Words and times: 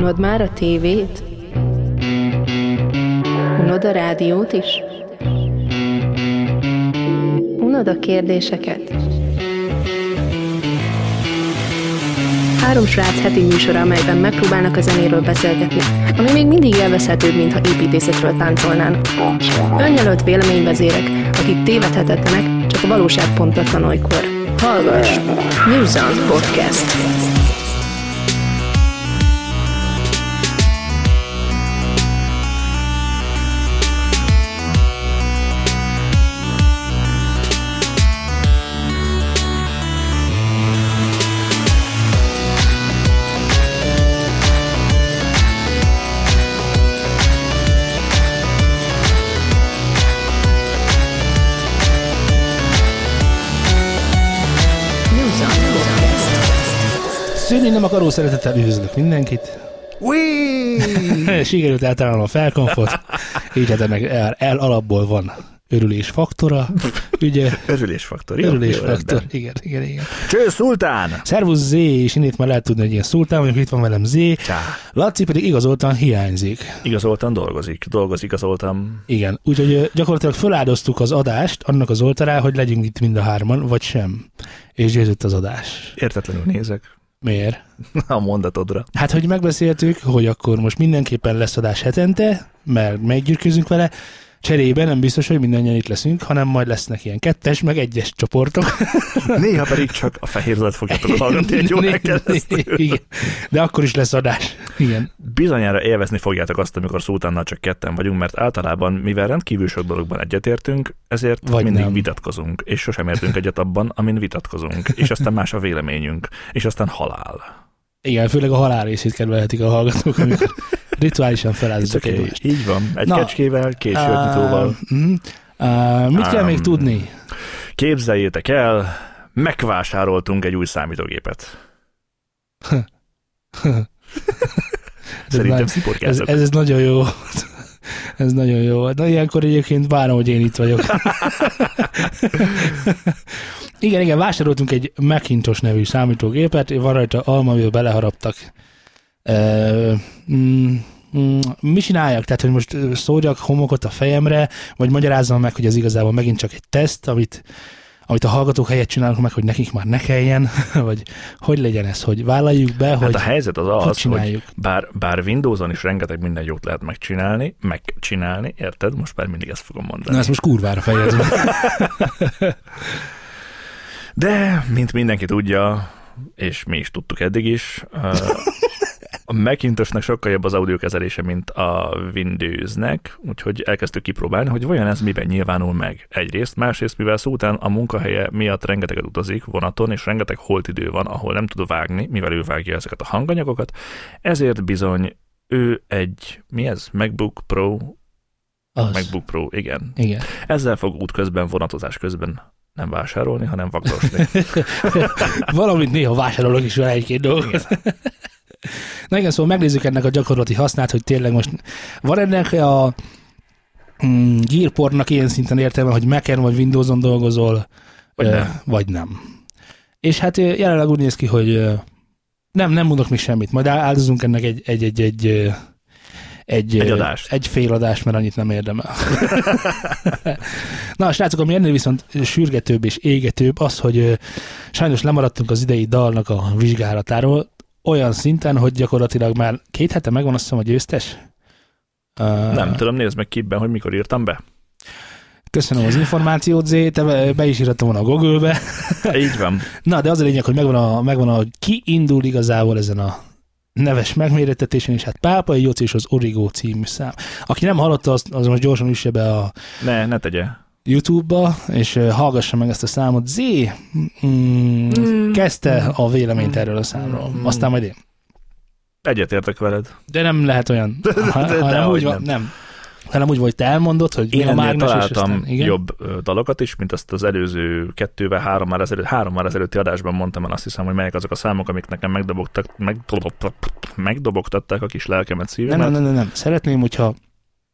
Unod 0.00 0.18
már 0.18 0.40
a 0.40 0.48
tévét? 0.52 1.22
Unod 3.60 3.84
a 3.84 3.90
rádiót 3.90 4.52
is? 4.52 4.82
Unod 7.58 7.88
a 7.88 7.98
kérdéseket? 7.98 8.94
Három 12.60 12.86
srác 12.86 13.20
heti 13.22 13.40
műsora, 13.40 13.80
amelyben 13.80 14.16
megpróbálnak 14.16 14.76
a 14.76 14.80
zenéről 14.80 15.20
beszélgetni, 15.20 15.80
ami 16.18 16.32
még 16.32 16.46
mindig 16.46 16.74
élvezhetőbb, 16.74 17.34
mintha 17.34 17.60
építészetről 17.74 18.36
táncolnának. 18.36 19.06
Önjelölt 19.78 20.24
véleményvezérek, 20.24 21.10
akik 21.38 21.62
tévedhetetlenek, 21.62 22.66
csak 22.66 22.84
a 22.84 22.86
valóság 22.86 23.34
pontatlan 23.34 23.84
olykor. 23.84 24.24
Hallgass! 24.58 25.18
New 25.66 25.84
Sound 25.84 26.20
Podcast. 26.28 27.39
Nem 57.70 57.84
akaró 57.84 58.10
szeretettel 58.10 58.56
üdvözlök 58.56 58.96
mindenkit. 58.96 59.58
Sikerült 61.44 61.82
eltalálnom 61.82 62.22
a 62.22 62.26
felkonfot, 62.26 63.00
így 63.54 63.68
hát 63.68 63.80
ennek 63.80 64.02
el, 64.02 64.34
el 64.38 64.58
alapból 64.58 65.06
van 65.06 65.32
örülés 65.70 66.08
faktora, 66.08 66.68
ugye? 67.20 67.50
Örülésfaktor. 67.66 68.40
jó? 68.40 68.48
Örülés 68.48 68.76
Jó, 68.76 68.84
faktor, 68.84 69.18
rendben. 69.18 69.26
igen, 69.30 69.54
igen, 69.60 69.82
igen. 69.82 70.04
Cső, 70.28 70.48
szultán! 70.48 71.10
Szervusz 71.24 71.58
Z, 71.58 71.72
és 71.72 72.14
innét 72.14 72.38
már 72.38 72.48
lehet 72.48 72.64
tudni, 72.64 72.82
hogy 72.82 72.90
ilyen 72.90 73.02
szultán 73.02 73.40
vagyok, 73.40 73.56
itt 73.56 73.68
van 73.68 73.80
velem 73.80 74.04
Z. 74.04 74.16
Csá. 74.36 74.58
Laci 74.92 75.24
pedig 75.24 75.44
igazoltan 75.44 75.94
hiányzik. 75.94 76.58
Igazoltan 76.82 77.32
dolgozik. 77.32 77.84
Dolgozik 77.88 78.24
igazoltam. 78.24 79.02
Igen, 79.06 79.40
úgyhogy 79.44 79.90
gyakorlatilag 79.94 80.34
feláldoztuk 80.34 81.00
az 81.00 81.12
adást 81.12 81.62
annak 81.62 81.90
az 81.90 82.00
oltalá, 82.00 82.40
hogy 82.40 82.56
legyünk 82.56 82.84
itt 82.84 83.00
mind 83.00 83.16
a 83.16 83.22
hárman, 83.22 83.66
vagy 83.66 83.82
sem. 83.82 84.24
És 84.72 84.92
győzött 84.92 85.22
az 85.22 85.32
adás. 85.32 85.92
Értetlenül 85.94 86.42
nézek 86.44 86.98
Miért? 87.24 87.64
a 88.06 88.18
mondatodra. 88.18 88.84
Hát, 88.92 89.10
hogy 89.10 89.26
megbeszéltük, 89.26 89.98
hogy 90.02 90.26
akkor 90.26 90.58
most 90.58 90.78
mindenképpen 90.78 91.36
lesz 91.36 91.56
adás 91.56 91.82
hetente, 91.82 92.50
mert 92.64 93.02
meggyürkőzünk 93.02 93.68
vele, 93.68 93.90
cserébe 94.40 94.84
nem 94.84 95.00
biztos, 95.00 95.26
hogy 95.26 95.40
mindannyian 95.40 95.74
itt 95.74 95.88
leszünk, 95.88 96.22
hanem 96.22 96.48
majd 96.48 96.66
lesznek 96.66 97.04
ilyen 97.04 97.18
kettes, 97.18 97.62
meg 97.62 97.78
egyes 97.78 98.12
csoportok. 98.16 98.64
Néha 99.36 99.64
pedig 99.64 99.90
csak 99.90 100.16
a 100.20 100.26
fehér 100.26 100.72
fogjátok 100.72 101.16
hallgatni 101.18 101.56
egy 101.56 102.00
keresztül. 102.00 102.58
Igen. 102.76 103.00
De 103.50 103.62
akkor 103.62 103.84
is 103.84 103.94
lesz 103.94 104.12
adás. 104.12 104.56
Igen. 104.78 105.10
Bizonyára 105.16 105.82
élvezni 105.82 106.18
fogjátok 106.18 106.58
azt, 106.58 106.76
amikor 106.76 107.02
szultánnal 107.02 107.44
csak 107.44 107.60
ketten 107.60 107.94
vagyunk, 107.94 108.18
mert 108.18 108.38
általában, 108.38 108.92
mivel 108.92 109.26
rendkívül 109.26 109.68
sok 109.68 109.84
dologban 109.84 110.20
egyetértünk, 110.20 110.94
ezért 111.08 111.48
Vagy 111.48 111.64
mindig 111.64 111.82
nem. 111.82 111.92
vitatkozunk, 111.92 112.62
és 112.64 112.80
sosem 112.80 113.08
értünk 113.08 113.36
egyet 113.36 113.58
abban, 113.58 113.92
amin 113.94 114.18
vitatkozunk, 114.18 114.88
és 114.94 115.10
aztán 115.10 115.32
más 115.32 115.52
a 115.52 115.58
véleményünk, 115.58 116.28
és 116.52 116.64
aztán 116.64 116.88
halál. 116.88 117.68
Igen, 118.02 118.28
főleg 118.28 118.50
a 118.50 118.56
halál 118.56 118.84
részét 118.84 119.14
kedvelhetik 119.14 119.60
a 119.60 119.68
hallgatók, 119.68 120.18
amikor 120.18 120.54
rituálisan 121.00 121.52
feláldozok 121.52 122.04
okay. 122.04 122.16
egymást. 122.16 122.44
Így 122.44 122.66
van. 122.66 122.90
Egy 122.94 123.06
Na. 123.06 123.16
Kecskével, 123.16 123.74
két 123.74 123.96
sörnyitóval. 123.96 124.66
Uh, 124.66 124.98
mm, 124.98 125.14
uh, 125.58 126.10
mit 126.10 126.28
kell 126.28 126.40
Ám. 126.40 126.46
még 126.46 126.60
tudni? 126.60 127.10
Képzeljétek 127.74 128.48
el, 128.48 128.96
megvásároltunk 129.32 130.44
egy 130.44 130.56
új 130.56 130.66
számítógépet. 130.66 131.68
Szerintem 135.28 135.58
Ez, 135.58 135.60
ez, 135.60 135.70
sziporkázok. 135.70 136.28
ez, 136.28 136.40
ez 136.40 136.48
nagyon 136.48 136.80
jó. 136.80 137.02
Ez 138.16 138.32
nagyon 138.32 138.62
jó. 138.62 138.90
Na 138.90 139.06
ilyenkor 139.06 139.44
egyébként 139.44 139.90
várom, 139.90 140.16
hogy 140.16 140.28
én 140.28 140.40
itt 140.40 140.56
vagyok. 140.56 140.80
igen, 143.78 144.00
igen, 144.00 144.18
vásároltunk 144.18 144.70
egy 144.70 144.92
Macintosh 145.00 145.62
nevű 145.62 145.84
számítógépet, 145.84 146.70
van 146.70 146.92
rajta 146.92 147.20
alma, 147.20 147.52
amivel 147.52 147.70
beleharaptak. 147.70 148.34
Uh, 149.24 150.00
mm, 150.32 150.74
mm, 151.16 151.40
mi 151.60 151.80
csináljak? 151.80 152.24
Tehát, 152.24 152.40
hogy 152.40 152.50
most 152.50 152.72
ö, 152.74 152.94
szóljak 152.94 153.38
homokot 153.38 153.84
a 153.84 153.88
fejemre, 153.90 154.48
vagy 154.76 154.90
magyarázzam 154.90 155.40
meg, 155.40 155.54
hogy 155.54 155.66
ez 155.66 155.76
igazából 155.76 156.12
megint 156.12 156.38
csak 156.38 156.52
egy 156.52 156.62
teszt, 156.68 157.08
amit, 157.08 157.42
amit 158.06 158.24
a 158.24 158.28
hallgatók 158.28 158.68
helyett 158.68 158.88
csinálunk 158.88 159.20
meg, 159.20 159.32
hogy 159.32 159.44
nekik 159.44 159.72
már 159.72 159.84
ne 159.84 159.98
kelljen, 159.98 160.48
vagy 160.74 161.02
hogy 161.38 161.58
legyen 161.58 161.86
ez, 161.86 162.02
hogy 162.02 162.24
vállaljuk 162.24 162.70
be, 162.78 162.86
Hát 162.88 162.98
hogy 162.98 163.14
a 163.14 163.18
helyzet 163.18 163.58
az 163.58 163.66
hogy 163.66 163.74
az, 163.74 163.84
hogy 163.84 163.94
csináljuk. 163.94 164.42
bár, 164.56 164.88
bár 164.92 165.18
Windowson 165.18 165.70
is 165.70 165.82
rengeteg 165.82 166.20
minden 166.20 166.44
jót 166.44 166.64
lehet 166.64 166.82
megcsinálni, 166.82 167.56
megcsinálni, 167.60 168.54
érted? 168.56 168.96
Most 168.96 169.16
már 169.16 169.26
mindig 169.26 169.48
ezt 169.48 169.62
fogom 169.62 169.84
mondani. 169.88 170.12
Na, 170.12 170.18
ezt 170.18 170.28
most 170.28 170.40
kurvára 170.40 170.80
fejezem. 170.80 171.20
De, 174.14 174.64
mint 174.74 174.92
mindenki 174.92 175.24
tudja, 175.24 175.90
és 176.34 176.64
mi 176.64 176.78
is 176.78 176.90
tudtuk 176.90 177.20
eddig 177.20 177.46
is, 177.46 177.84
ö, 177.90 178.10
a 179.30 179.32
Macintosnak 179.32 180.02
sokkal 180.02 180.32
jobb 180.32 180.44
az 180.44 180.54
audiokezelése, 180.54 181.22
mint 181.22 181.50
a 181.50 181.96
Windowsnek, 182.14 183.18
úgyhogy 183.18 183.60
elkezdtük 183.60 184.02
kipróbálni, 184.02 184.48
hogy 184.48 184.64
vajon 184.64 184.86
ez 184.86 185.00
miben 185.00 185.26
nyilvánul 185.26 185.72
meg. 185.72 186.06
Egyrészt, 186.08 186.56
másrészt, 186.56 186.98
mivel 186.98 187.16
Szultán 187.16 187.54
a 187.54 187.68
munkahelye 187.68 188.28
miatt 188.32 188.64
rengeteget 188.64 189.04
utazik 189.04 189.44
vonaton, 189.44 189.90
és 189.90 190.06
rengeteg 190.06 190.36
holt 190.36 190.68
idő 190.68 190.90
van, 190.90 191.06
ahol 191.06 191.32
nem 191.32 191.46
tud 191.46 191.66
vágni, 191.66 192.06
mivel 192.10 192.32
ő 192.32 192.42
vágja 192.42 192.74
ezeket 192.74 193.00
a 193.00 193.04
hanganyagokat, 193.04 193.72
ezért 194.20 194.64
bizony 194.64 195.16
ő 195.46 195.82
egy, 195.86 196.42
mi 196.48 196.66
ez? 196.66 196.88
MacBook 196.92 197.40
Pro? 197.46 197.78
Az. 198.72 198.92
MacBook 198.92 199.24
Pro, 199.24 199.46
igen. 199.50 199.92
Igen. 199.96 200.20
Ezzel 200.46 200.76
fog 200.76 201.02
útközben, 201.02 201.46
vonatozás 201.46 201.98
közben 201.98 202.40
nem 202.72 202.90
vásárolni, 202.90 203.46
hanem 203.46 203.70
vagrosni. 203.70 204.24
Valamint 205.60 205.92
néha 205.92 206.14
vásárolok 206.14 206.62
is 206.62 206.76
vele 206.76 206.90
egy-két 206.90 207.20
dolgot. 207.20 207.66
Na 209.08 209.18
igen, 209.18 209.30
szóval 209.30 209.46
megnézzük 209.46 209.84
ennek 209.84 210.04
a 210.04 210.08
gyakorlati 210.08 210.54
hasznát, 210.54 210.90
hogy 210.90 211.04
tényleg 211.04 211.32
most 211.32 211.50
van 212.00 212.18
ennek 212.18 212.52
a 212.52 212.94
mm, 214.06 214.38
Gearportnak 214.40 215.10
ilyen 215.10 215.28
szinten 215.28 215.58
értelme, 215.58 215.90
hogy 215.90 216.04
Mac-en 216.04 216.40
vagy 216.40 216.56
Windows-on 216.56 217.00
dolgozol, 217.00 217.66
Vagy 218.14 218.26
ö, 218.26 218.30
nem. 218.30 218.60
vagy 218.64 218.88
nem. 218.88 219.20
És 220.00 220.18
hát 220.18 220.36
jelenleg 220.36 220.88
úgy 220.88 220.98
néz 220.98 221.14
ki, 221.14 221.26
hogy 221.26 221.70
nem, 222.52 222.70
nem 222.70 222.86
mondok 222.86 223.08
még 223.08 223.18
semmit, 223.18 223.52
majd 223.52 223.66
áldozunk 223.66 224.22
ennek 224.22 224.42
egy, 224.42 224.62
egy, 224.64 224.84
egy, 224.84 225.00
egy, 225.00 225.52
egy, 226.44 226.78
Egy 226.78 226.90
adást. 226.90 227.32
Egy 227.32 227.46
fél 227.46 227.72
adást, 227.72 228.04
mert 228.04 228.16
annyit 228.16 228.36
nem 228.36 228.50
érdemel. 228.50 228.90
Na, 230.96 231.12
srácok, 231.12 231.40
ami 231.40 231.54
ennél 231.54 231.72
viszont 231.72 232.04
sürgetőbb 232.22 232.84
és 232.84 232.96
égetőbb 232.96 233.58
az, 233.58 233.78
hogy 233.78 234.18
sajnos 234.70 235.02
lemaradtunk 235.02 235.50
az 235.50 235.62
idei 235.62 235.84
dalnak 235.84 236.28
a 236.28 236.52
vizsgálatáról, 236.56 237.48
olyan 237.84 238.12
szinten, 238.12 238.58
hogy 238.58 238.72
gyakorlatilag 238.72 239.36
már 239.36 239.60
két 239.70 239.92
hete 239.92 240.10
megvan 240.10 240.34
azt 240.34 240.42
hiszem 240.42 240.58
a 240.58 240.62
győztes. 240.62 241.18
Uh, 242.20 242.54
Nem 242.54 242.72
tudom, 242.72 242.94
nézd 242.94 243.16
meg 243.16 243.28
kipben, 243.28 243.58
hogy 243.58 243.70
mikor 243.70 243.94
írtam 243.94 244.24
be. 244.24 244.40
Köszönöm 245.50 245.84
az 245.86 245.94
információt, 245.94 246.66
Zé, 246.66 246.90
te 246.90 247.32
be, 247.34 247.46
is 247.46 247.58
írtam 247.58 247.88
volna 247.88 248.00
a 248.00 248.02
Google-be. 248.02 248.58
Így 249.24 249.38
van. 249.38 249.60
Na, 249.82 250.00
de 250.00 250.10
az 250.10 250.20
a 250.20 250.24
lényeg, 250.24 250.44
hogy 250.44 250.54
megvan 250.54 250.74
a, 250.74 251.02
megvan 251.02 251.28
a 251.28 251.34
hogy 251.34 251.48
ki 251.58 251.82
indul 251.84 252.24
igazából 252.24 252.78
ezen 252.78 252.98
a 252.98 253.18
neves 253.72 254.14
megmérettetésen, 254.14 254.94
és 254.94 255.02
hát 255.02 255.16
Pápai 255.16 255.62
Joci 255.62 255.82
és 255.82 255.94
az 255.94 256.06
Origo 256.08 256.48
című 256.48 256.84
szám. 256.84 257.12
Aki 257.46 257.64
nem 257.64 257.76
hallotta, 257.76 258.12
az, 258.12 258.24
az 258.30 258.46
most 258.46 258.62
gyorsan 258.62 258.88
üsse 258.88 259.10
be 259.10 259.36
a 259.36 259.52
Ne, 259.84 260.06
ne 260.06 260.18
tegye. 260.18 260.44
YouTube-ba, 260.84 261.54
és 261.72 261.98
hallgassa 262.10 262.56
meg 262.56 262.68
ezt 262.68 262.82
a 262.82 262.86
számot. 262.86 263.26
Zé 263.26 263.70
mm, 264.26 264.88
Mm. 264.98 265.32
kezdte 265.32 265.92
a 265.94 266.10
véleményt 266.10 266.56
erről 266.56 266.76
a 266.76 266.82
számról, 266.82 267.28
Mm. 267.40 267.44
aztán 267.46 267.70
majd 267.70 267.82
én. 267.82 267.94
Egyetértek 269.02 269.58
veled. 269.58 269.94
De 270.06 270.22
nem 270.22 270.44
lehet 270.46 270.68
olyan. 270.68 271.00
Ha, 271.32 271.44
de 271.44 271.60
hanem 271.60 271.84
hogy 271.84 271.94
úgy 271.98 272.04
van, 272.04 272.22
nem. 272.22 272.40
nem. 272.40 272.50
Hanem 273.10 273.28
úgy, 273.28 273.38
hogy 273.38 273.54
te 273.54 273.64
elmondod, 273.64 274.14
hogy 274.14 274.26
mi 274.30 274.36
Én 274.36 274.48
a 274.48 274.54
mágnes, 274.54 274.82
és 274.82 274.88
találtam 274.90 275.22
aztán, 275.32 275.46
igen? 275.46 275.66
jobb 275.66 275.96
dalokat 276.22 276.60
is, 276.60 276.76
mint 276.76 276.92
azt 276.92 277.12
az 277.12 277.22
előző 277.22 277.88
kettővel, 277.94 278.38
hárommal 278.40 278.80
ezelőtt, 278.80 279.04
hárommal 279.04 279.46
ezelőtti 279.46 279.78
adásban 279.78 280.14
mondtam 280.14 280.44
el 280.44 280.50
azt 280.50 280.64
hiszem, 280.64 280.84
hogy 280.84 280.94
melyek 280.94 281.14
azok 281.14 281.30
a 281.30 281.34
számok, 281.34 281.68
amik 281.68 281.86
nekem 281.86 282.10
megdobogtak, 282.10 282.66
megdobogtatták 283.96 284.82
a 284.82 284.86
kis 284.86 285.06
lelkemet, 285.06 285.44
Nem, 285.46 285.54
szívemet. 285.54 285.78
nem, 285.78 285.92
nem, 285.92 286.02
nem, 286.02 286.14
nem. 286.14 286.30
Szeretném, 286.32 286.80
hogyha 286.80 287.14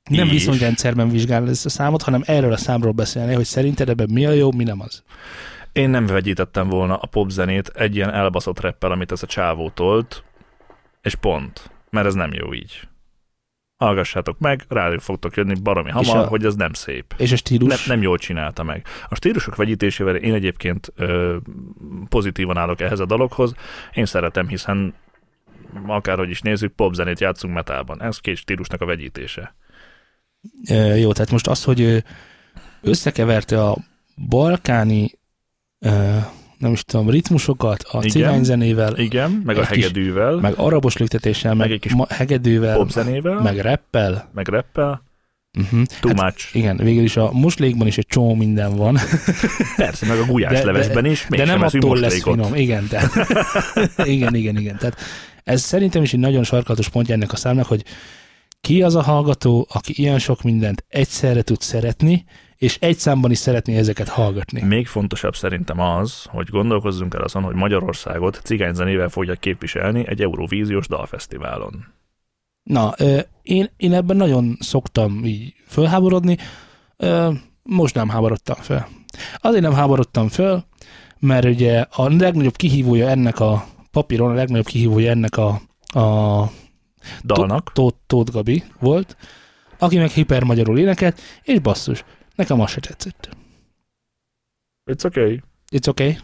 nem 0.09 0.27
És? 0.27 0.33
viszonyrendszerben 0.33 1.09
vizsgál 1.09 1.49
ezt 1.49 1.67
a 1.67 1.69
számot, 1.69 2.03
hanem 2.03 2.23
erről 2.27 2.53
a 2.53 2.57
számról 2.57 2.93
beszélni, 2.93 3.35
hogy 3.35 3.45
szerinted 3.45 3.89
ebben 3.89 4.09
mi 4.13 4.27
a 4.27 4.31
jó, 4.31 4.53
mi 4.53 4.65
nem 4.65 4.81
az. 4.81 5.03
Én 5.73 5.91
nem 5.91 6.07
vegyítettem 6.07 6.69
volna 6.69 6.97
a 6.97 7.07
popzenét 7.07 7.69
egy 7.69 7.97
ilyen 7.97 8.13
elbaszott 8.13 8.61
reppel, 8.61 8.91
amit 8.91 9.13
ez 9.13 9.23
a 9.23 9.27
csávó 9.27 9.71
tolt, 9.71 10.25
és 11.03 11.15
pont. 11.15 11.71
mert 11.91 12.07
ez 12.07 12.15
nem 12.15 12.33
jó 12.33 12.55
így. 12.55 12.89
Hallgassátok 13.77 14.39
meg, 14.39 14.65
rájuk 14.69 15.01
fogtok 15.01 15.37
jönni 15.37 15.55
baromi 15.63 15.91
hamar, 15.91 16.17
a- 16.17 16.27
hogy 16.27 16.45
ez 16.45 16.55
nem 16.55 16.73
szép. 16.73 17.15
És 17.17 17.33
a 17.33 17.37
stílus? 17.37 17.69
Nem, 17.69 17.79
nem 17.87 18.03
jól 18.03 18.19
csinálta 18.19 18.63
meg. 18.63 18.87
A 19.09 19.15
stílusok 19.15 19.57
vegyítésével 19.57 20.17
én 20.17 20.35
egyébként 20.35 20.93
ö, 20.97 21.37
pozitívan 22.09 22.57
állok 22.57 22.81
ehhez 22.81 23.01
a 23.01 23.07
dologhoz. 23.07 23.55
Én 23.95 24.05
szeretem, 24.07 24.49
hiszen 24.49 24.95
akárhogy 25.87 26.31
is 26.31 26.41
nézzük, 26.41 26.73
popzenét 26.73 27.21
játszunk 27.21 27.55
metálban. 27.55 28.03
Ez 28.03 28.19
két 28.19 28.37
stílusnak 28.37 28.81
a 28.81 28.87
vegyítése. 28.87 29.55
Jó, 30.97 31.13
tehát 31.13 31.31
most 31.31 31.47
az, 31.47 31.65
hogy 31.65 31.81
ö, 31.81 31.97
összekeverte 32.83 33.63
a 33.63 33.77
balkáni 34.29 35.11
nem 36.59 36.73
is 36.73 36.83
tudom, 36.85 37.11
ritmusokat 37.11 37.83
a 37.83 37.97
Igen. 37.99 38.11
cigányzenével, 38.11 38.99
Igen, 38.99 39.31
meg 39.45 39.57
a 39.57 39.61
Egy 39.61 39.67
kis- 39.67 39.77
hegedűvel, 39.85 40.35
meg, 40.37 40.53
arabos 40.57 40.97
lüktetéssel, 40.97 41.55
meg, 41.55 41.67
Meg 41.67 41.75
egy 41.77 41.81
kis 41.81 41.95
ma, 41.95 42.07
hegedűvel, 42.09 42.77
popzenével, 42.77 43.41
meg 43.41 43.59
rappel. 43.59 44.31
meg 44.35 44.49
rappel, 44.49 45.05
Uh-huh. 45.59 45.83
too 46.01 46.13
much. 46.15 46.57
Igen, 46.57 46.77
végül 46.77 47.03
is 47.03 47.17
a 47.17 47.31
muslékban 47.33 47.87
is 47.87 47.99
egy 47.99 48.07
csomó 48.07 48.35
minden 48.35 48.77
van, 48.77 48.99
Persze, 49.77 50.07
meg 50.07 50.19
a 50.19 50.25
gulyáslevesben 50.25 51.05
is, 51.05 51.21
de 51.21 51.27
mégsem 51.37 51.47
nem 51.57 51.63
eszünk 51.67 51.85
attól 51.85 51.99
lesz 51.99 52.23
finom. 52.23 52.55
Igen, 52.55 52.87
tehát, 52.91 53.11
igen, 54.09 54.35
igen, 54.35 54.57
igen. 54.57 54.77
Tehát 54.79 54.97
ez 55.45 55.61
szerintem 55.63 56.03
is 56.03 56.13
egy 56.13 56.21
nagyon 56.21 56.45
sarkalatos 56.45 56.89
pontja 56.89 57.15
ennek 57.15 57.33
a 57.33 57.37
számnak, 57.37 57.67
hogy 57.67 57.83
ki 58.67 58.83
az 58.83 58.95
a 58.95 59.03
hallgató, 59.03 59.67
aki 59.73 59.93
ilyen 59.97 60.19
sok 60.19 60.43
mindent 60.43 60.85
egyszerre 60.89 61.43
tud 61.43 61.61
szeretni, 61.61 62.25
és 62.57 62.79
egy 62.81 62.97
számban 62.97 63.31
is 63.31 63.39
szeretné 63.39 63.77
ezeket 63.77 64.09
hallgatni. 64.09 64.63
Még 64.63 64.87
fontosabb 64.87 65.37
szerintem 65.37 65.81
az, 65.81 66.25
hogy 66.25 66.49
gondolkozzunk 66.49 67.15
el 67.15 67.23
azon, 67.23 67.43
hogy 67.43 67.55
Magyarországot 67.55 68.41
cigányzenével 68.45 69.09
fogja 69.09 69.35
képviselni 69.35 70.05
egy 70.09 70.23
Eurovíziós 70.23 70.89
dalfesztiválon. 70.89 71.85
Na, 72.63 72.95
én, 73.43 73.71
én 73.77 73.93
ebben 73.93 74.17
nagyon 74.17 74.57
szoktam 74.61 75.25
így 75.25 75.55
fölháborodni, 75.67 76.37
most 77.63 77.95
nem 77.95 78.09
háborodtam 78.09 78.57
föl. 78.57 78.85
Azért 79.37 79.63
nem 79.63 79.73
háborodtam 79.73 80.29
föl, 80.29 80.65
mert 81.19 81.45
ugye 81.45 81.85
a 81.91 82.09
legnagyobb 82.09 82.57
kihívója 82.57 83.09
ennek 83.09 83.41
a 83.41 83.67
papíron, 83.91 84.31
a 84.31 84.35
legnagyobb 84.35 84.67
kihívója 84.67 85.11
ennek 85.11 85.37
a, 85.37 85.61
a 86.01 86.51
Dalnak. 87.25 87.73
Tóth, 87.73 87.97
Tóth 88.07 88.33
Gabi 88.33 88.63
volt, 88.79 89.17
aki 89.79 89.99
meg 89.99 90.11
hiper 90.11 90.43
magyarul 90.43 90.79
énekelt, 90.79 91.21
és 91.43 91.59
basszus, 91.59 92.05
nekem 92.35 92.61
az 92.61 92.71
se 92.71 92.81
tetszett. 92.81 93.29
It's 94.91 95.05
okay. 95.05 95.43
It's 95.73 95.89
okay. 95.89 96.19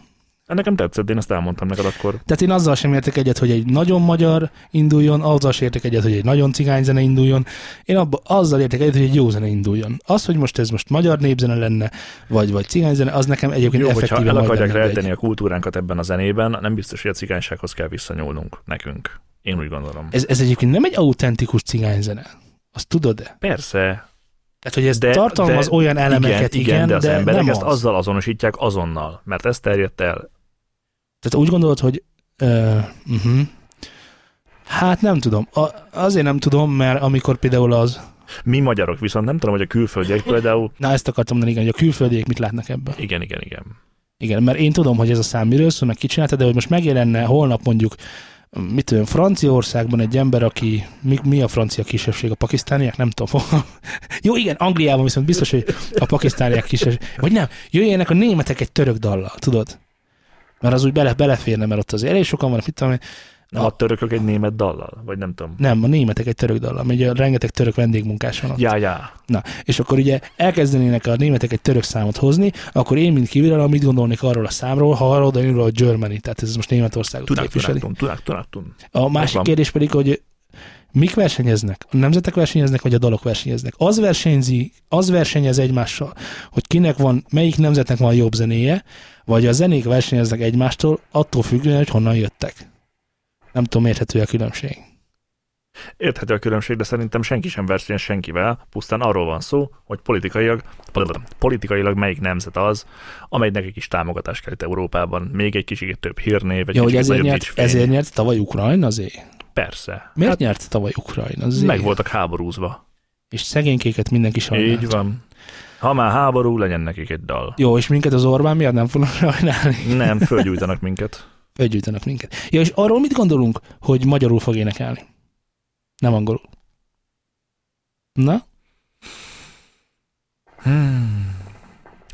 Nekem 0.45 0.75
tetszett, 0.75 1.09
én 1.09 1.17
ezt 1.17 1.31
elmondtam 1.31 1.67
neked 1.67 1.85
akkor. 1.85 2.11
Tehát 2.25 2.41
én 2.41 2.51
azzal 2.51 2.75
sem 2.75 2.93
értek 2.93 3.17
egyet, 3.17 3.37
hogy 3.37 3.51
egy 3.51 3.65
nagyon 3.65 4.01
magyar 4.01 4.49
induljon, 4.71 5.21
azzal 5.21 5.51
sem 5.51 5.65
értek 5.65 5.83
egyet, 5.83 6.03
hogy 6.03 6.11
egy 6.11 6.23
nagyon 6.23 6.53
cigányzene 6.53 7.01
induljon. 7.01 7.45
Én 7.83 7.97
abba, 7.97 8.19
azzal 8.23 8.59
értek 8.59 8.79
egyet, 8.79 8.93
hogy 8.93 9.03
egy 9.03 9.15
jó 9.15 9.29
zene 9.29 9.47
induljon. 9.47 10.01
Az, 10.05 10.25
hogy 10.25 10.35
most 10.35 10.59
ez 10.59 10.69
most 10.69 10.89
magyar 10.89 11.19
népzene 11.19 11.55
lenne, 11.55 11.91
vagy, 12.27 12.51
vagy 12.51 12.67
cigányzene, 12.67 13.11
az 13.11 13.25
nekem 13.25 13.51
egyébként 13.51 13.83
Jó, 13.83 13.89
hogyha 13.89 14.05
effektíve 14.05 14.29
el 14.29 14.37
akarják 14.37 14.71
rejteni 14.71 15.11
a 15.11 15.15
kultúránkat 15.15 15.75
ebben 15.75 15.97
a 15.97 16.03
zenében, 16.03 16.57
nem 16.61 16.73
biztos, 16.73 17.01
hogy 17.01 17.11
a 17.11 17.13
cigánysághoz 17.13 17.73
kell 17.73 17.87
visszanyúlnunk 17.87 18.61
nekünk. 18.65 19.21
Én 19.43 19.59
úgy 19.59 19.69
gondolom. 19.69 20.07
Ez, 20.11 20.25
ez 20.27 20.39
egyébként 20.41 20.71
nem 20.71 20.83
egy 20.83 20.95
autentikus 20.95 21.61
cigányzene. 21.61 22.25
Azt 22.71 22.87
tudod-e? 22.87 23.35
Persze, 23.39 23.79
Tehát, 24.59 24.73
hogy 24.73 24.85
ez 24.87 24.97
De- 24.97 25.11
tartalmaz 25.11 25.67
de- 25.69 25.75
olyan 25.75 25.97
elemeket, 25.97 26.53
igen, 26.53 26.75
igen, 26.75 26.87
de 26.87 26.95
az 26.95 27.05
emberek 27.05 27.41
nem 27.41 27.49
ezt 27.49 27.61
az. 27.61 27.71
azzal 27.73 27.95
azonosítják 27.95 28.53
azonnal, 28.57 29.21
mert 29.23 29.45
ez 29.45 29.59
terjedt 29.59 30.01
el. 30.01 30.29
Tehát 31.19 31.35
úgy 31.35 31.47
gondolod, 31.47 31.79
hogy 31.79 32.03
uh, 32.41 32.83
uh-huh. 33.07 33.39
hát 34.65 35.01
nem 35.01 35.19
tudom. 35.19 35.47
A, 35.53 35.67
azért 35.91 36.25
nem 36.25 36.39
tudom, 36.39 36.71
mert 36.71 37.01
amikor 37.01 37.37
például 37.37 37.73
az, 37.73 38.11
Mi 38.43 38.59
magyarok 38.59 38.99
viszont 38.99 39.25
nem 39.25 39.37
tudom, 39.37 39.55
hogy 39.55 39.63
a 39.63 39.67
külföldiek 39.67 40.21
például, 40.33 40.71
na 40.77 40.91
ezt 40.91 41.07
akartam 41.07 41.37
mondani, 41.37 41.57
igen, 41.57 41.65
hogy 41.65 41.73
a 41.77 41.83
külföldiek 41.83 42.27
mit 42.27 42.39
látnak 42.39 42.69
ebben. 42.69 42.93
igen, 42.97 43.21
igen, 43.21 43.41
igen. 43.41 43.63
Igen, 44.17 44.43
mert 44.43 44.57
én 44.57 44.71
tudom, 44.71 44.97
hogy 44.97 45.11
ez 45.11 45.17
a 45.17 45.23
szám 45.23 45.47
miről 45.47 45.69
szól, 45.69 45.87
meg 45.87 45.97
ki 45.97 46.07
csinálta, 46.07 46.35
de 46.35 46.43
hogy 46.43 46.53
most 46.53 46.69
megjelenne 46.69 47.23
holnap 47.23 47.63
mondjuk, 47.63 47.95
mit 48.59 48.85
tudom, 48.85 49.05
Franciaországban 49.05 49.99
egy 49.99 50.17
ember, 50.17 50.43
aki, 50.43 50.85
mi, 51.01 51.19
mi 51.23 51.41
a 51.41 51.47
francia 51.47 51.83
kisebbség, 51.83 52.31
a 52.31 52.35
pakisztániak? 52.35 52.97
Nem 52.97 53.09
tudom. 53.09 53.41
Jó, 54.21 54.35
igen, 54.35 54.55
Angliában 54.55 55.03
viszont 55.03 55.25
biztos, 55.25 55.49
hogy 55.49 55.65
a 55.95 56.05
pakisztániak 56.05 56.65
kisebbség. 56.65 56.99
Vagy 57.17 57.31
nem, 57.31 57.47
jöjjenek 57.69 58.09
a 58.09 58.13
németek 58.13 58.59
egy 58.59 58.71
török 58.71 58.97
dallal, 58.97 59.33
tudod? 59.39 59.79
Mert 60.59 60.75
az 60.75 60.83
úgy 60.85 60.91
bele, 60.91 61.13
beleférne, 61.13 61.65
mert 61.65 61.81
ott 61.81 61.91
az 61.91 62.03
elég 62.03 62.23
sokan 62.23 62.49
van, 62.49 62.61
mit 62.65 62.75
tudom. 62.75 62.97
Nem 63.53 63.63
A- 63.63 63.65
a 63.65 63.71
törökök 63.71 64.11
egy 64.11 64.23
német 64.23 64.55
dallal, 64.55 65.01
vagy 65.05 65.17
nem 65.17 65.33
tudom. 65.33 65.55
Nem, 65.57 65.83
a 65.83 65.87
németek 65.87 66.27
egy 66.27 66.35
török 66.35 66.57
dallal, 66.57 66.83
mert 66.83 66.99
ugye 66.99 67.13
rengeteg 67.13 67.49
török 67.49 67.75
vendégmunkás 67.75 68.39
van 68.39 68.51
ott. 68.51 68.59
Já, 68.59 68.77
já. 68.77 69.13
És 69.63 69.79
akkor 69.79 69.97
ugye 69.97 70.19
elkezdenének 70.35 71.05
a 71.05 71.15
németek 71.15 71.51
egy 71.51 71.61
török 71.61 71.83
számot 71.83 72.17
hozni, 72.17 72.51
akkor 72.71 72.97
én, 72.97 73.13
mint 73.13 73.27
kívülről, 73.27 73.67
mit 73.67 73.83
gondolnék 73.83 74.23
arról 74.23 74.45
a 74.45 74.49
számról, 74.49 74.93
ha 74.93 75.11
arról 75.11 75.27
odaírul 75.27 75.61
a 75.61 75.69
Germany, 75.69 76.19
tehát 76.21 76.41
ez 76.41 76.55
most 76.55 76.69
Németországot 76.69 77.27
Tudák, 77.27 77.43
képviseli. 77.43 77.79
tudák, 77.79 77.97
tudák, 77.97 78.19
tudák, 78.23 78.45
tudák. 78.49 78.89
A 78.91 79.09
másik 79.09 79.41
kérdés 79.41 79.71
pedig, 79.71 79.91
hogy 79.91 80.21
mik 80.91 81.13
versenyeznek? 81.13 81.85
A 81.91 81.97
nemzetek 81.97 82.33
versenyeznek, 82.35 82.81
vagy 82.81 82.93
a 82.93 82.97
dalok 82.97 83.23
versenyeznek? 83.23 83.73
Az 83.77 83.99
versenyzi, 83.99 84.71
az 84.89 85.09
versenyez 85.09 85.57
egymással, 85.57 86.13
hogy 86.51 86.67
kinek 86.67 86.97
van, 86.97 87.25
melyik 87.31 87.57
nemzetnek 87.57 87.97
van 87.97 88.13
jobb 88.13 88.33
zenéje, 88.33 88.83
vagy 89.25 89.45
a 89.45 89.51
zenék 89.51 89.83
versenyeznek 89.83 90.41
egymástól, 90.41 90.99
attól 91.11 91.41
függően, 91.41 91.77
hogy 91.77 91.89
honnan 91.89 92.15
jöttek. 92.15 92.71
Nem 93.53 93.63
tudom, 93.63 93.85
érthető 93.87 94.21
a 94.21 94.25
különbség. 94.25 94.77
Érthető 95.97 96.33
a 96.33 96.39
különbség, 96.39 96.75
de 96.77 96.83
szerintem 96.83 97.21
senki 97.21 97.49
sem 97.49 97.65
versenyez 97.65 98.01
senkivel, 98.01 98.65
pusztán 98.69 99.01
arról 99.01 99.25
van 99.25 99.39
szó, 99.39 99.69
hogy 99.83 99.99
politikailag, 99.99 100.61
politikailag 101.39 101.97
melyik 101.97 102.19
nemzet 102.19 102.57
az, 102.57 102.85
amelynek 103.29 103.63
egy 103.63 103.73
kis 103.73 103.87
támogatást 103.87 104.43
kell 104.43 104.53
itt 104.53 104.61
Európában, 104.61 105.21
még 105.33 105.55
egy 105.55 105.63
kicsit 105.65 105.99
több 105.99 106.19
hírnév, 106.19 106.69
egy 106.69 106.75
Ja, 106.75 106.81
hogy 106.81 106.91
kicsit 106.91 107.09
ezért 107.09 107.21
nyert, 107.23 107.39
dicsfény. 107.39 107.65
ezért 107.65 107.89
nyert 107.89 108.13
tavaly 108.13 108.37
Ukrajna 108.37 108.85
azért? 108.85 109.27
Persze. 109.53 110.11
Miért 110.15 110.29
Hát 110.31 110.39
nyert 110.39 110.69
tavaly 110.69 110.91
Ukrajna 110.95 111.45
azért? 111.45 111.67
meg 111.67 111.81
voltak 111.81 112.07
háborúzva. 112.07 112.87
És 113.29 113.41
szegénykéket 113.41 114.09
mindenki 114.09 114.39
sajnált. 114.39 114.81
Így 114.81 114.89
van. 114.89 115.23
Ha 115.79 115.93
már 115.93 116.11
háború, 116.11 116.57
legyen 116.57 116.81
nekik 116.81 117.09
egy 117.09 117.25
dal. 117.25 117.53
Jó, 117.57 117.77
és 117.77 117.87
minket 117.87 118.13
az 118.13 118.25
Orbán 118.25 118.57
miatt 118.57 118.73
nem 118.73 118.87
fognak 118.87 119.09
sajnálni. 119.11 119.93
Nem, 119.95 120.19
fölgyújtanak 120.29 120.81
minket. 120.81 121.27
Felgyűjtenek 121.53 122.05
minket. 122.05 122.33
Ja, 122.49 122.59
és 122.59 122.69
arról 122.69 122.99
mit 122.99 123.13
gondolunk, 123.13 123.59
hogy 123.79 124.05
magyarul 124.05 124.39
fog 124.39 124.55
énekelni? 124.55 125.01
Nem 125.97 126.13
angolul. 126.13 126.49
Na? 128.13 128.45
Hmm. 130.57 131.41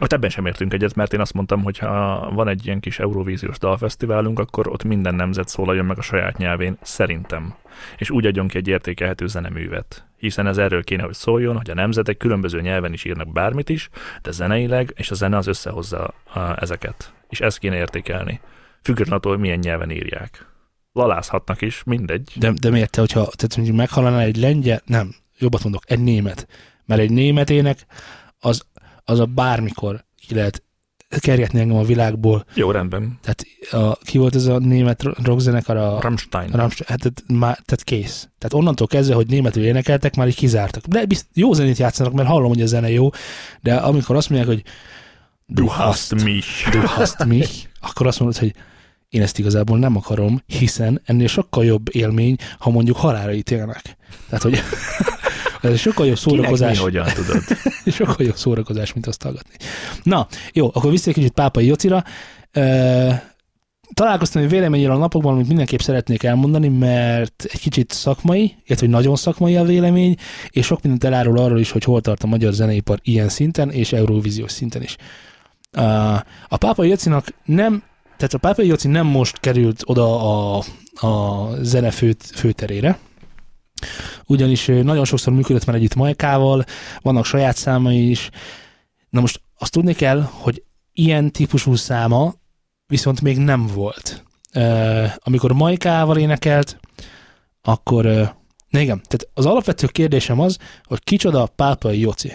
Ott 0.01 0.13
ebben 0.13 0.29
sem 0.29 0.45
értünk 0.45 0.73
egyet, 0.73 0.95
mert 0.95 1.13
én 1.13 1.19
azt 1.19 1.33
mondtam, 1.33 1.63
hogy 1.63 1.77
ha 1.77 2.31
van 2.33 2.47
egy 2.47 2.65
ilyen 2.65 2.79
kis 2.79 2.99
Eurovíziós 2.99 3.57
dalfesztiválunk, 3.57 4.39
akkor 4.39 4.67
ott 4.67 4.83
minden 4.83 5.15
nemzet 5.15 5.47
szólaljon 5.47 5.85
meg 5.85 5.97
a 5.97 6.01
saját 6.01 6.37
nyelvén, 6.37 6.77
szerintem. 6.81 7.55
És 7.97 8.09
úgy 8.09 8.25
adjon 8.25 8.47
ki 8.47 8.57
egy 8.57 8.67
értékelhető 8.67 9.27
zeneművet. 9.27 10.05
Hiszen 10.17 10.47
ez 10.47 10.57
erről 10.57 10.83
kéne, 10.83 11.03
hogy 11.03 11.13
szóljon, 11.13 11.57
hogy 11.57 11.69
a 11.69 11.73
nemzetek 11.73 12.17
különböző 12.17 12.61
nyelven 12.61 12.93
is 12.93 13.03
írnak 13.03 13.31
bármit 13.31 13.69
is, 13.69 13.89
de 14.21 14.31
zeneileg, 14.31 14.93
és 14.95 15.11
a 15.11 15.15
zene 15.15 15.37
az 15.37 15.47
összehozza 15.47 16.13
ezeket. 16.55 17.13
És 17.29 17.41
ezt 17.41 17.57
kéne 17.57 17.75
értékelni. 17.75 18.39
Függetlenül 18.81 19.17
attól, 19.17 19.31
hogy 19.31 19.41
milyen 19.41 19.59
nyelven 19.59 19.91
írják. 19.91 20.45
Lalázhatnak 20.93 21.61
is, 21.61 21.83
mindegy. 21.85 22.31
De, 22.35 22.51
de 22.51 22.69
miért 22.69 22.91
te, 22.91 22.99
hogyha 22.99 23.19
tehát 23.19 23.55
mondjuk 23.55 23.77
meghallanál 23.77 24.21
egy 24.21 24.37
lengyel, 24.37 24.81
nem, 24.85 25.15
jobbat 25.37 25.63
mondok, 25.63 25.83
egy 25.85 25.99
német. 25.99 26.47
Mert 26.85 27.01
egy 27.01 27.11
német 27.11 27.49
ének, 27.49 27.85
az, 28.39 28.61
az 29.03 29.19
a 29.19 29.25
bármikor 29.25 30.05
ki 30.27 30.35
lehet 30.35 30.63
kergetni 31.19 31.59
engem 31.59 31.77
a 31.77 31.83
világból. 31.83 32.45
Jó, 32.53 32.71
rendben. 32.71 33.19
Tehát 33.21 33.45
a, 33.71 33.97
ki 34.03 34.17
volt 34.17 34.35
ez 34.35 34.45
a 34.45 34.57
német 34.57 35.03
rockzenekar? 35.03 35.77
A, 35.77 35.99
Rammstein. 36.01 36.49
Rammstein, 36.51 36.89
hát, 36.89 36.99
tehát, 36.99 37.23
már, 37.27 37.59
tehát 37.65 37.83
kész. 37.83 38.29
Tehát 38.37 38.53
onnantól 38.53 38.87
kezdve, 38.87 39.15
hogy 39.15 39.27
németül 39.27 39.63
énekeltek, 39.63 40.15
már 40.15 40.27
így 40.27 40.35
kizártak. 40.35 40.85
De 40.85 41.05
bizt, 41.05 41.25
jó 41.33 41.53
zenét 41.53 41.77
játszanak, 41.77 42.13
mert 42.13 42.27
hallom, 42.27 42.47
hogy 42.47 42.61
a 42.61 42.65
zene 42.65 42.89
jó, 42.89 43.09
de 43.61 43.75
amikor 43.75 44.15
azt 44.15 44.29
mondják, 44.29 44.51
hogy 44.51 44.63
Du 45.51 45.65
hast 45.65 46.23
mich. 46.23 46.69
du 46.71 46.79
hast 46.79 47.25
mich, 47.25 47.68
akkor 47.81 48.07
azt 48.07 48.19
mondod, 48.19 48.37
hogy 48.37 48.53
én 49.09 49.21
ezt 49.21 49.39
igazából 49.39 49.77
nem 49.77 49.95
akarom, 49.95 50.41
hiszen 50.45 51.01
ennél 51.05 51.27
sokkal 51.27 51.65
jobb 51.65 51.95
élmény, 51.95 52.35
ha 52.59 52.69
mondjuk 52.69 52.97
halálra 52.97 53.33
ítélnek. 53.33 53.97
Tehát, 54.29 54.43
hogy 54.43 54.59
ez 55.71 55.79
sokkal 55.79 56.05
jobb 56.05 56.17
Kinek 56.17 56.39
mi, 56.39 56.45
szórakozás, 56.45 56.79
hogyan 56.79 57.05
tudod? 57.13 57.43
sokkal 57.99 58.25
jobb 58.25 58.35
szórakozás, 58.35 58.93
mint 58.93 59.07
azt 59.07 59.23
hallgatni. 59.23 59.55
Na, 60.03 60.27
jó, 60.53 60.67
akkor 60.73 60.91
vissza 60.91 61.09
egy 61.09 61.15
kicsit 61.15 61.31
Pápai 61.31 61.65
Jocira. 61.65 62.03
Találkoztam 63.93 64.41
egy 64.41 64.49
véleményéről 64.49 64.95
a 64.95 64.97
napokban, 64.97 65.33
amit 65.33 65.47
mindenképp 65.47 65.79
szeretnék 65.79 66.23
elmondani, 66.23 66.67
mert 66.67 67.45
egy 67.51 67.59
kicsit 67.59 67.91
szakmai, 67.91 68.43
illetve 68.65 68.85
hogy 68.85 68.95
nagyon 68.95 69.15
szakmai 69.15 69.55
a 69.55 69.63
vélemény, 69.63 70.15
és 70.49 70.65
sok 70.65 70.81
mindent 70.81 71.03
elárul 71.03 71.37
arról 71.37 71.59
is, 71.59 71.71
hogy 71.71 71.83
hol 71.83 72.01
tart 72.01 72.23
a 72.23 72.27
magyar 72.27 72.53
zeneipar 72.53 72.99
ilyen 73.03 73.29
szinten, 73.29 73.69
és 73.71 73.93
Eurovíziós 73.93 74.51
szinten 74.51 74.81
is. 74.81 74.95
A 76.47 76.57
Pápai 76.57 76.89
Jocinak 76.89 77.27
nem, 77.45 77.83
tehát 78.17 78.33
a 78.33 78.37
Pápai 78.37 78.67
Joci 78.67 78.87
nem 78.87 79.05
most 79.05 79.39
került 79.39 79.81
oda 79.85 80.21
a, 80.57 80.63
a 81.07 81.49
zene 81.61 81.91
fő, 81.91 82.15
főterére, 82.33 82.99
ugyanis 84.25 84.65
nagyon 84.65 85.05
sokszor 85.05 85.33
működött 85.33 85.65
már 85.65 85.75
együtt 85.75 85.95
Majkával, 85.95 86.63
vannak 87.01 87.25
saját 87.25 87.57
számai 87.57 88.09
is. 88.09 88.29
Na 89.09 89.21
most 89.21 89.41
azt 89.57 89.71
tudni 89.71 89.93
kell, 89.93 90.29
hogy 90.31 90.63
ilyen 90.93 91.31
típusú 91.31 91.75
száma 91.75 92.33
viszont 92.87 93.21
még 93.21 93.37
nem 93.37 93.67
volt. 93.67 94.23
Amikor 95.17 95.53
Majkával 95.53 96.17
énekelt, 96.17 96.79
akkor 97.61 98.05
uh, 98.05 98.29
igen, 98.69 99.01
tehát 99.07 99.29
az 99.33 99.45
alapvető 99.45 99.87
kérdésem 99.87 100.39
az, 100.39 100.57
hogy 100.83 101.03
kicsoda 101.03 101.41
a 101.41 101.45
pápai 101.55 101.99
Joci. 101.99 102.27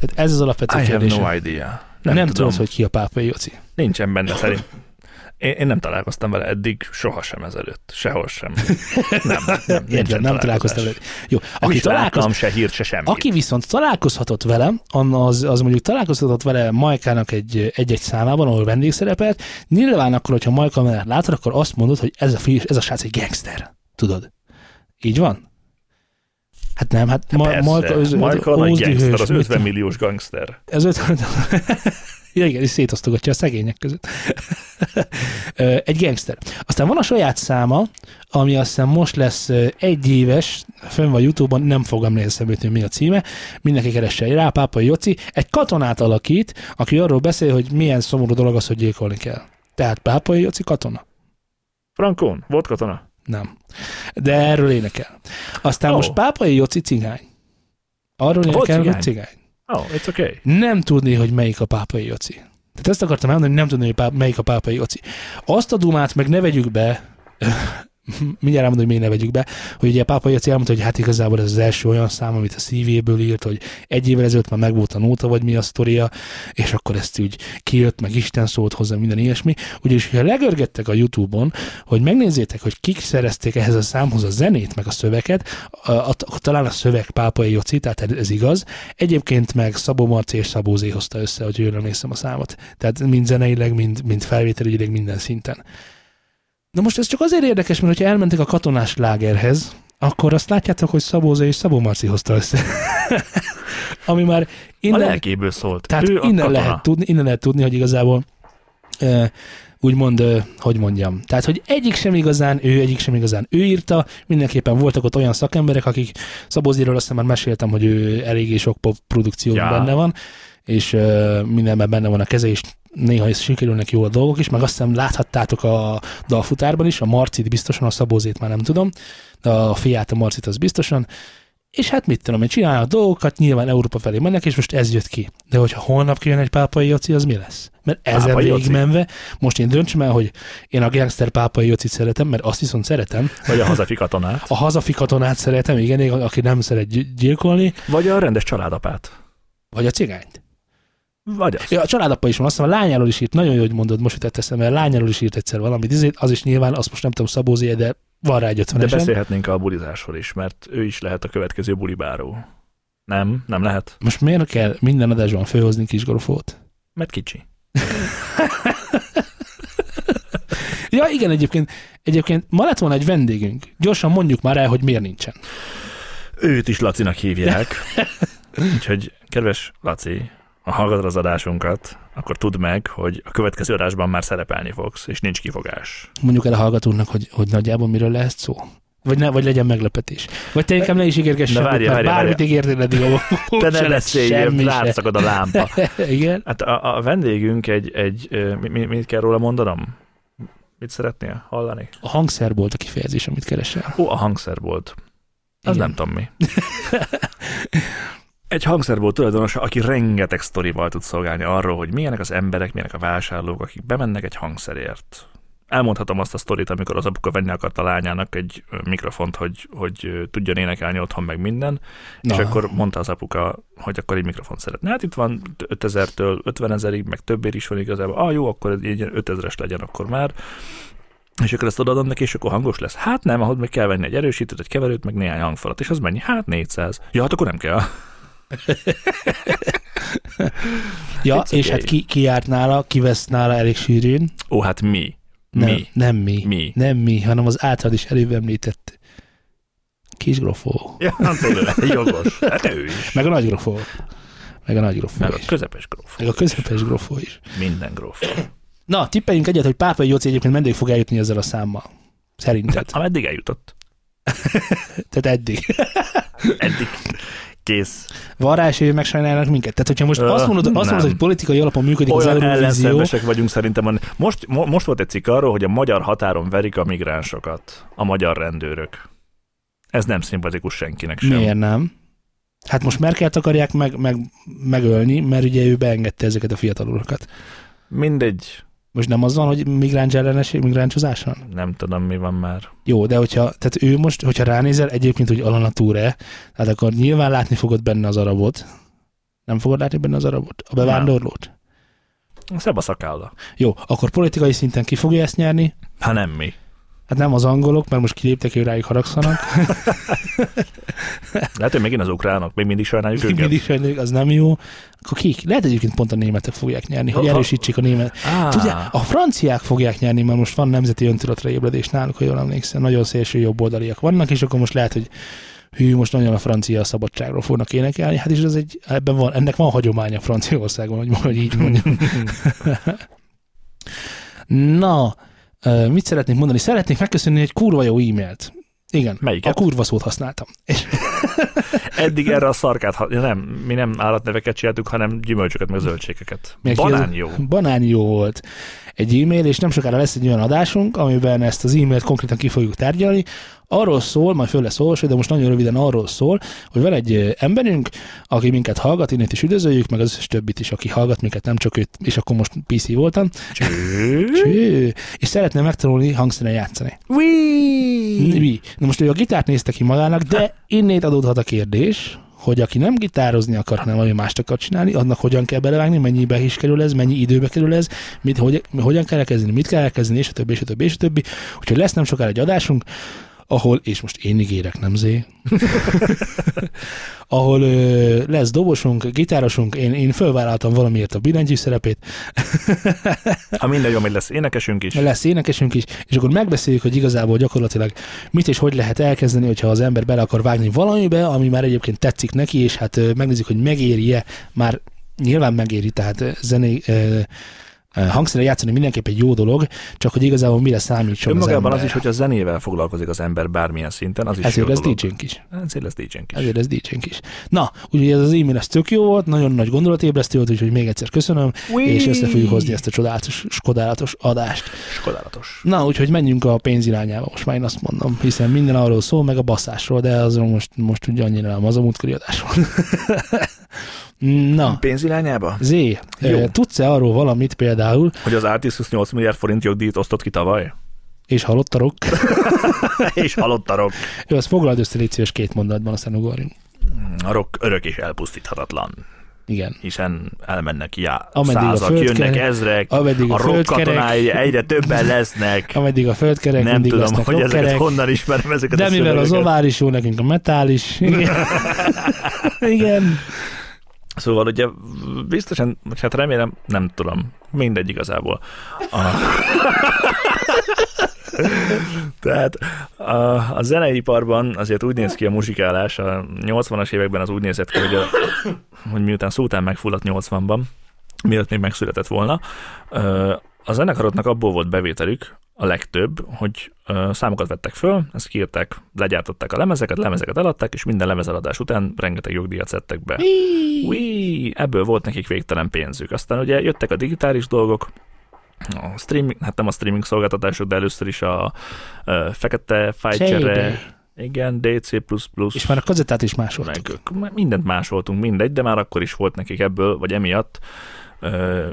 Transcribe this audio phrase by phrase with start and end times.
[0.00, 1.22] Tehát ez az alapvető I have kérdésem.
[1.22, 1.87] no idea.
[2.08, 3.52] Nem, nem nem tudod, hogy ki a pápai Joci.
[3.74, 4.64] Nincsen benne szerint.
[5.38, 7.92] Én, én nem találkoztam vele eddig, sohasem ezelőtt.
[7.94, 8.54] Sehol sem.
[9.22, 10.96] Nem, nem, Értem, nem találkoztam vele.
[11.28, 13.08] Jó, Nem aki, is találkoz, láttam se hírt, se semmit.
[13.08, 14.72] aki viszont találkozhatott vele,
[15.10, 20.82] az, az mondjuk találkozhatott vele Majkának egy, egy-egy számában, ahol vendégszerepelt, nyilván akkor, hogyha Majka
[20.82, 23.74] mellett látod, akkor azt mondod, hogy ez a, fi, ez a srác egy gangster.
[23.94, 24.32] Tudod?
[25.00, 25.47] Így van?
[26.78, 27.70] Hát nem, hát Ma, Persze.
[27.70, 30.58] Majka, az, Majka a nagy gangster, az mit 50 milliós gangster.
[30.66, 31.18] Ez 50...
[32.32, 34.06] ja, igen, és szétosztogatja a szegények között.
[35.84, 36.38] Egy gangster.
[36.60, 37.84] Aztán van a saját száma,
[38.30, 42.82] ami azt hiszem most lesz egy éves, fönn van Youtube-on, nem fog emlékezni, hogy mi
[42.82, 43.24] a címe,
[43.60, 48.54] mindenki keresse rá, Pápai Joci, egy katonát alakít, aki arról beszél, hogy milyen szomorú dolog
[48.54, 49.40] az, hogy gyilkolni kell.
[49.74, 51.06] Tehát Pápai Joci katona?
[51.92, 53.07] Frankón, volt katona?
[53.28, 53.56] Nem.
[54.14, 55.20] De erről énekel.
[55.62, 55.94] Aztán Ó.
[55.94, 57.20] most Pápai Joci cigány.
[58.16, 59.24] Arról Volt énekel, hogy cigány?
[59.24, 59.46] cigány.
[59.66, 60.38] Oh, it's okay.
[60.42, 62.32] nem tudni, hogy melyik a pápai Joci.
[62.32, 65.00] Tehát ezt akartam elmondani, hogy nem tudni, hogy pá- melyik a pápai Joci.
[65.44, 67.04] Azt a dumát meg ne vegyük be,
[68.40, 69.46] mindjárt elmondom, hogy miért ne vegyük be,
[69.78, 72.54] hogy ugye a pápai Joci elmondta, hogy hát igazából ez az első olyan szám, amit
[72.54, 76.10] a szívéből írt, hogy egy évvel ezelőtt már megvolt a nóta, vagy mi a sztoria,
[76.52, 79.54] és akkor ezt úgy kijött, meg Isten szólt hozzá, minden ilyesmi.
[79.82, 81.52] Ugyanis, ha legörgettek a Youtube-on,
[81.86, 86.08] hogy megnézzétek, hogy kik szerezték ehhez a számhoz a zenét, meg a szöveget, a, a,
[86.08, 88.64] a, talán a szöveg pápai Joci, tehát ez igaz,
[88.98, 92.56] Egyébként meg Szabó Marci és Szabó Zé hozta össze, hogy jól emlékszem a számot.
[92.78, 95.64] Tehát mind zeneileg, mind, mind felvételileg, minden szinten.
[96.70, 100.90] Na most ez csak azért érdekes, mert hogyha elmentek a katonás lágerhez, akkor azt látjátok,
[100.90, 102.58] hogy Szabó Zé és Szabó Marci hozta össze.
[104.06, 104.46] Ami már A
[104.80, 105.86] innen, lelkéből szólt.
[105.86, 106.58] tehát ő a innen katona.
[106.64, 108.24] lehet, tudni, innen lehet tudni, hogy igazából
[108.98, 109.32] e,
[109.80, 114.06] úgymond, e, hogy mondjam, tehát, hogy egyik sem igazán ő, egyik sem igazán ő írta,
[114.26, 116.10] mindenképpen voltak ott olyan szakemberek, akik
[116.48, 119.70] Szabó Zéről azt hiszem már meséltem, hogy ő eléggé sok pop produkcióban Ja.
[119.78, 120.14] benne van,
[120.64, 122.60] és e, mindenben benne van a keze, és
[122.98, 127.04] néha is sikerülnek jól a dolgok is, meg azt hiszem láthattátok a dalfutárban is, a
[127.06, 128.90] Marcit biztosan, a Szabózét már nem tudom,
[129.42, 131.06] de a fiát, a Marcit az biztosan,
[131.70, 135.06] és hát mit tudom én, csinálnak dolgokat, nyilván Európa felé mennek, és most ez jött
[135.06, 135.28] ki.
[135.50, 137.70] De hogyha holnap kijön egy pápai Joci, az mi lesz?
[137.84, 138.32] Mert Joci?
[138.34, 140.30] végigmenve, most én döntsem el, hogy
[140.68, 143.30] én a gangster pápai Jocit szeretem, mert azt viszont szeretem.
[143.46, 144.44] Vagy a hazafi katonát.
[144.48, 149.22] A hazafi katonát szeretem, igen, aki nem szeret gy- gyilkolni, Vagy a rendes családapát.
[149.68, 150.42] vagy a cigányt.
[151.36, 151.70] Vagy az.
[151.70, 154.00] Ja, a családapa is van, azt hiszem a lányáról is írt, nagyon jó, hogy mondod,
[154.00, 157.02] most jutott eszembe, a lányáról is írt egyszer valamit, ezért az is nyilván, azt most
[157.02, 161.00] nem tudom Szabózé, de van rá egy De beszélhetnénk a bulizásról is, mert ő is
[161.00, 162.36] lehet a következő bulibáró.
[163.04, 166.60] Nem, nem lehet, Most miért kell minden adásban főhozni kis grofót?
[166.94, 167.46] mert kicsi.
[170.90, 171.70] Ja, igen, egyébként,
[172.02, 173.64] egyébként ma lett volna egy vendégünk.
[173.78, 175.34] Gyorsan mondjuk már el, hogy miért nincsen.
[176.40, 177.74] Őt is Lacinak hívják.
[178.74, 180.30] Úgyhogy, kedves Laci,
[180.70, 185.40] hallgatod az adásunkat, akkor tudd meg, hogy a következő adásban már szerepelni fogsz, és nincs
[185.40, 186.10] kifogás.
[186.22, 188.56] Mondjuk el a hallgatónak, hogy, hogy nagyjából miről lehet szó.
[189.02, 190.26] Vagy, ne, vagy legyen meglepetés.
[190.52, 193.00] Vagy te inkább ne is ígérgess semmit, várja, várja, bármit ígértél eddig,
[193.60, 194.50] Te ne lesz se.
[194.64, 195.68] rátszakad a lámpa.
[196.08, 196.42] Igen.
[196.44, 198.28] Hát a, a vendégünk egy, egy
[198.60, 199.96] mi, mi, mit kell róla mondanom?
[200.78, 201.88] Mit szeretnél hallani?
[202.00, 203.94] A hangszer volt a kifejezés, amit keresel.
[203.98, 204.94] Ó, a hangszer volt.
[205.62, 206.28] Az nem tudom mi.
[208.48, 212.94] Egy hangszer volt tulajdonosa, aki rengeteg sztorival tud szolgálni arról, hogy milyenek az emberek, milyenek
[212.94, 215.28] a vásárlók, akik bemennek egy hangszerért.
[215.66, 220.28] Elmondhatom azt a sztorit, amikor az apuka venni akart a lányának egy mikrofont, hogy, hogy
[220.30, 221.80] tudjon énekelni otthon meg minden,
[222.20, 222.34] Na.
[222.34, 224.90] és akkor mondta az apuka, hogy akkor egy mikrofont szeretne.
[224.90, 228.14] Hát itt van 5000-től 50 ezerig, meg többér is van igazából.
[228.14, 230.32] Ah, jó, akkor ez így 5000-es legyen akkor már.
[231.44, 232.94] És akkor ezt odaadom neki, és akkor hangos lesz.
[232.94, 235.80] Hát nem, ahhoz meg kell venni egy erősítőt, egy keverőt, meg néhány hangfalat.
[235.80, 236.18] És az mennyi?
[236.18, 237.00] Hát 400.
[237.12, 237.80] Ja, hát akkor nem kell.
[241.22, 241.70] Ja, It's és okay.
[241.78, 244.30] hát ki, ki járt nála, ki vesz nála elég sűrűn.
[244.50, 245.16] Ó, hát mi?
[245.50, 245.86] Nem, Mi?
[245.92, 246.44] nem mi.
[246.46, 246.72] Mi?
[246.74, 248.98] Nem mi, hanem az általad is előbb említett
[250.16, 250.96] kis grofó.
[250.98, 252.38] Ja, nem tényleg, jogos.
[252.38, 253.12] Hát ő is.
[253.12, 253.78] Meg a nagy grofó.
[254.66, 255.44] Meg a nagy grofó Meg a is.
[255.44, 256.18] közepes gróf.
[256.18, 257.40] Meg a közepes grofó is.
[257.58, 258.20] Minden gróf.
[258.84, 261.90] Na, tippeljünk egyet, hogy Pápai Jóci egyébként meddig fog eljutni ezzel a számmal.
[262.36, 262.86] Szerinted.
[262.92, 263.74] Ameddig eljutott.
[265.10, 265.76] Tehát eddig.
[266.58, 266.88] Eddig.
[267.68, 268.06] Kész.
[268.36, 269.74] Van rá esély, hogy megsajnálnak minket?
[269.74, 272.58] Tehát, hogyha most Ö, azt mondod, azt mondod, hogy politikai alapon működik az Olyan Eurovízió,
[272.64, 273.98] ellenszenvesek vagyunk szerintem.
[274.16, 277.86] Most, mo, most volt egy cikk arról, hogy a magyar határon verik a migránsokat.
[277.94, 279.08] A magyar rendőrök.
[279.90, 281.36] Ez nem szimpatikus senkinek sem.
[281.36, 281.92] Miért nem?
[282.68, 284.16] Hát most Merkelt akarják meg, meg,
[284.64, 287.26] megölni, mert ugye ő beengedte ezeket a fiatalokat.
[287.88, 288.64] Mindegy,
[288.98, 291.36] Most nem az van, hogy migráns ellenes migráncsozás van?
[291.54, 292.68] nem tudom, mi van már.
[292.84, 296.16] Jó, de hogyha, tehát ő most, hogyha ránézel egyébként, hogy Alana Túre,
[296.52, 298.66] hát akkor nyilván látni fogod benne az arabot.
[299.44, 300.62] Nem fogod látni benne az arabot?
[300.70, 301.50] A bevándorlót?
[302.56, 303.32] Szebb a szakálla.
[303.56, 305.74] Jó, akkor politikai szinten ki fogja ezt nyerni?
[306.00, 306.52] Ha nem mi.
[307.08, 309.38] Hát nem az angolok, mert most kiléptek, hogy rájuk haragszanak.
[311.56, 313.40] Lehet, hogy megint az ukránok, még mindig sajnáljuk Még őket.
[313.48, 314.58] mindig sajnáljuk, az nem jó.
[315.00, 315.42] Akkor kik?
[315.48, 318.14] Lehet egyébként pont a németek fogják nyerni, hogy Ha- erősítsék a német.
[318.24, 322.38] Ah, Tudja, a franciák fogják nyerni, mert most van nemzeti öntudatra ébredés náluk, hogy jól
[322.38, 322.82] emlékszem.
[322.82, 325.08] Nagyon szélső jobboldaliak vannak, és akkor most lehet, hogy
[325.70, 328.16] hű, most nagyon a francia szabadságról fognak énekelni.
[328.16, 331.98] Hát is ez egy, ebben van, ennek van hagyománya Franciaországban, hogy, hogy így mondjam.
[334.78, 335.14] Na,
[335.90, 336.58] mit szeretnék mondani?
[336.58, 338.52] Szeretnék megköszönni egy kurva jó e-mailt.
[338.90, 339.52] Igen, Melyiket?
[339.56, 340.46] a kurva szót használtam.
[340.64, 340.86] És
[341.96, 346.58] Eddig erre a szarkát, nem, mi nem állatneveket csináltuk, hanem gyümölcsöket, meg zöldségeket.
[346.62, 347.30] Még Banán jó.
[347.48, 348.40] Banán jó volt.
[348.94, 352.48] Egy e-mail, és nem sokára lesz egy olyan adásunk, amiben ezt az e-mailt konkrétan ki
[352.48, 353.24] fogjuk tárgyalni.
[353.70, 357.12] Arról szól, majd föl lesz olvasva, de most nagyon röviden arról szól, hogy van egy
[357.12, 357.88] ö, emberünk,
[358.24, 361.56] aki minket hallgat, innét is üdvözöljük, meg az összes többit is, aki hallgat minket, nem
[361.56, 363.28] csak őt, és akkor most PC voltam.
[363.52, 363.64] Cső.
[364.44, 366.98] Cső, és szeretne megtanulni hangszeren játszani.
[367.06, 368.60] Mi?
[368.78, 372.78] Na most ő a gitárt nézte ki magának, de innét adódhat a kérdés, hogy aki
[372.78, 376.82] nem gitározni akar, hanem valami mást akar csinálni, annak hogyan kell belevágni, mennyibe is kerül
[376.82, 377.88] ez, mennyi időbe kerül ez,
[378.20, 380.94] mit, hogy, hogyan kell elkezdeni, mit kell elkezdeni, és a többi, és a többi, és
[380.94, 381.22] a többi.
[381.58, 382.84] Úgyhogy lesz nem sokára egy adásunk,
[383.50, 385.24] ahol, és most én ígérek, nem zé,
[387.28, 391.98] ahol ö, lesz dobosunk, gitárosunk, én, én fölvállaltam valamiért a billentyű szerepét,
[393.58, 394.94] Ha minden jó, hogy lesz énekesünk is.
[394.94, 397.92] lesz énekesünk is, és akkor megbeszéljük, hogy igazából gyakorlatilag
[398.30, 401.98] mit és hogy lehet elkezdeni, hogyha az ember bele akar vágni valamibe, ami már egyébként
[401.98, 404.80] tetszik neki, és hát ö, megnézzük, hogy megéri-e, már
[405.16, 407.20] nyilván megéri, tehát zené, ö,
[407.96, 411.78] ö, hangszerre játszani mindenképp egy jó dolog, csak hogy igazából mire számítson az Önmagában ember.
[411.78, 414.94] az is, hogy a zenével foglalkozik az ember bármilyen szinten, az is Ezért dolog.
[414.94, 415.42] DJ-nk is.
[415.64, 416.38] Ezért lesz DJ-nk is.
[416.38, 417.20] Ezért ez DJ-nk is.
[417.48, 420.88] Na, úgyhogy ez az e-mail ez tök jó volt, nagyon nagy gondolatébresztő volt, úgyhogy még
[420.88, 424.64] egyszer köszönöm, és össze fogjuk hozni ezt a csodálatos, skodálatos adást.
[425.00, 425.60] Skodálatos.
[425.62, 429.24] Na, úgyhogy menjünk a pénz irányába, most már én azt mondom, hiszen minden arról szól,
[429.24, 432.50] meg a basszásról, de azon most, most ugye annyira nem az a múltkori adásról.
[434.54, 435.56] Na, Pénz irányába?
[435.60, 436.46] Zé, Jó.
[436.46, 440.72] tudsz-e arról valamit például, Hogy az Artistus 8 milliárd forint jogdíjat osztott ki tavaly?
[441.26, 441.94] és hallottarok,
[443.14, 443.92] és halott a rock.
[444.28, 446.52] ő azt foglald össze légy szíves két mondatban, aztán ugorjunk.
[447.24, 448.90] A rock örök és elpusztíthatatlan,
[449.46, 449.76] Igen.
[449.80, 454.62] hiszen elmennek já, Ameddig a százak, föld jönnek ezrek, ameddig a a rock katonái egyre
[454.62, 455.70] többen lesznek.
[455.74, 459.18] Ameddig a földkerek, Nem mindig tudom, hogy ezeket rockerek, honnan ismerem ezeket de a mivel
[459.18, 461.00] az ovár is jó, nekünk a metál is.
[461.00, 461.36] Igen.
[462.60, 463.18] Igen.
[464.18, 464.66] Szóval ugye
[465.28, 468.40] biztosan, hát remélem, nem tudom, mindegy igazából.
[468.90, 469.00] A...
[472.20, 472.58] Tehát
[472.96, 473.12] a,
[473.56, 477.78] a zeneiparban azért úgy néz ki a muzsikálás, a 80-as években az úgy nézett ki,
[477.78, 478.04] hogy, a,
[478.90, 480.60] hogy miután Szultán megfulladt 80-ban,
[481.24, 482.40] mielőtt még megszületett volna,
[483.64, 489.52] a zenekaroknak abból volt bevételük, a legtöbb, hogy ö, számokat vettek föl, ezt kiírták, legyártották
[489.52, 493.18] a lemezeket, lemezeket eladták, és minden lemezeladás után rengeteg jogdíjat szedtek be.
[493.86, 496.10] Ui, ebből volt nekik végtelen pénzük.
[496.10, 497.88] Aztán ugye jöttek a digitális dolgok,
[498.58, 501.52] a streaming, hát nem a streaming szolgáltatások, de először is a, a
[502.32, 503.78] fekete fájcsere,
[504.16, 504.92] igen, DC++,
[505.54, 507.10] És már a kazettát is másoltuk.
[507.20, 510.58] meg mindent másoltunk, mindegy, de már akkor is volt nekik ebből, vagy emiatt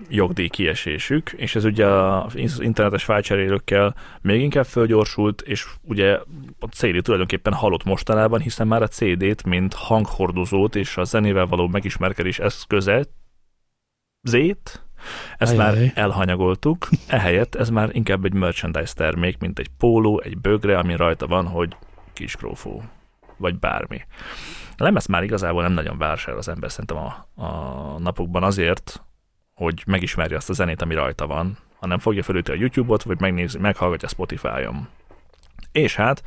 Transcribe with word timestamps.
jogdíj 0.10 0.47
kiesésük, 0.47 1.31
és 1.31 1.55
ez 1.55 1.65
ugye 1.65 1.86
az 1.86 2.60
internetes 2.60 3.03
fájlcserélőkkel 3.03 3.95
még 4.21 4.41
inkább 4.41 4.65
fölgyorsult, 4.65 5.41
és 5.41 5.65
ugye 5.81 6.19
a 6.60 6.65
CD 6.65 7.01
tulajdonképpen 7.01 7.53
halott 7.53 7.84
mostanában, 7.84 8.39
hiszen 8.39 8.67
már 8.67 8.81
a 8.81 8.88
CD-t, 8.88 9.43
mint 9.43 9.73
hanghordozót 9.73 10.75
és 10.75 10.97
a 10.97 11.03
zenével 11.03 11.45
való 11.45 11.67
megismerkedés 11.67 12.39
eszköze, 12.39 13.05
zét, 14.21 14.86
ezt 15.38 15.58
Ajaj. 15.58 15.65
már 15.65 15.91
elhanyagoltuk, 15.95 16.89
ehelyett 17.08 17.55
ez 17.55 17.69
már 17.69 17.89
inkább 17.91 18.25
egy 18.25 18.34
merchandise 18.34 18.93
termék, 18.93 19.38
mint 19.38 19.60
egy 19.60 19.69
póló, 19.77 20.21
egy 20.21 20.38
bögre, 20.38 20.77
ami 20.77 20.95
rajta 20.95 21.27
van, 21.27 21.47
hogy 21.47 21.75
kiskrófó, 22.13 22.84
vagy 23.38 23.60
bármi. 23.60 24.01
A 24.77 24.84
lemez 24.84 25.05
már 25.05 25.23
igazából 25.23 25.62
nem 25.62 25.73
nagyon 25.73 25.97
vásárol 25.97 26.39
az 26.39 26.47
ember 26.47 26.71
szerintem 26.71 26.97
a, 26.97 27.41
a 27.43 27.99
napokban 27.99 28.43
azért, 28.43 29.03
hogy 29.55 29.83
megismerje 29.85 30.37
azt 30.37 30.49
a 30.49 30.53
zenét, 30.53 30.81
ami 30.81 30.93
rajta 30.93 31.27
van, 31.27 31.57
hanem 31.79 31.99
fogja 31.99 32.23
felüti 32.23 32.51
a 32.51 32.55
YouTube-ot, 32.55 33.03
vagy 33.03 33.19
megnézi, 33.19 33.57
meghallgatja 33.57 34.07
Spotify-on. 34.07 34.87
És 35.71 35.95
hát 35.95 36.23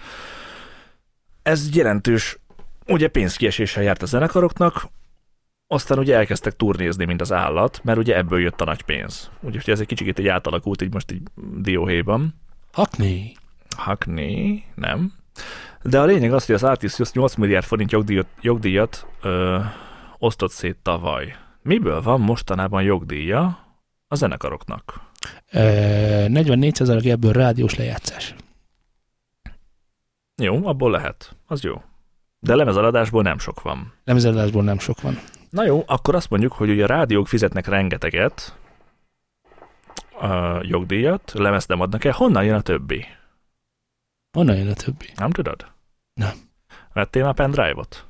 ez 1.42 1.74
jelentős, 1.76 2.38
ugye 2.86 3.08
pénzkieséssel 3.08 3.82
járt 3.82 4.02
a 4.02 4.06
zenekaroknak, 4.06 4.88
aztán 5.66 5.98
ugye 5.98 6.16
elkezdtek 6.16 6.56
turnézni, 6.56 7.04
mint 7.04 7.20
az 7.20 7.32
állat, 7.32 7.80
mert 7.84 7.98
ugye 7.98 8.16
ebből 8.16 8.40
jött 8.40 8.60
a 8.60 8.64
nagy 8.64 8.82
pénz. 8.82 9.30
Úgyhogy 9.40 9.70
ez 9.70 9.80
egy 9.80 9.86
kicsit 9.86 10.18
így 10.18 10.28
átalakult, 10.28 10.82
így 10.82 10.92
most 10.92 11.12
így 11.12 11.22
dióhéjban. 11.56 12.34
Hakni. 12.72 13.32
Hakni, 13.76 14.64
nem. 14.74 15.12
De 15.82 16.00
a 16.00 16.04
lényeg 16.04 16.32
az, 16.32 16.46
hogy 16.46 16.54
az 16.54 16.64
Artisius 16.64 17.12
8 17.12 17.34
milliárd 17.34 17.64
forint 17.64 17.92
jogdíjat, 17.92 18.26
jogdíjat 18.40 19.06
ö, 19.22 19.58
osztott 20.18 20.50
szét 20.50 20.76
tavaly. 20.82 21.36
Miből 21.68 22.02
van 22.02 22.20
mostanában 22.20 22.82
jogdíja 22.82 23.66
a 24.06 24.14
zenekaroknak? 24.14 25.00
Ö, 25.52 25.60
44% 26.28 27.10
ebből 27.10 27.32
rádiós 27.32 27.74
lejátszás. 27.74 28.34
Jó, 30.42 30.66
abból 30.66 30.90
lehet. 30.90 31.36
Az 31.46 31.62
jó. 31.62 31.82
De 32.40 32.54
lemezaladásból 32.54 33.22
nem 33.22 33.38
sok 33.38 33.62
van. 33.62 33.92
Lemezeladásból 34.04 34.62
nem 34.62 34.78
sok 34.78 35.00
van. 35.00 35.18
Na 35.50 35.64
jó, 35.64 35.82
akkor 35.86 36.14
azt 36.14 36.30
mondjuk, 36.30 36.52
hogy 36.52 36.70
ugye 36.70 36.84
a 36.84 36.86
rádiók 36.86 37.28
fizetnek 37.28 37.66
rengeteget 37.66 38.56
a 40.20 40.60
jogdíjat, 40.62 41.32
lemezt 41.32 41.68
nem 41.68 41.80
adnak 41.80 42.04
el. 42.04 42.12
Honnan 42.12 42.44
jön 42.44 42.54
a 42.54 42.60
többi? 42.60 43.06
Honnan 44.32 44.56
jön 44.56 44.68
a 44.68 44.74
többi? 44.74 45.12
Nem 45.14 45.30
tudod? 45.30 45.66
Nem. 46.14 46.34
Vettél 46.92 47.24
már 47.24 47.34
pendrive-ot? 47.34 48.07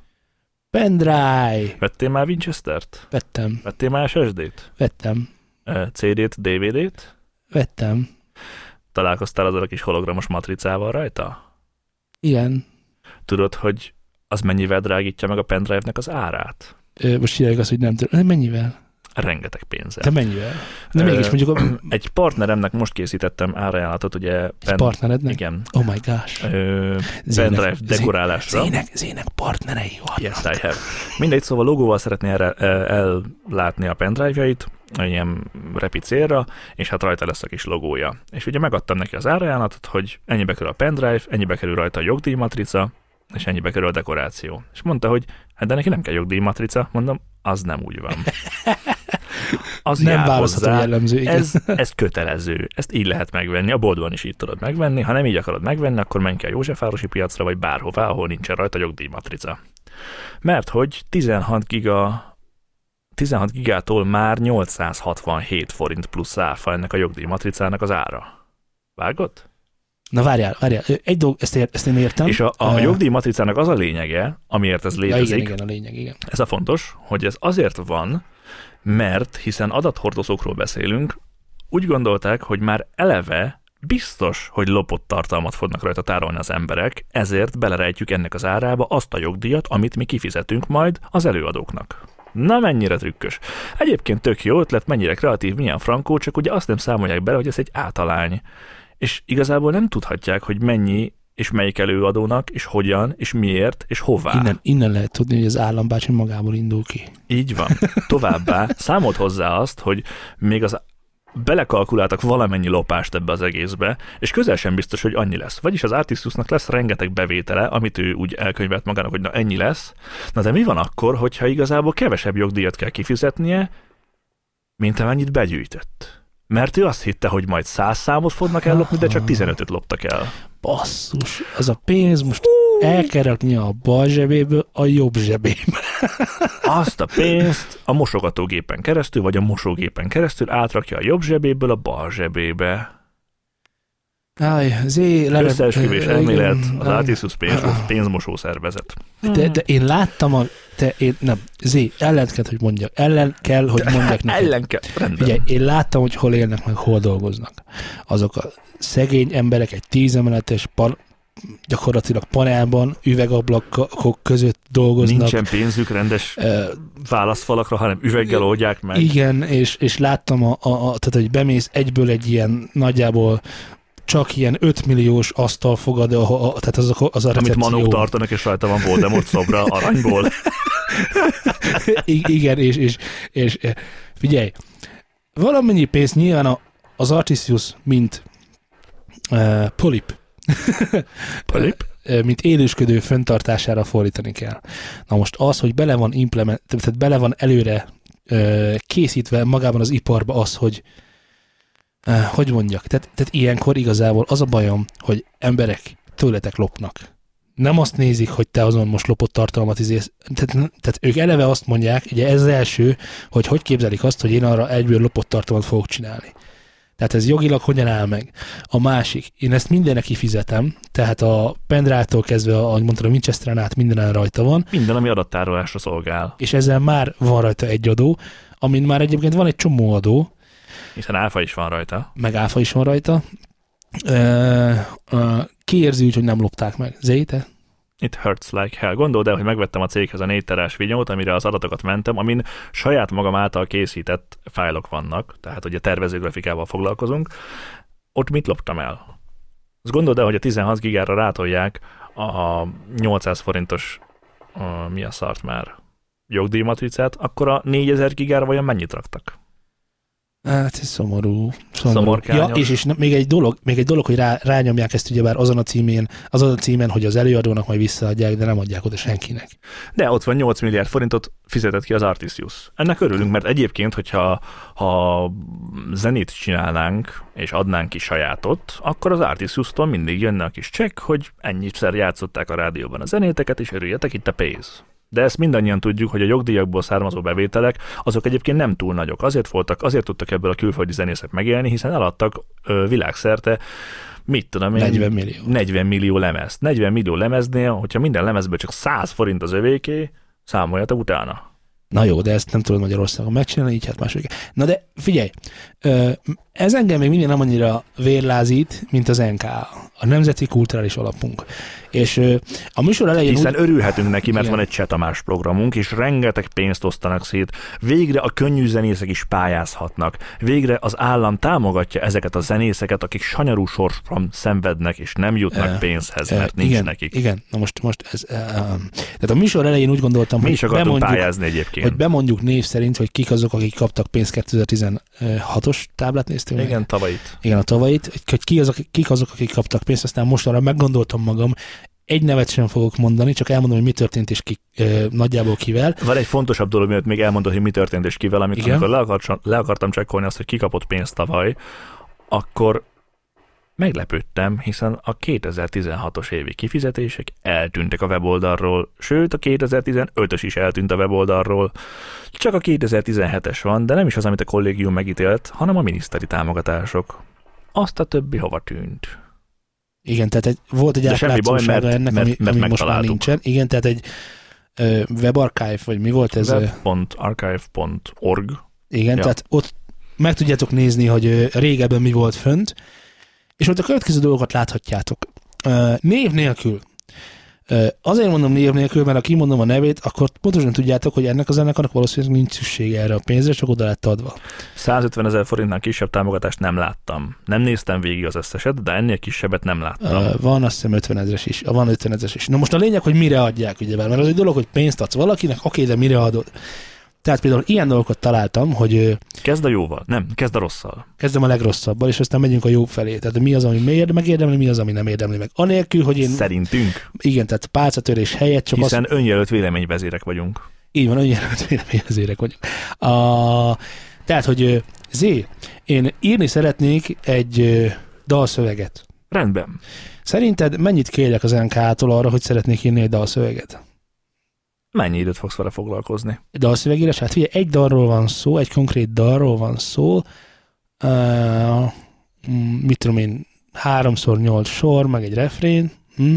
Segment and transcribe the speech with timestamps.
[0.69, 1.75] Pendrive!
[1.79, 3.07] Vettél már Winchester-t?
[3.09, 4.71] Vettem, Vettél már SSD-t?
[4.77, 5.29] vettem,
[5.93, 7.15] CD-t, DVD-t?
[7.51, 8.09] vettem.
[8.91, 11.53] Találkoztál azzal a kis hologramos matricával rajta?
[12.19, 12.65] Igen.
[13.25, 13.93] Tudod, hogy
[14.27, 16.75] az mennyivel drágítja meg a pendrive-nek az árát?
[16.93, 18.25] Ö, most hívják azt, hogy nem tudom.
[18.25, 18.79] Mennyivel?
[19.13, 20.03] Rengeteg pénzzel.
[20.03, 20.51] De mennyivel?
[20.91, 21.61] De mégis mondjuk a,
[21.95, 25.33] Egy partneremnek most készítettem árajánlatot, ugye egy partnerednek?
[25.33, 26.41] igen, Oh my gosh.
[27.35, 28.61] pendrive dekorálásra.
[28.63, 30.21] Zének, zének partnerei vannak.
[30.21, 30.75] Yes, I have.
[31.17, 34.67] Mindegy, szóval logóval szeretné erre ellátni a pendrive-jait,
[34.97, 36.45] ilyen repi célra,
[36.75, 38.15] és hát rajta lesz a kis logója.
[38.31, 42.03] És ugye megadtam neki az árajánlatot, hogy ennyibe kerül a pendrive, ennyibe kerül rajta a
[42.03, 42.91] jogdíjmatrica,
[43.33, 44.63] és ennyibe kerül a dekoráció.
[44.73, 45.23] És mondta, hogy
[45.55, 48.13] hát de neki nem kell jogdíjmatrica, mondom, az nem úgy van.
[49.89, 51.35] Az Nem választható jellemző, igen.
[51.35, 52.67] Ez, ez kötelező.
[52.75, 53.71] Ezt így lehet megvenni.
[53.71, 55.01] A boltban is így tudod megvenni.
[55.01, 58.55] Ha nem így akarod megvenni, akkor menj ki a Józsefvárosi piacra, vagy bárhová, ahol nincsen
[58.55, 59.59] rajta jogdíjmatrica.
[60.41, 62.27] Mert hogy 16 giga
[63.15, 68.47] 16 gigától már 867 forint plusz áfa ennek a jogdíjmatricának az ára.
[68.95, 69.31] Vágod?
[70.09, 70.83] Na várjál, várjál.
[71.03, 72.27] Egy dolog, ezt, ér, ezt én értem.
[72.27, 75.65] És a, a Ö, jogdíjmatricának az a lényege, amiért ez ja, létezik, igen, igen, a
[75.65, 76.15] lényeg, igen.
[76.27, 78.23] ez a fontos, hogy ez azért van,
[78.89, 81.17] mert hiszen adathordozókról beszélünk,
[81.69, 87.59] úgy gondolták, hogy már eleve biztos, hogy lopott tartalmat fognak rajta tárolni az emberek, ezért
[87.59, 92.03] belerejtjük ennek az árába azt a jogdíjat, amit mi kifizetünk majd az előadóknak.
[92.31, 93.39] Na mennyire trükkös.
[93.77, 97.47] Egyébként tök jó ötlet, mennyire kreatív, milyen frankó, csak ugye azt nem számolják bele, hogy
[97.47, 98.41] ez egy általány.
[98.97, 104.33] És igazából nem tudhatják, hogy mennyi és melyik előadónak, és hogyan, és miért, és hová.
[104.33, 107.03] Innen, innen lehet tudni, hogy az állambácsi magából indul ki.
[107.27, 107.67] Így van.
[108.07, 110.03] Továbbá számolt hozzá azt, hogy
[110.37, 110.81] még az
[111.33, 115.59] belekalkuláltak valamennyi lopást ebbe az egészbe, és közel sem biztos, hogy annyi lesz.
[115.59, 119.93] Vagyis az Artistusnak lesz rengeteg bevétele, amit ő úgy elkönyvelt magának, hogy na ennyi lesz.
[120.33, 123.69] Na de mi van akkor, hogyha igazából kevesebb jogdíjat kell kifizetnie,
[124.75, 126.18] mint amennyit begyűjtött?
[126.53, 130.31] Mert ő azt hitte, hogy majd száz számot fognak ellopni, de csak 15-öt loptak el.
[130.61, 132.43] Basszus, az a pénz most
[132.79, 135.79] el kell rakni a bal zsebéből a jobb zsebébe.
[136.81, 141.75] Azt a pénzt a mosogatógépen keresztül, vagy a mosógépen keresztül átrakja a jobb zsebéből a
[141.75, 142.98] bal zsebébe.
[144.39, 146.87] Áj, zé, le, Összeesküvés elmélet, az.
[146.87, 148.93] Artisus pénz, pénzmosó szervezet.
[149.21, 150.43] De, de én láttam a...
[150.75, 152.91] Te, én, nem, Zé, ellen kell, hogy mondjak.
[152.95, 154.43] Ellen kell, hogy mondjak neked.
[154.45, 154.79] Ellen kell.
[154.95, 155.17] Rendben.
[155.17, 157.51] Figyelj, én láttam, hogy hol élnek, meg hol dolgoznak.
[158.07, 160.97] Azok a szegény emberek egy tízemeletes par,
[161.67, 165.17] gyakorlatilag panelban, üvegablakok között dolgoznak.
[165.17, 166.63] Nincsen pénzük rendes Ö,
[167.09, 169.01] válaszfalakra, hanem üveggel oldják meg.
[169.01, 173.41] Igen, és, és láttam, a, a, a, tehát, hogy bemész egyből egy ilyen nagyjából
[174.09, 177.69] csak ilyen 5 milliós asztal fogad, a, a, tehát az a, az a Amit recepció.
[177.69, 180.29] manók tartanak, és rajta van Voldemort szobra aranyból.
[182.05, 182.97] I- igen, és, és,
[183.31, 183.73] és eh,
[184.15, 184.51] figyelj,
[185.33, 186.59] valamennyi pénzt nyilván a,
[186.97, 188.23] az Artisius, mint
[189.31, 190.15] uh, polip,
[191.51, 191.85] Polip?
[192.03, 194.61] eh, mint élősködő föntartására fordítani kell.
[195.07, 197.87] Na most az, hogy bele van implement, tehát bele van előre
[198.31, 200.83] uh, készítve magában az iparba az, hogy
[202.17, 207.17] hogy mondjak, tehát, tehát ilyenkor igazából az a bajom, hogy emberek tőletek lopnak.
[207.55, 210.11] Nem azt nézik, hogy te azon most lopott tartalmat izész.
[210.33, 212.97] Tehát, tehát ők eleve azt mondják, ugye ez az első,
[213.29, 216.33] hogy hogy képzelik azt, hogy én arra egyből lopott tartalmat fogok csinálni.
[216.95, 218.31] Tehát ez jogilag hogyan áll meg?
[218.63, 223.75] A másik, én ezt mindennek kifizetem, tehát a pendrive-tól kezdve, ahogy mondtad, a Winchesteren át
[223.75, 226.35] minden rajta van, Minden, ami adattárolásra szolgál.
[226.37, 228.17] és ezzel már van rajta egy adó,
[228.57, 230.31] amin már egyébként van egy csomó adó,
[230.93, 232.11] Hiszen áfa is van rajta.
[232.13, 233.21] meg áfa is van rajta.
[235.63, 236.95] Ki érzi úgy, hogy nem lopták meg?
[236.99, 237.47] Zéte?
[238.01, 238.93] It hurts like hell.
[238.93, 242.41] Gondold el, hogy megvettem a céghez a 4 terás vinyót, amire az adatokat mentem, amin
[242.71, 247.27] saját magam által készített fájlok vannak, tehát ugye tervezőgrafikával foglalkozunk.
[248.13, 249.19] Ott mit loptam el?
[249.81, 251.79] Azt gondold el, hogy a 16 gigára rátolják
[252.15, 252.63] a
[252.97, 253.99] 800 forintos
[254.53, 255.75] a, mi a szart már
[256.27, 259.38] jogdíjmatricát, akkor a 4000 gigára vajon mennyit raktak?
[260.43, 261.49] Hát ez szomorú.
[261.73, 262.21] szomorú.
[262.25, 265.57] Ja, és, és még egy dolog, még egy dolog, hogy rá, rányomják ezt ugyebár azon
[265.57, 269.49] a címén, azon a címen, hogy az előadónak majd visszaadják, de nem adják oda senkinek.
[269.93, 272.71] De ott van 8 milliárd forintot fizetett ki az Artisius.
[272.75, 274.41] Ennek örülünk, mert egyébként, hogyha
[274.75, 275.31] ha
[275.93, 281.31] zenét csinálnánk, és adnánk ki sajátot, akkor az Artisius-tól mindig jönne a kis csekk, hogy
[281.37, 284.83] ennyiszer játszották a rádióban a zenéteket, és örüljetek, itt a pénz.
[285.09, 289.23] De ezt mindannyian tudjuk, hogy a jogdíjakból származó bevételek, azok egyébként nem túl nagyok.
[289.23, 293.59] Azért voltak, azért tudtak ebből a külföldi zenészek megélni, hiszen eladtak ö, világszerte,
[294.25, 295.41] mit tudom én, 40 millió.
[295.45, 296.61] 40 millió lemezt.
[296.61, 300.11] 40 millió lemeznél, hogyha minden lemezből csak 100 forint az övéké,
[300.43, 301.49] számoljatok utána.
[301.87, 304.25] Na jó, de ezt nem tudod Magyarországon megcsinálni, így hát máshogy.
[304.53, 305.29] Na de figyelj,
[306.59, 309.69] ez engem még mindig nem annyira vérlázít, mint az NKA,
[309.99, 311.45] a Nemzeti Kulturális Alapunk.
[311.91, 312.21] És
[312.69, 314.55] a műsor elején Hiszen úgy, örülhetünk neki, mert Igen.
[314.55, 317.51] van egy Csetamás programunk, és rengeteg pénzt osztanak szét.
[317.79, 320.17] Végre a könnyű zenészek is pályázhatnak.
[320.39, 325.77] Végre az állam támogatja ezeket a zenészeket, akik sanyarú sorsban szenvednek, és nem jutnak Eh,
[325.79, 327.15] pénzhez, ö, mert nincs igen, nekik.
[327.15, 330.61] Igen, na most, most ez, ö, tehát a műsor elején úgy gondoltam, Mi hogy is
[330.61, 331.87] bemondjuk, pályázni egyébként.
[331.87, 336.65] hogy bemondjuk név szerint, hogy kik azok, akik kaptak pénzt 2016-os táblát néztünk meg?
[336.65, 337.37] Igen, tavalyit.
[337.41, 341.21] Igen, a tavalyit, hogy ki azok, kik azok, akik kaptak pénzt, aztán most arra meggondoltam
[341.21, 341.53] magam,
[342.05, 345.95] egy nevet sem fogok mondani, csak elmondom, hogy mi történt és ki, ö, nagyjából kivel.
[346.05, 348.77] Van egy fontosabb dolog, mielőtt még elmondod, hogy mi történt és kivel, amikor, Igen.
[348.77, 351.55] amikor le, akart, le akartam csekkolni azt, hogy ki kapott pénzt tavaly,
[352.27, 352.83] akkor
[353.79, 360.95] meglepődtem, hiszen a 2016-os évi kifizetések eltűntek a weboldalról, sőt a 2015-ös is eltűnt a
[360.95, 361.71] weboldalról.
[362.31, 366.25] Csak a 2017-es van, de nem is az, amit a kollégium megítélt, hanem a miniszteri
[366.25, 367.21] támogatások.
[367.71, 369.17] Azt a többi hova tűnt.
[370.01, 373.39] Igen, tehát egy, volt egy átlátszósága ennek, mert- ami, mert ami most már nincsen.
[373.41, 374.01] Igen, tehát egy
[374.75, 376.49] ö, webarchive, vagy mi volt ez?
[376.49, 378.51] web.archive.org
[378.87, 379.21] Igen, Ja.
[379.21, 379.73] tehát ott
[380.15, 382.75] meg tudjátok nézni, hogy régebben mi volt fönt,
[383.59, 385.17] és ott a következő dolgokat láthatjátok.
[385.99, 386.79] Név nélkül.
[388.01, 391.53] Azért mondom név nélkül, mert ha kimondom a nevét, akkor pontosan tudjátok, hogy ennek a
[391.53, 394.33] zenekarnak valószínűleg nincs szüksége erre a pénzre, csak oda lett adva.
[394.75, 397.35] 150 ezer forintnál kisebb támogatást nem láttam.
[397.45, 400.23] Nem néztem végig az összeset, de ennél kisebbet nem láttam.
[400.41, 401.61] Van azt hiszem 50 ezres is.
[401.61, 402.47] Van 50 ezres is.
[402.47, 405.15] Na most a lényeg, hogy mire adják, ugye, mert az egy dolog, hogy pénzt adsz
[405.15, 406.51] valakinek, oké, de mire adod.
[407.21, 410.03] Tehát például ilyen dolgokat találtam, hogy Kezd a jóval.
[410.05, 411.05] Nem, kezd a rosszal.
[411.17, 413.17] kezdem a legrosszabbal, és aztán megyünk a jobb felé.
[413.17, 415.49] Tehát mi az, ami megérde- megérdemli, mi az, ami nem érdemli meg.
[415.53, 417.09] Anélkül, hogy én, Szerintünk.
[417.17, 420.59] igen, tehát pálcatörés helyett csak Hiszen azt, önjelölt véleményvezérek vagyunk.
[420.91, 422.59] így van, önjelölt véleményezérek vagyok.
[423.13, 423.77] A,
[424.25, 425.45] tehát, hogy Zé,
[425.85, 427.85] én írni szeretnék egy
[428.27, 429.03] dalszöveget.
[429.29, 429.79] Rendben.
[430.23, 433.81] Szerinted mennyit kérjek az NK-tól arra, hogy szeretnék írni egy dalszöveget?
[434.91, 436.39] Mennyi időt fogsz vele foglalkozni?
[436.51, 437.19] Egy dalszövegírás?
[437.19, 440.21] Hát figyelj, egy dalról van szó, egy konkrét dalról van szó.
[441.03, 441.91] Uh,
[442.81, 445.91] mit tudom én, háromszor nyolc sor, meg egy refrén.
[446.15, 446.35] Hm?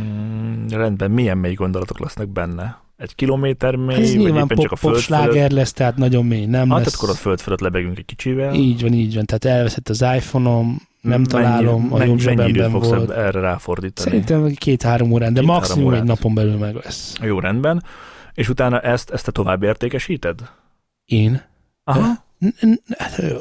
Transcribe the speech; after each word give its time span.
Mm, 0.00 0.66
rendben, 0.68 1.10
milyen 1.10 1.38
mély 1.38 1.54
gondolatok 1.54 2.00
lesznek 2.00 2.28
benne? 2.28 2.80
Egy 2.96 3.14
kilométer 3.14 3.76
mély, 3.76 3.94
Hát 3.96 4.04
ez 4.04 4.16
vagy 4.16 4.26
éppen 4.26 4.46
pop, 4.46 4.58
csak 4.62 4.72
a 4.72 4.76
föld 4.76 4.98
sláger 4.98 5.50
lesz, 5.50 5.72
tehát 5.72 5.96
nagyon 5.96 6.26
mély 6.26 6.46
nem 6.46 6.70
Hát 6.70 6.84
lesz. 6.84 6.94
akkor 6.94 7.10
a 7.10 7.14
föld 7.14 7.40
fölött 7.40 7.60
lebegünk 7.60 7.98
egy 7.98 8.04
kicsivel. 8.04 8.54
Így 8.54 8.82
van, 8.82 8.92
így 8.92 9.14
van. 9.14 9.24
Tehát 9.24 9.56
elveszett 9.56 9.88
az 9.88 10.02
iPhone-om, 10.16 10.82
nem 11.02 11.10
Mennyi- 11.10 11.26
találom, 11.28 11.92
a 11.92 11.96
mennyi, 11.96 12.10
jobb 12.10 12.36
mennyi 12.36 12.48
időt 12.48 12.70
fogsz 12.70 12.88
volt. 12.88 13.10
erre 13.10 13.40
ráfordítani? 13.40 14.08
Szerintem 14.08 14.54
két-három 14.54 15.12
órán, 15.12 15.32
de 15.34 15.40
Két-három 15.40 15.60
maximum 15.62 15.88
egy 15.88 15.94
órát. 15.94 16.04
napon 16.04 16.34
belül 16.34 16.56
meg 16.56 16.74
lesz. 16.74 17.14
Jó, 17.22 17.38
rendben. 17.40 17.82
És 18.34 18.48
utána 18.48 18.80
ezt, 18.80 19.10
ezt 19.10 19.24
te 19.24 19.30
tovább 19.30 19.62
értékesíted? 19.62 20.40
Én? 21.04 21.42
Aha. 21.84 22.00
Hát, 22.00 22.22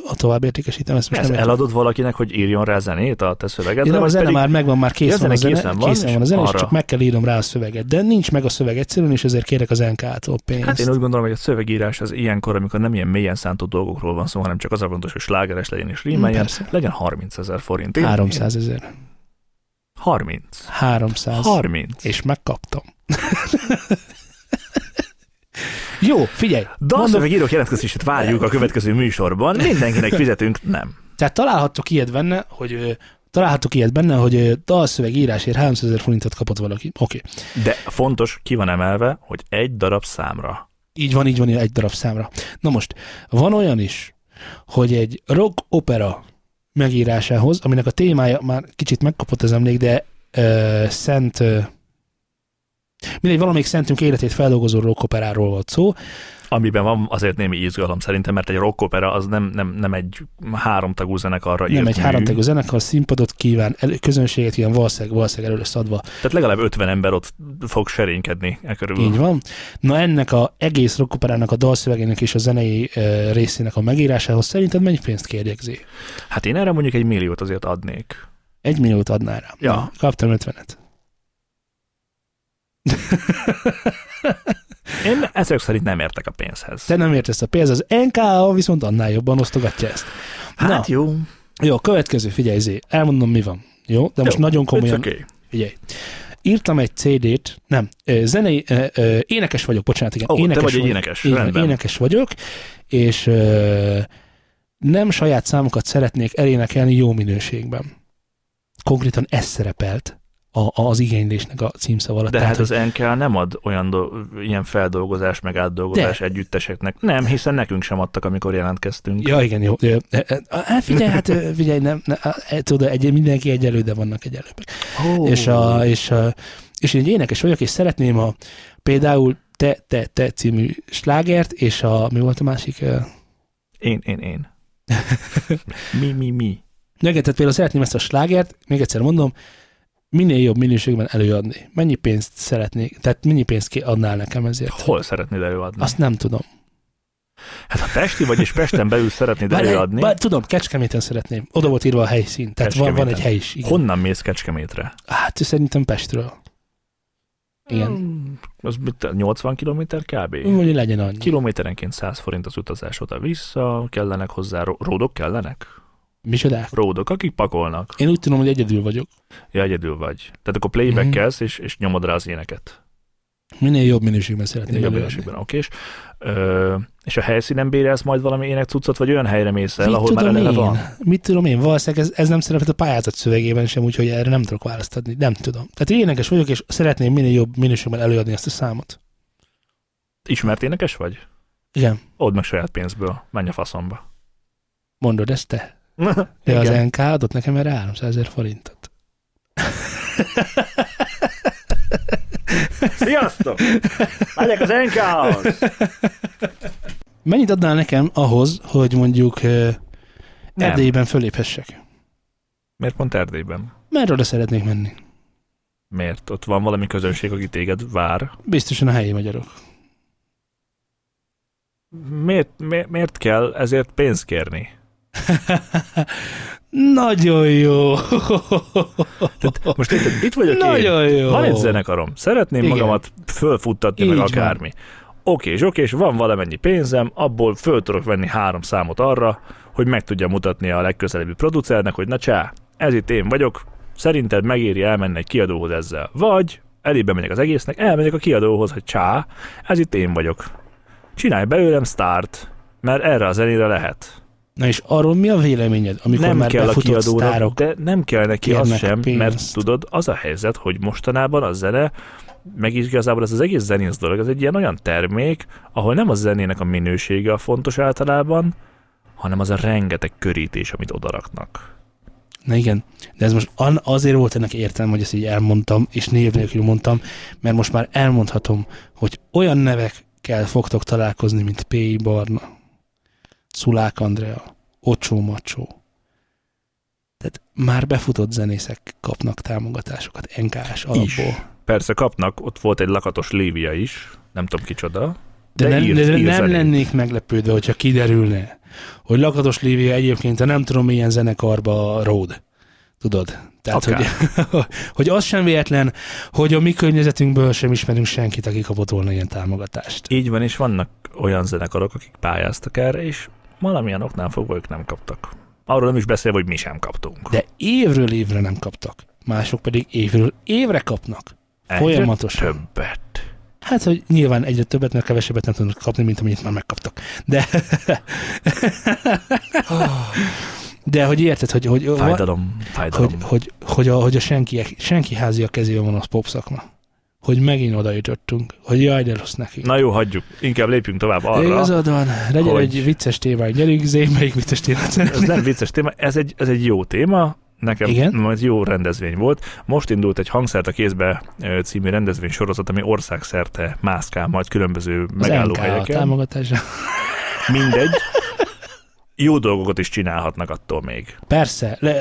A 0.08 0.16
tovább 0.16 0.44
értékesítem, 0.44 0.96
ezt 0.96 1.10
most 1.10 1.22
Ezt 1.22 1.32
nem 1.32 1.40
eladod 1.40 1.72
valakinek, 1.72 2.16
hogy 2.16 2.38
írjon 2.38 2.64
rá 2.66 2.80
zenét 2.80 3.22
a 3.22 3.34
te 3.34 3.48
szövegedre? 3.48 3.86
Ja, 3.86 3.92
nem, 3.92 4.04
a 4.04 4.08
zene 4.08 4.24
pedig- 4.24 4.38
már 4.38 4.48
megvan, 4.48 4.78
már 4.78 4.92
kész 4.92 5.18
van 5.18 5.32
a 5.32 5.36
zene 5.36 5.54
készen 5.56 5.78
van, 5.78 5.90
készen 5.90 6.08
és 6.08 6.14
van 6.14 6.22
a 6.22 6.26
zene, 6.26 6.42
és 6.42 6.48
arra- 6.48 6.60
csak 6.60 6.72
meg 6.72 6.86
kell 6.86 7.00
írnom 7.00 7.26
rá 7.26 7.38
a 7.38 7.42
szöveget. 7.42 7.86
De 7.86 8.02
nincs 8.02 8.32
meg 8.32 8.46
a 8.46 8.50
szöveg 8.50 8.78
egyszerűen, 8.78 9.12
és 9.12 9.24
ezért 9.24 9.46
kérek 9.46 9.70
az 9.70 9.80
NK-tól 9.80 10.38
pénzt. 10.46 10.66
Hát 10.66 10.80
én 10.80 10.90
úgy 10.90 11.00
gondolom, 11.00 11.22
hogy 11.26 11.34
a 11.34 11.38
szövegírás 11.40 12.02
az 12.02 12.12
ilyenkor, 12.12 12.56
amikor 12.56 12.80
nem 12.80 12.94
ilyen 12.94 13.08
mélyen 13.08 13.36
szántó 13.36 13.66
dolgokról 13.66 14.14
van 14.14 14.28
szó, 14.28 14.42
hanem 14.42 14.58
csak 14.58 14.72
az 14.72 14.82
a 14.82 14.88
fontos, 14.88 15.12
hogy 15.12 15.22
slágeres 15.22 15.70
legyen 15.70 15.90
és 15.90 16.04
rímeljen, 16.04 16.40
Persze. 16.40 16.68
legyen 16.70 16.92
30 16.92 17.38
ezer 17.38 17.60
forint. 17.60 17.98
Én- 17.98 18.06
300 18.06 18.56
ezer. 18.56 18.84
én- 18.84 19.10
30. 20.00 20.66
300. 20.70 21.46
30. 21.46 22.04
És 22.06 22.22
megkaptam. 22.22 22.82
Jó, 26.02 26.26
figyelj. 26.26 26.64
Dalszövegírók 26.80 27.52
jelentkezését 27.52 28.04
várjuk 28.04 28.42
a 28.42 28.48
következő 28.48 28.94
műsorban. 28.94 29.56
Mindenkinek 29.56 30.14
fizetünk, 30.14 30.58
nem. 30.64 30.96
tehát 31.16 31.34
találhattok 31.34 31.90
ilyet 31.90 32.12
benne, 32.12 32.46
hogy 32.48 32.98
találhattok 33.32 33.76
ilyet 33.76 33.94
benne, 33.94 34.16
hogy 34.16 34.64
dalszöveg 34.66 35.16
írásért 35.16 35.58
300 35.58 35.90
ezer 35.90 36.00
forintot 36.00 36.36
kapott 36.36 36.58
valaki. 36.58 36.92
Oké. 37.00 37.22
Okay. 37.24 37.64
De 37.64 37.72
fontos, 37.92 38.40
ki 38.44 38.56
van 38.56 38.70
emelve, 38.70 39.18
hogy 39.22 39.44
egy 39.50 39.78
darab 39.78 40.06
számra. 40.06 40.70
Így 40.94 41.14
van, 41.14 41.28
így 41.28 41.38
van, 41.38 41.50
egy 41.50 41.72
darab 41.72 41.92
számra. 41.92 42.30
Na 42.60 42.70
most, 42.70 42.96
van 43.30 43.54
olyan 43.54 43.80
is, 43.80 44.14
hogy 44.66 44.94
egy 44.94 45.22
rock 45.26 45.66
opera 45.70 46.24
megírásához, 46.74 47.60
aminek 47.62 47.86
a 47.86 47.92
témája 47.92 48.40
már 48.42 48.64
kicsit 48.76 49.04
megkapott 49.04 49.42
az 49.42 49.52
emlék, 49.52 49.78
de 49.78 50.06
ö, 50.32 50.86
szent, 50.90 51.40
ö, 51.40 51.60
mindegy, 53.22 53.40
valamelyik 53.40 53.68
szentünk 53.68 54.02
életét 54.02 54.32
feldolgozó 54.32 54.80
rock 54.80 55.04
operáról 55.04 55.50
volt 55.50 55.70
szó. 55.70 55.94
Amiben 56.54 56.84
van 56.84 57.06
azért 57.10 57.38
némi 57.38 57.58
izgalom 57.58 58.00
szerintem, 58.00 58.34
mert 58.34 58.50
egy 58.50 58.56
rockopera 58.56 59.14
az 59.14 59.26
nem, 59.26 59.52
nem, 59.54 59.76
nem 59.80 59.94
egy 59.94 60.18
háromtagú 60.54 61.18
zenekarra 61.18 61.68
Nem 61.68 61.76
írt 61.76 61.88
egy 61.88 61.96
mű. 61.98 62.02
háromtagú 62.02 62.42
zenekar, 62.42 62.82
színpadot 62.82 63.32
kíván, 63.32 63.76
elő, 63.80 63.96
közönséget 64.00 64.54
kíván, 64.54 64.72
valószínűleg, 64.72 65.16
valószínűleg 65.16 65.52
elő 65.52 65.60
lesz 65.62 65.76
adva. 65.76 66.00
Tehát 66.00 66.34
legalább 66.34 66.60
50 66.60 66.88
ember 66.88 67.14
ott 67.14 67.34
fog 67.68 67.88
serénykedni 67.88 68.60
e 68.64 68.76
körül. 68.76 69.00
Így 69.00 69.18
van. 69.18 69.42
Na 69.80 69.98
ennek 69.98 70.32
a 70.32 70.54
egész 70.58 70.98
rock 70.98 71.14
operának 71.14 71.52
a 71.52 71.56
dalszövegének 71.56 72.22
és 72.22 72.36
a 72.36 72.40
zenei 72.40 72.90
ö, 72.94 73.32
részének 73.32 73.76
a 73.76 73.82
megírásához 73.82 74.46
szerinted 74.46 74.82
mennyi 74.82 75.00
pénzt 75.04 75.26
kérjek, 75.26 75.60
Zé? 75.62 75.80
Hát 76.30 76.46
én 76.46 76.56
erre 76.56 76.72
mondjuk 76.72 76.94
egy 76.94 77.06
milliót 77.06 77.42
azért 77.42 77.66
adnék. 77.66 78.28
Egy 78.62 78.80
milliót 78.80 79.10
adnál 79.10 79.40
rá. 79.40 79.54
Ja. 79.60 79.74
Na, 79.74 79.92
kaptam 79.98 80.32
ötvenet. 80.32 80.80
Én 85.06 85.12
Én 85.12 85.30
ezek 85.34 85.60
szerint 85.60 85.84
nem 85.84 86.00
értek 86.00 86.28
a 86.28 86.32
pénzhez. 86.32 86.84
Te 86.86 86.96
nem 86.96 87.14
értesz 87.14 87.42
a 87.42 87.46
pénz, 87.46 87.70
az 87.70 87.86
NKA 87.88 88.54
viszont 88.54 88.84
annál 88.84 89.12
jobban 89.12 89.40
osztogatja 89.40 89.90
ezt. 89.90 90.06
Hát 90.56 90.70
Na. 90.70 90.84
jó. 90.88 91.16
Jó, 91.64 91.78
következő, 91.80 92.30
figyelj, 92.30 92.60
Zé, 92.60 92.80
elmondom 92.88 93.30
mi 93.30 93.42
van. 93.42 93.64
Jó, 93.86 94.12
de 94.16 94.24
most 94.24 94.36
jó, 94.36 94.42
nagyon 94.44 94.66
komolyan, 94.66 94.98
okay. 94.98 95.26
figyelj. 95.50 95.74
Írtam 96.42 96.80
egy 96.80 96.92
CD-t, 96.96 97.62
nem, 97.68 97.90
zenei, 98.24 98.66
énekes 99.26 99.66
vagyok, 99.66 99.84
bocsánat, 99.84 100.16
igen. 100.16 100.28
Ó, 100.32 100.36
te 100.36 100.42
énekes 100.42 100.64
vagy 100.64 100.74
egy 100.74 100.80
vagyok. 100.80 100.96
énekes, 100.96 101.24
Így 101.24 101.32
van, 101.32 101.42
rendben. 101.42 101.64
énekes 101.64 101.98
vagyok, 101.98 102.30
és 102.88 103.30
nem 104.78 105.10
saját 105.10 105.46
számokat 105.46 105.86
szeretnék 105.86 106.38
elénekelni 106.38 106.94
jó 106.94 107.14
minőségben. 107.14 107.86
Konkrétan 108.84 109.26
ez 109.30 109.46
szerepelt 109.46 110.21
a, 110.52 110.72
az 110.74 111.00
igénylésnek 111.00 111.62
a 111.62 111.70
címszava 111.70 112.20
alatt. 112.20 112.32
De 112.32 112.38
Tehát, 112.38 112.58
hát 112.58 112.64
az 112.64 112.74
NK 112.86 112.98
nem 112.98 113.36
ad 113.36 113.60
olyan 113.64 113.90
do- 113.90 114.14
ilyen 114.42 114.64
feldolgozás, 114.64 115.40
meg 115.40 115.58
átdolgozás 115.58 116.20
De. 116.20 116.26
együtteseknek. 116.26 116.96
Nem, 117.00 117.26
hiszen 117.26 117.54
nekünk 117.54 117.84
sem 117.84 118.00
adtak, 118.00 118.26
amikor 118.26 118.54
jelentkeztünk. 118.54 119.28
Ja, 119.28 119.42
igen, 119.42 119.62
jó. 119.62 119.76
Hát 120.50 120.84
figyelj, 120.84 121.10
hát 121.10 121.32
figyelj, 121.56 121.80
nem, 121.80 122.02
nem, 122.06 122.18
hát 122.22 122.64
tudod, 122.64 122.88
egy, 122.88 123.14
mindenki 123.14 123.50
egyelő, 123.50 123.82
de 123.82 123.94
vannak 123.94 124.26
egyelőbbek. 124.26 124.68
Oh. 125.08 125.30
És, 125.30 125.48
a, 125.48 125.86
és, 125.86 126.12
a, 126.12 126.36
és 126.80 126.94
én 126.94 127.02
egy 127.02 127.08
énekes 127.08 127.42
vagyok, 127.42 127.62
és 127.62 127.70
szeretném 127.70 128.18
a 128.18 128.36
például 128.84 129.38
Te, 129.56 129.78
Te, 129.88 130.06
Te 130.06 130.30
című 130.30 130.70
slágert, 130.86 131.52
és 131.52 131.84
a, 131.84 132.10
mi 132.14 132.20
volt 132.20 132.40
a 132.40 132.44
másik? 132.44 132.84
Én, 133.80 134.00
én, 134.04 134.18
én. 134.18 134.48
mi, 136.00 136.12
mi, 136.12 136.30
mi. 136.30 136.60
Meg, 137.02 137.12
tehát 137.12 137.26
például 137.26 137.52
szeretném 137.52 137.82
ezt 137.82 137.96
a 137.96 138.00
slágert, 138.00 138.58
még 138.68 138.82
egyszer 138.82 139.02
mondom, 139.02 139.34
minél 140.12 140.42
jobb 140.42 140.58
minőségben 140.58 141.08
előadni. 141.12 141.70
Mennyi 141.74 141.96
pénzt 141.96 142.32
szeretnék, 142.36 142.98
tehát 142.98 143.26
mennyi 143.26 143.44
pénzt 143.44 143.76
adnál 143.76 144.16
nekem 144.16 144.46
ezért? 144.46 144.72
Hol 144.82 145.02
szeretnéd 145.02 145.42
előadni? 145.42 145.82
Azt 145.82 145.98
nem 145.98 146.14
tudom. 146.14 146.42
Hát 147.68 147.80
ha 147.80 148.00
Pesti 148.00 148.24
vagy, 148.24 148.40
és 148.40 148.52
Pesten 148.52 148.88
belül 148.88 149.10
szeretnéd 149.10 149.50
Bár, 149.50 149.66
előadni, 149.66 150.02
bár, 150.02 150.18
tudom, 150.18 150.42
Kecskeméten 150.44 151.00
szeretném. 151.00 151.48
Oda 151.52 151.68
volt 151.68 151.84
írva 151.84 152.02
a 152.02 152.06
helyszín. 152.06 152.54
Tehát 152.54 152.74
van, 152.74 152.94
van 152.94 153.08
egy 153.08 153.20
hely 153.20 153.36
is. 153.36 153.56
Igen. 153.56 153.70
honnan 153.70 154.00
mész 154.00 154.22
Kecskemétre? 154.22 154.94
Hát 155.06 155.38
szerintem 155.38 155.84
Pestről. 155.84 156.34
Igen. 157.70 157.88
Hmm, 157.88 158.40
Az 158.58 158.76
mit, 158.76 159.08
80 159.14 159.56
km 159.56 159.82
kb? 159.82 160.36
Hogy 160.56 160.74
legyen 160.74 161.00
annyi. 161.00 161.18
Kilométerenként 161.18 161.94
100 161.94 162.20
forint 162.20 162.46
az 162.46 162.58
utazás 162.58 163.02
oda-vissza, 163.02 163.86
kellenek 163.90 164.30
hozzá, 164.30 164.64
ro- 164.64 164.82
ródok 164.82 165.14
kellenek? 165.14 165.68
Micsodák? 166.22 166.70
Ródok, 166.72 167.10
akik 167.10 167.32
pakolnak. 167.32 167.94
Én 167.98 168.08
úgy 168.10 168.20
tudom, 168.20 168.38
hogy 168.38 168.48
egyedül 168.48 168.82
vagyok. 168.82 169.08
Ja, 169.52 169.62
egyedül 169.62 169.98
vagy. 169.98 170.18
Tehát 170.22 170.56
akkor 170.56 170.70
playbackelsz, 170.70 171.36
Mhm. 171.36 171.44
és, 171.44 171.58
és 171.58 171.78
nyomod 171.78 172.06
rá 172.06 172.14
az 172.14 172.28
éneket. 172.28 172.82
Minél 173.60 173.84
jobb 173.86 174.02
minőségben 174.02 174.46
szeretném 174.46 174.76
Jobb 174.76 174.84
előadni. 174.84 175.00
minőségben, 175.08 175.36
oké. 175.42 175.60
Ö, 176.18 176.76
és 177.04 177.18
a 177.18 177.22
helyszínen 177.22 177.70
bérelsz 177.70 178.02
majd 178.02 178.22
valami 178.22 178.48
énekcuccot, 178.48 178.98
vagy 178.98 179.10
olyan 179.10 179.26
helyre 179.26 179.52
mész 179.52 179.80
el, 179.80 179.86
Mit 179.88 179.96
ahol 179.96 180.12
már 180.14 180.26
eleve 180.26 180.50
én? 180.50 180.56
van? 180.56 180.78
Mit 181.00 181.22
tudom 181.22 181.46
én? 181.46 181.60
Valószínűleg 181.60 182.06
ez, 182.06 182.12
ez 182.16 182.30
nem 182.30 182.40
szerepelt 182.40 182.70
a 182.70 182.74
pályázat 182.74 183.16
szövegében 183.16 183.66
sem, 183.66 183.84
úgyhogy 183.84 184.08
erre 184.08 184.30
nem 184.30 184.42
tudok 184.44 184.64
választ 184.64 184.96
adni. 184.98 185.16
Nem 185.20 185.34
tudom. 185.34 185.68
Tehát 185.74 185.90
én 185.90 186.00
énekes 186.00 186.28
vagyok, 186.28 186.50
és 186.50 186.64
szeretném 186.68 187.14
minél 187.14 187.32
jobb 187.32 187.58
minőségben 187.58 188.00
előadni 188.00 188.32
ezt 188.34 188.46
a 188.46 188.50
számot. 188.50 189.00
Ismert 190.30 190.64
énekes 190.64 190.96
vagy? 190.96 191.20
Igen. 191.74 192.00
Odd 192.18 192.34
meg 192.34 192.44
saját 192.44 192.70
pénzből, 192.70 193.22
menj 193.32 193.50
a 193.50 193.54
faszomba. 193.54 194.14
Mondod 194.98 195.30
ezt 195.30 195.48
te? 195.48 195.81
De 196.44 196.60
az 196.60 196.70
NK 196.70 196.98
adott 196.98 197.34
nekem 197.34 197.56
erre 197.56 197.72
300 197.72 198.10
ezer 198.10 198.26
forintot. 198.26 198.92
Sziasztok! 203.06 203.58
Megyek 204.36 204.62
az 204.62 204.70
NK-hoz! 204.70 205.60
Mennyit 207.24 207.50
adnál 207.50 207.76
nekem 207.76 208.10
ahhoz, 208.14 208.60
hogy 208.64 208.94
mondjuk 208.94 209.44
ö, 209.44 209.70
Nem. 210.54 210.70
Erdélyben 210.70 211.06
föléphessek? 211.06 211.80
Miért 212.78 212.96
pont 212.96 213.14
Erdélyben? 213.14 213.74
Mert 213.90 214.10
oda 214.10 214.24
szeretnék 214.24 214.64
menni. 214.64 214.94
Miért? 215.88 216.30
Ott 216.30 216.46
van 216.46 216.64
valami 216.64 216.88
közönség, 216.88 217.32
aki 217.32 217.48
téged 217.48 217.92
vár. 217.92 218.32
Biztosan 218.44 218.88
a 218.88 218.92
helyi 218.92 219.12
magyarok. 219.12 219.54
Miért, 222.24 222.50
miért, 222.58 222.90
miért 222.90 223.18
kell 223.18 223.54
ezért 223.54 223.92
pénzt 223.92 224.26
kérni? 224.26 224.70
Nagyon 226.94 227.50
jó. 227.50 227.96
Tehát 229.40 229.78
most 229.78 229.92
érted, 229.92 230.12
itt 230.24 230.34
vagyok 230.34 230.54
én, 230.54 230.68
Nagyon 230.68 231.08
jó. 231.08 231.30
van 231.30 231.44
egy 231.44 231.56
zenekarom, 231.56 232.12
szeretném 232.16 232.64
Igen. 232.64 232.78
magamat 232.78 233.12
fölfuttatni, 233.26 234.06
meg 234.06 234.16
Így 234.18 234.24
akármi. 234.24 234.72
Oké, 235.24 235.52
és 235.52 235.62
oké, 235.62 235.82
és 235.82 235.92
van 235.92 236.18
valamennyi 236.18 236.56
pénzem, 236.56 237.12
abból 237.14 237.56
föl 237.56 237.82
tudok 237.82 238.04
venni 238.04 238.28
három 238.28 238.62
számot 238.62 239.00
arra, 239.00 239.40
hogy 239.74 239.88
meg 239.88 240.04
tudja 240.04 240.28
mutatni 240.28 240.72
a 240.72 240.82
legközelebbi 240.82 241.34
producernek, 241.34 241.94
hogy 241.94 242.08
na 242.08 242.18
csá, 242.18 242.54
ez 242.78 242.94
itt 242.94 243.10
én 243.10 243.30
vagyok, 243.30 243.62
szerinted 243.96 244.46
megéri 244.46 244.84
elmenni 244.84 245.18
egy 245.18 245.28
kiadóhoz 245.28 245.72
ezzel. 245.72 246.10
Vagy 246.14 246.62
elébe 246.82 247.14
megyek 247.14 247.32
az 247.32 247.40
egésznek, 247.40 247.78
elmegyek 247.80 248.14
a 248.14 248.18
kiadóhoz, 248.18 248.72
hogy 248.72 248.84
csá, 248.84 249.26
ez 249.64 249.80
itt 249.80 249.96
én 249.96 250.14
vagyok. 250.14 250.46
Csinálj 251.16 251.46
belőlem 251.46 251.84
start, 251.84 252.52
mert 252.82 253.04
erre 253.04 253.28
a 253.28 253.32
zenére 253.32 253.68
lehet. 253.68 254.21
Na 254.54 254.68
és 254.68 254.82
arról 254.86 255.16
mi 255.16 255.30
a 255.30 255.38
véleményed, 255.38 256.00
amikor 256.04 256.26
nem 256.26 256.38
már 256.38 256.50
kell 256.50 256.68
a 256.68 256.74
kiadónak, 256.74 257.28
sztárok? 257.28 257.54
de 257.54 257.76
nem 257.78 258.04
kell 258.04 258.26
neki 258.26 258.54
az 258.54 258.78
sem, 258.78 259.02
pénzt. 259.02 259.20
mert 259.20 259.54
tudod, 259.54 259.88
az 259.90 260.08
a 260.08 260.14
helyzet, 260.14 260.58
hogy 260.58 260.80
mostanában 260.80 261.44
a 261.44 261.54
zene, 261.54 261.92
meg 262.56 262.74
is 262.76 262.86
igazából 262.86 263.24
ez 263.24 263.32
az 263.32 263.40
egész 263.40 263.64
zenész 263.64 263.98
dolog, 263.98 264.20
ez 264.20 264.28
egy 264.28 264.42
ilyen 264.42 264.56
olyan 264.56 264.80
termék, 264.82 265.46
ahol 265.72 265.94
nem 265.94 266.10
a 266.10 266.14
zenének 266.14 266.60
a 266.60 266.64
minősége 266.64 267.34
a 267.34 267.38
fontos 267.38 267.78
általában, 267.78 268.54
hanem 269.16 269.40
az 269.40 269.50
a 269.50 269.56
rengeteg 269.56 270.12
körítés, 270.20 270.72
amit 270.72 270.92
odaraknak. 270.92 271.80
Na 272.46 272.56
igen, 272.56 272.84
de 273.18 273.26
ez 273.26 273.34
most 273.34 273.52
azért 273.84 274.16
volt 274.16 274.36
ennek 274.36 274.54
értelme, 274.54 274.92
hogy 274.92 275.02
ezt 275.02 275.14
így 275.14 275.26
elmondtam, 275.26 275.88
és 275.92 276.08
név 276.08 276.34
nélkül 276.34 276.64
mondtam, 276.64 277.02
mert 277.40 277.56
most 277.56 277.74
már 277.74 277.88
elmondhatom, 277.92 278.66
hogy 278.96 279.20
olyan 279.32 279.58
nevekkel 279.58 280.46
fogtok 280.46 280.84
találkozni, 280.84 281.44
mint 281.44 281.64
P. 281.64 282.04
Barna, 282.04 282.42
Szulák 283.52 284.00
Andrea, 284.00 284.44
Ocsó 284.80 285.20
Macsó. 285.22 285.84
Tehát 287.18 287.42
már 287.54 287.88
befutott 287.88 288.32
zenészek 288.32 288.96
kapnak 289.00 289.42
támogatásokat 289.42 290.28
NKS 290.36 290.72
Is. 290.74 290.84
alapból. 290.84 291.50
Persze 291.66 291.94
kapnak, 291.94 292.42
ott 292.46 292.60
volt 292.60 292.80
egy 292.80 292.88
lakatos 292.88 293.32
Lévia 293.32 293.74
is, 293.74 294.10
nem 294.34 294.46
tudom 294.46 294.66
kicsoda. 294.66 295.16
De, 295.54 295.68
De 295.68 295.70
nem, 295.70 295.84
írt- 295.84 295.96
de 295.96 296.18
ír 296.18 296.26
nem 296.26 296.36
zenét. 296.36 296.52
lennék 296.52 296.92
meglepődve, 296.92 297.52
hogyha 297.52 297.74
kiderülne, 297.74 298.60
hogy 299.04 299.20
Lakatos 299.20 299.62
Lívia 299.62 299.94
egyébként 299.94 300.40
a 300.40 300.46
nem 300.46 300.64
tudom 300.64 300.86
milyen 300.86 301.10
zenekarba 301.10 302.04
ród. 302.04 302.42
Tudod? 303.00 303.38
Tehát, 303.62 303.86
Akár. 303.86 304.06
hogy, 304.50 304.66
hogy 304.94 305.10
az 305.10 305.24
sem 305.24 305.44
véletlen, 305.44 305.94
hogy 306.32 306.54
a 306.54 306.60
mi 306.60 306.74
környezetünkből 306.74 307.52
sem 307.52 307.72
ismerünk 307.72 308.06
senkit, 308.06 308.46
aki 308.46 308.62
kapott 308.62 308.90
volna 308.90 309.12
ilyen 309.12 309.28
támogatást. 309.28 310.12
Így 310.12 310.30
van, 310.30 310.42
és 310.42 310.56
vannak 310.56 310.90
olyan 311.20 311.46
zenekarok, 311.46 311.94
akik 311.94 312.12
pályáztak 312.20 312.78
erre, 312.78 313.04
és 313.04 313.28
valamilyen 313.62 314.02
oknál 314.02 314.30
fogva 314.30 314.56
ők 314.56 314.68
nem 314.68 314.86
kaptak. 314.86 315.30
Arról 315.66 315.88
nem 315.88 315.98
is 315.98 316.06
beszélve, 316.06 316.38
hogy 316.38 316.48
mi 316.48 316.56
sem 316.56 316.80
kaptunk. 316.80 317.30
De 317.30 317.46
évről 317.58 318.12
évre 318.12 318.40
nem 318.40 318.56
kaptak. 318.60 319.06
Mások 319.26 319.62
pedig 319.62 319.88
évről 319.90 320.34
évre 320.44 320.80
kapnak. 320.80 321.36
Egyre 321.68 321.84
Folyamatosan. 321.84 322.70
Többet. 322.74 323.00
Hát, 323.60 323.84
hogy 323.84 324.04
nyilván 324.08 324.44
egyre 324.44 324.64
többet, 324.64 324.94
mert 324.94 325.06
kevesebbet 325.06 325.46
nem 325.46 325.54
tudnak 325.54 325.78
kapni, 325.78 326.04
mint 326.04 326.20
amennyit 326.20 326.44
már 326.44 326.54
megkaptak. 326.54 327.00
De, 327.26 327.48
de 330.84 331.06
hogy 331.06 331.22
érted, 331.22 331.52
hogy, 331.52 331.66
hogy, 331.66 331.92
Fájdalom, 331.98 332.58
fájdalom. 332.72 333.12
hogy, 333.12 333.22
hogy, 333.22 333.52
hogy, 333.66 333.88
a, 333.88 334.02
hogy 334.02 334.16
a 334.16 334.20
senki, 334.20 334.76
senki 334.78 335.16
házi 335.16 335.44
a 335.44 335.48
kezében 335.48 335.84
van 335.84 335.96
az 335.96 336.06
popszakma. 336.06 336.64
Hogy 337.22 337.40
megint 337.40 337.76
oda 337.76 337.92
jutottunk, 337.92 338.54
hogy 338.64 338.82
jaj, 338.84 339.04
de 339.04 339.16
rossz 339.16 339.34
neki. 339.34 339.62
Na 339.64 339.78
jó, 339.78 339.90
hagyjuk. 339.90 340.24
Inkább 340.40 340.68
lépjünk 340.70 341.00
tovább 341.00 341.24
arra. 341.26 341.44
Igazad 341.44 341.90
van, 341.90 342.08
legyen 342.32 342.52
hogy- 342.52 342.62
egy 342.64 342.84
vicces 342.84 343.18
témánk. 343.18 343.56
Gyerünk, 343.56 343.84
Zé, 343.84 344.08
melyik 344.14 344.34
vicces 344.34 344.60
témát 344.60 344.98
Ez 344.98 345.20
nem 345.20 345.44
vicces 345.44 345.72
téma, 345.72 345.92
ez 345.96 346.18
egy, 346.18 346.34
ez 346.38 346.50
egy 346.50 346.66
jó 346.66 346.84
téma. 346.84 347.36
Nekem 347.60 347.90
Igen? 347.90 348.32
ez 348.32 348.42
jó 348.44 348.64
rendezvény 348.64 349.16
volt. 349.18 349.46
Most 349.66 349.90
indult 349.90 350.20
egy 350.20 350.28
Hangszert 350.30 350.68
a 350.68 350.72
kézbe 350.72 351.24
című 351.64 351.90
rendezvény 351.90 352.30
sorozat, 352.30 352.70
ami 352.70 352.82
országszerte 352.84 353.78
mászkál 353.82 354.28
majd 354.28 354.48
különböző 354.48 355.02
Az 355.04 355.10
megállóhelyeken. 355.28 355.96
támogatása. 355.98 356.56
Mindegy. 357.52 357.90
Jó 359.16 359.38
dolgokat 359.38 359.80
is 359.80 359.90
csinálhatnak 359.90 360.50
attól 360.50 360.82
még. 360.82 361.16
Persze, 361.28 361.78
le, 361.80 361.92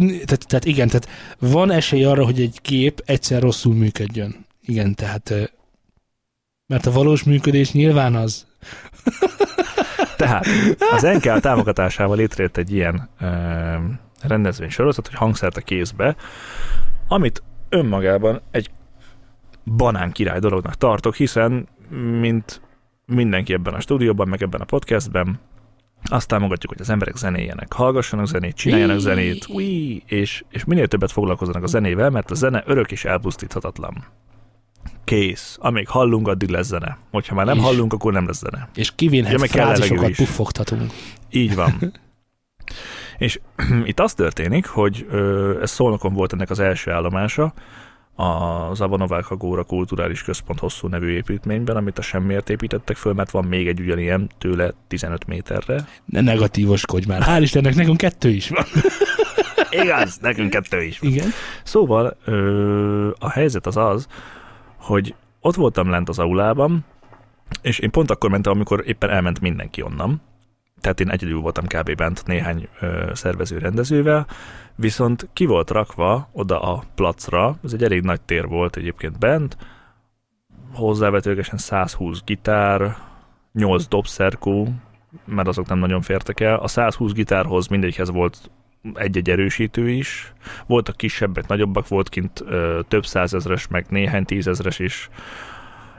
tehát, 0.00 0.44
tehát 0.46 0.64
igen, 0.64 0.86
tehát 0.88 1.08
van 1.38 1.70
esély 1.70 2.04
arra, 2.04 2.24
hogy 2.24 2.40
egy 2.40 2.58
kép 2.62 3.02
egyszer 3.06 3.42
rosszul 3.42 3.74
működjön. 3.74 4.46
Igen, 4.70 4.94
tehát 4.94 5.52
mert 6.66 6.86
a 6.86 6.92
valós 6.92 7.22
működés 7.22 7.72
nyilván 7.72 8.14
az. 8.14 8.46
Tehát 10.16 10.46
az 10.92 11.02
NK 11.02 11.40
támogatásával 11.40 12.16
létrejött 12.16 12.56
egy 12.56 12.72
ilyen 12.72 13.08
ö, 13.20 13.26
rendezvény 14.22 14.68
sorozat, 14.68 15.06
hogy 15.06 15.16
hangszert 15.16 15.56
a 15.56 15.60
kézbe, 15.60 16.16
amit 17.08 17.42
önmagában 17.68 18.40
egy 18.50 18.70
banán 19.76 20.12
király 20.12 20.38
dolognak 20.38 20.74
tartok, 20.74 21.14
hiszen 21.14 21.68
mint 22.20 22.60
mindenki 23.06 23.52
ebben 23.52 23.74
a 23.74 23.80
stúdióban, 23.80 24.28
meg 24.28 24.42
ebben 24.42 24.60
a 24.60 24.64
podcastben, 24.64 25.40
azt 26.04 26.28
támogatjuk, 26.28 26.72
hogy 26.72 26.80
az 26.80 26.90
emberek 26.90 27.16
zenéjenek, 27.16 27.72
hallgassanak 27.72 28.26
zenét, 28.26 28.56
csináljanak 28.56 28.98
zenét, 28.98 29.46
Whee! 29.48 29.98
és, 30.06 30.44
és 30.50 30.64
minél 30.64 30.88
többet 30.88 31.12
foglalkozzanak 31.12 31.62
a 31.62 31.66
zenével, 31.66 32.10
mert 32.10 32.30
a 32.30 32.34
zene 32.34 32.62
örök 32.66 32.92
és 32.92 33.04
elpusztíthatatlan. 33.04 34.04
Kész. 35.10 35.56
Amíg 35.60 35.88
hallunk, 35.88 36.28
addig 36.28 36.48
lesz 36.48 36.66
zene. 36.66 36.98
Hogyha 37.10 37.34
már 37.34 37.46
nem 37.46 37.56
És- 37.56 37.62
hallunk, 37.62 37.92
akkor 37.92 38.12
nem 38.12 38.26
lesz 38.26 38.38
zene. 38.38 38.68
És 38.74 38.92
kivinhet 38.94 39.32
Ja, 39.40 39.46
frázisokat 39.46 40.14
puffogtatunk. 40.14 40.92
Így 41.30 41.54
van. 41.54 41.72
és 43.18 43.40
itt 43.84 44.00
az 44.00 44.14
történik, 44.14 44.66
hogy 44.66 45.06
ö, 45.10 45.58
ez 45.62 45.70
Szolnokon 45.70 46.12
volt 46.14 46.32
ennek 46.32 46.50
az 46.50 46.58
első 46.58 46.90
állomása, 46.90 47.52
a 48.16 48.74
Zavanovák 48.74 49.30
Agóra 49.30 49.64
Kulturális 49.64 50.22
Központ 50.22 50.58
hosszú 50.58 50.88
nevű 50.88 51.10
építményben, 51.10 51.76
amit 51.76 51.98
a 51.98 52.02
semmiért 52.02 52.50
építettek 52.50 52.96
föl, 52.96 53.12
mert 53.12 53.30
van 53.30 53.44
még 53.44 53.68
egy 53.68 53.80
ugyanilyen 53.80 54.30
tőle 54.38 54.72
15 54.88 55.26
méterre. 55.26 55.84
Ne 56.04 56.20
negatívoskodj 56.20 57.06
már. 57.06 57.22
Hál' 57.22 57.42
Istennek, 57.42 57.74
nekünk 57.74 57.96
kettő 57.96 58.28
is 58.28 58.48
van. 58.48 58.64
Igaz, 59.84 60.18
nekünk 60.20 60.50
kettő 60.50 60.82
is. 60.82 60.98
van. 60.98 61.10
Igen. 61.10 61.28
Szóval 61.62 62.16
ö, 62.24 63.08
a 63.18 63.30
helyzet 63.30 63.66
az 63.66 63.76
az, 63.76 64.06
hogy 64.80 65.14
ott 65.40 65.54
voltam 65.54 65.90
lent 65.90 66.08
az 66.08 66.18
aulában, 66.18 66.84
és 67.62 67.78
én 67.78 67.90
pont 67.90 68.10
akkor 68.10 68.30
mentem, 68.30 68.52
amikor 68.52 68.82
éppen 68.86 69.10
elment 69.10 69.40
mindenki 69.40 69.82
onnan. 69.82 70.20
Tehát 70.80 71.00
én 71.00 71.10
egyedül 71.10 71.40
voltam 71.40 71.66
kb. 71.66 71.94
bent 71.94 72.26
néhány 72.26 72.68
ö, 72.80 73.10
szervező 73.14 73.58
rendezővel, 73.58 74.26
viszont 74.74 75.28
ki 75.32 75.46
volt 75.46 75.70
rakva 75.70 76.28
oda 76.32 76.60
a 76.60 76.82
placra, 76.94 77.58
ez 77.64 77.72
egy 77.72 77.84
elég 77.84 78.02
nagy 78.02 78.20
tér 78.20 78.46
volt 78.46 78.76
egyébként 78.76 79.18
bent, 79.18 79.56
hozzávetőlegesen 80.72 81.58
120 81.58 82.22
gitár, 82.24 82.96
8 83.52 83.86
dobszerkó, 83.88 84.68
mert 85.24 85.48
azok 85.48 85.68
nem 85.68 85.78
nagyon 85.78 86.00
fértek 86.00 86.40
el. 86.40 86.56
A 86.56 86.68
120 86.68 87.12
gitárhoz 87.12 87.66
mindegyikhez 87.66 88.10
volt 88.10 88.50
egy-egy 88.94 89.30
erősítő 89.30 89.90
is, 89.90 90.32
voltak 90.66 90.96
kisebbek, 90.96 91.46
nagyobbak, 91.46 91.88
volt 91.88 92.08
kint 92.08 92.42
ö, 92.46 92.80
több 92.88 93.06
százezres, 93.06 93.66
meg 93.68 93.86
néhány 93.88 94.24
tízezres 94.24 94.78
is. 94.78 95.08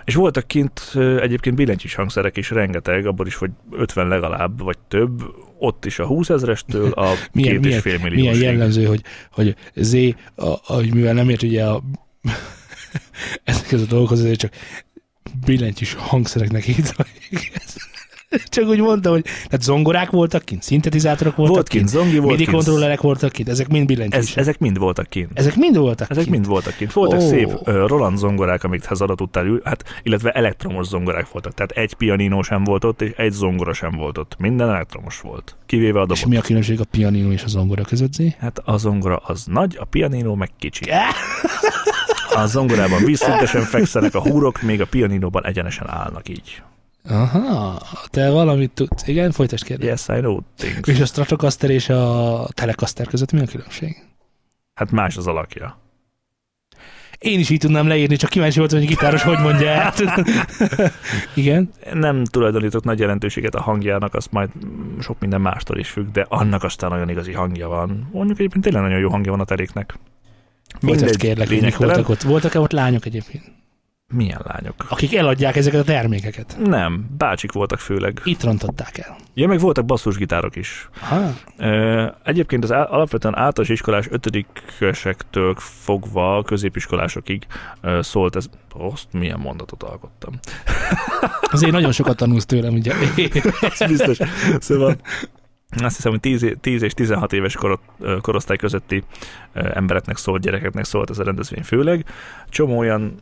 És 0.06 0.16
voltak 0.16 0.48
kint 0.48 0.92
ö, 0.94 1.22
egyébként 1.22 1.56
billentyűs 1.56 1.96
hangszerek 1.96 2.38
is 2.38 2.50
rengeteg, 2.50 3.06
abból 3.06 3.28
is, 3.28 3.36
hogy 3.36 3.52
50 3.72 4.08
legalább, 4.08 4.62
vagy 4.62 4.78
több, 4.88 5.24
ott 5.60 5.86
is 5.86 6.00
a 6.00 6.06
20 6.06 6.30
ezrestől 6.30 6.92
a 6.92 7.14
Milyen- 7.34 7.62
két 7.62 7.72
és 7.72 7.80
fél 7.80 7.98
Milyen 7.98 8.12
milliósig. 8.14 8.42
jellemző, 8.42 8.86
hogy, 8.86 9.02
hogy 9.32 9.56
Z, 9.76 9.94
a, 10.36 10.46
a, 10.46 10.78
mivel 10.94 11.14
nem 11.14 11.30
ért 11.30 11.44
ugye 11.44 11.66
a 11.66 11.84
ezekhez 13.44 13.82
a 13.82 13.86
dolgokhoz, 13.86 14.20
ezért 14.20 14.40
csak 14.40 14.54
billentyűs 15.46 15.94
hangszereknek 15.94 16.64
hívta. 16.64 17.06
Csak 18.50 18.68
úgy 18.68 18.80
mondtam, 18.80 19.12
hogy 19.12 19.24
tehát 19.24 19.62
zongorák 19.62 20.10
voltak 20.10 20.44
kint, 20.44 20.64
szintetizátorok 20.64 21.36
voltak 21.36 21.56
Volt 21.56 21.68
kint 21.68 21.90
kint, 21.90 22.04
zongi, 22.04 22.18
volt 22.18 22.38
MIDI 22.38 22.52
kontrollerek 22.52 23.02
voltak 23.02 23.32
kint, 23.32 23.50
ezek 23.50 23.68
mind 23.68 23.90
ez, 23.90 23.96
billentyűsek. 23.96 24.38
ezek 24.38 24.60
mind 24.60 24.78
voltak 24.78 25.10
kint. 25.10 25.30
ezek 25.34 25.56
mind 25.56 25.78
voltak 25.78 26.10
Ezek 26.10 26.24
kint. 26.24 26.36
mind 26.36 26.48
voltak 26.48 26.76
kint. 26.76 26.94
Voltak 26.94 27.20
oh. 27.20 27.28
szép 27.28 27.48
uh, 27.48 27.88
Roland 27.88 28.18
zongorák, 28.18 28.64
amikhez 28.64 29.02
oda 29.02 29.16
tudtál 29.16 29.46
ül, 29.46 29.62
hát, 29.64 29.84
illetve 30.04 30.32
elektromos 30.32 30.88
zongorák 30.88 31.32
voltak. 31.32 31.54
Tehát 31.54 31.72
egy 31.72 31.94
pianino 31.94 32.44
sem 32.44 32.64
volt 32.64 32.84
ott, 32.84 33.02
és 33.02 33.12
egy 33.16 33.32
zongora 33.32 33.74
sem 33.74 33.92
volt 33.92 34.18
ott. 34.18 34.36
Minden 34.38 34.70
elektromos 34.70 35.20
volt. 35.20 35.56
Kivéve 35.66 36.00
a 36.00 36.06
És 36.10 36.20
dobot. 36.20 36.26
mi 36.26 36.38
a 36.38 36.42
különbség 36.42 36.80
a 36.80 36.86
pianino 36.92 37.32
és 37.32 37.44
a 37.44 37.48
zongora 37.48 37.84
között, 37.84 38.14
Zé? 38.14 38.36
Hát 38.40 38.62
a 38.66 38.78
zongora 38.78 39.16
az 39.16 39.46
nagy, 39.46 39.78
a 39.80 39.86
pianino 39.86 40.36
meg 40.36 40.50
kicsi. 40.60 40.84
A 42.36 42.46
zongorában 42.46 43.04
vízszintesen 43.04 43.62
fekszenek 43.62 44.16
a 44.16 44.22
húrok, 44.22 44.62
még 44.62 44.82
a 44.82 44.86
pianinóban 44.86 45.46
egyenesen 45.46 45.90
állnak 45.90 46.30
így. 46.30 46.62
Aha, 47.10 47.82
te 48.10 48.30
valamit 48.30 48.72
tudsz. 48.72 49.08
Igen, 49.08 49.32
folytasd 49.32 49.64
kérdés. 49.64 49.88
Yes, 49.90 50.08
I 50.08 50.20
know 50.20 50.40
things. 50.58 50.88
És 50.88 51.00
a 51.00 51.06
Stratocaster 51.06 51.70
és 51.70 51.90
a 51.90 52.48
Telecaster 52.54 53.08
között 53.08 53.32
mi 53.32 53.40
a 53.42 53.46
különbség? 53.46 53.96
Hát 54.74 54.92
más 54.92 55.18
az 55.18 55.28
alakja. 55.28 55.80
Én 57.18 57.40
is 57.40 57.50
így 57.50 57.60
tudnám 57.60 57.88
leírni, 57.88 58.16
csak 58.16 58.30
kíváncsi 58.30 58.60
voltam, 58.60 58.80
hogy 58.80 58.88
gitáros 58.88 59.22
hogy 59.22 59.40
mondja 59.40 59.68
el. 59.68 59.94
Igen. 61.36 61.70
Nem 61.94 62.24
tulajdonítok 62.24 62.84
nagy 62.84 63.00
jelentőséget 63.00 63.56
a 63.56 63.62
hangjának, 63.62 64.14
az 64.14 64.28
majd 64.32 64.50
sok 65.00 65.20
minden 65.20 65.42
mástól 65.42 65.78
is 65.78 65.90
függ, 65.90 66.12
de 66.12 66.26
annak 66.30 66.64
aztán 66.64 66.90
nagyon 66.90 67.10
igazi 67.10 67.34
hangja 67.34 67.68
van. 67.68 68.10
Mondjuk 68.12 68.40
egyébként 68.40 68.64
tényleg 68.64 68.82
nagyon 68.82 69.00
jó 69.00 69.10
hangja 69.10 69.32
van 69.32 69.40
a 69.40 69.46
teréknek. 69.46 70.00
Folytasd 70.80 71.18
kérlek, 71.18 71.50
lényegtelen. 71.50 71.88
voltak 71.88 72.10
ott. 72.10 72.22
Voltak-e 72.22 72.60
ott 72.60 72.72
lányok 72.72 73.06
egyébként? 73.06 73.44
Milyen 74.12 74.42
lányok? 74.44 74.76
Akik 74.90 75.16
eladják 75.16 75.56
ezeket 75.56 75.80
a 75.80 75.84
termékeket. 75.84 76.58
Nem, 76.64 77.06
bácsik 77.18 77.52
voltak 77.52 77.80
főleg. 77.80 78.22
Itt 78.24 78.44
rontották 78.44 78.98
el. 78.98 79.16
Ja, 79.34 79.48
meg 79.48 79.60
voltak 79.60 79.86
basszusgitárok 79.86 80.56
is. 80.56 80.90
Aha. 81.02 81.34
Ö, 81.58 82.08
Egyébként 82.24 82.64
az 82.64 82.72
alapvetően 82.72 83.38
általános 83.38 83.70
iskolás 83.70 84.08
ötödikesektől 84.10 85.56
fogva 85.58 86.44
középiskolásokig 86.44 87.46
szólt 88.00 88.36
ez. 88.36 88.46
Azt 88.92 89.08
milyen 89.12 89.40
mondatot 89.40 89.84
alkottam. 89.84 90.34
Azért 91.42 91.72
nagyon 91.72 91.92
sokat 91.92 92.18
tanulsz 92.18 92.46
tőlem, 92.46 92.74
ugye. 92.74 92.94
Ez 93.80 93.88
biztos. 93.88 94.18
Szóval 94.60 94.96
azt 95.80 95.96
hiszem, 95.96 96.12
hogy 96.12 96.20
10, 96.20 96.44
é- 96.44 96.60
10 96.60 96.82
és 96.82 96.94
16 96.94 97.34
éves 97.34 97.56
korot, 97.56 97.82
korosztály 98.22 98.58
közötti 98.58 99.04
embereknek 99.54 100.18
szólt, 100.18 100.42
gyerekeknek 100.42 100.84
szólt 100.84 101.10
ez 101.10 101.20
a 101.20 101.24
rendezvény 101.24 101.64
főleg. 101.64 102.06
Csomó 102.50 102.78
olyan 102.78 103.22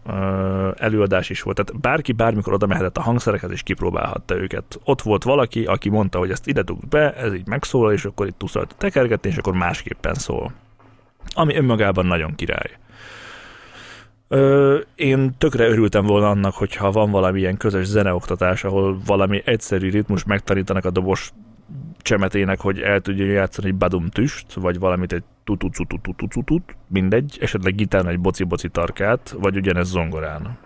előadás 0.77 1.29
is 1.29 1.41
volt, 1.41 1.55
tehát 1.55 1.81
bárki 1.81 2.11
bármikor 2.11 2.53
oda 2.53 2.67
mehetett 2.67 2.97
a 2.97 3.01
hangszerekhez 3.01 3.51
és 3.51 3.63
kipróbálhatta 3.63 4.35
őket. 4.35 4.79
Ott 4.83 5.01
volt 5.01 5.23
valaki, 5.23 5.65
aki 5.65 5.89
mondta, 5.89 6.17
hogy 6.17 6.31
ezt 6.31 6.47
ide 6.47 6.61
dugd 6.61 6.87
be, 6.87 7.13
ez 7.13 7.33
így 7.33 7.47
megszólal, 7.47 7.93
és 7.93 8.05
akkor 8.05 8.27
itt 8.27 8.37
tuszalt 8.37 8.75
tekergetni, 8.77 9.29
és 9.29 9.37
akkor 9.37 9.53
másképpen 9.53 10.13
szól. 10.13 10.51
Ami 11.33 11.55
önmagában 11.55 12.05
nagyon 12.05 12.35
király. 12.35 12.77
Ö, 14.27 14.77
én 14.95 15.35
tökre 15.37 15.67
örültem 15.67 16.05
volna 16.05 16.29
annak, 16.29 16.53
hogyha 16.53 16.91
van 16.91 17.11
valamilyen 17.11 17.57
közös 17.57 17.85
zeneoktatás, 17.85 18.63
ahol 18.63 18.97
valami 19.05 19.41
egyszerű 19.45 19.89
ritmus 19.89 20.23
megtanítanak 20.23 20.85
a 20.85 20.89
dobos 20.89 21.31
csemetének, 22.01 22.59
hogy 22.59 22.79
el 22.79 22.99
tudja 22.99 23.25
játszani 23.25 23.67
egy 23.67 23.75
badum 23.75 24.07
tüst, 24.07 24.53
vagy 24.53 24.79
valamit 24.79 25.13
egy 25.13 25.23
tutucututututututu, 25.43 26.59
mindegy, 26.87 27.37
esetleg 27.41 27.75
gitáron 27.75 28.07
egy 28.07 28.19
boci-boci 28.19 28.69
tarkát, 28.69 29.35
vagy 29.39 29.55
ugyanez 29.55 29.87
zongorán. 29.87 30.57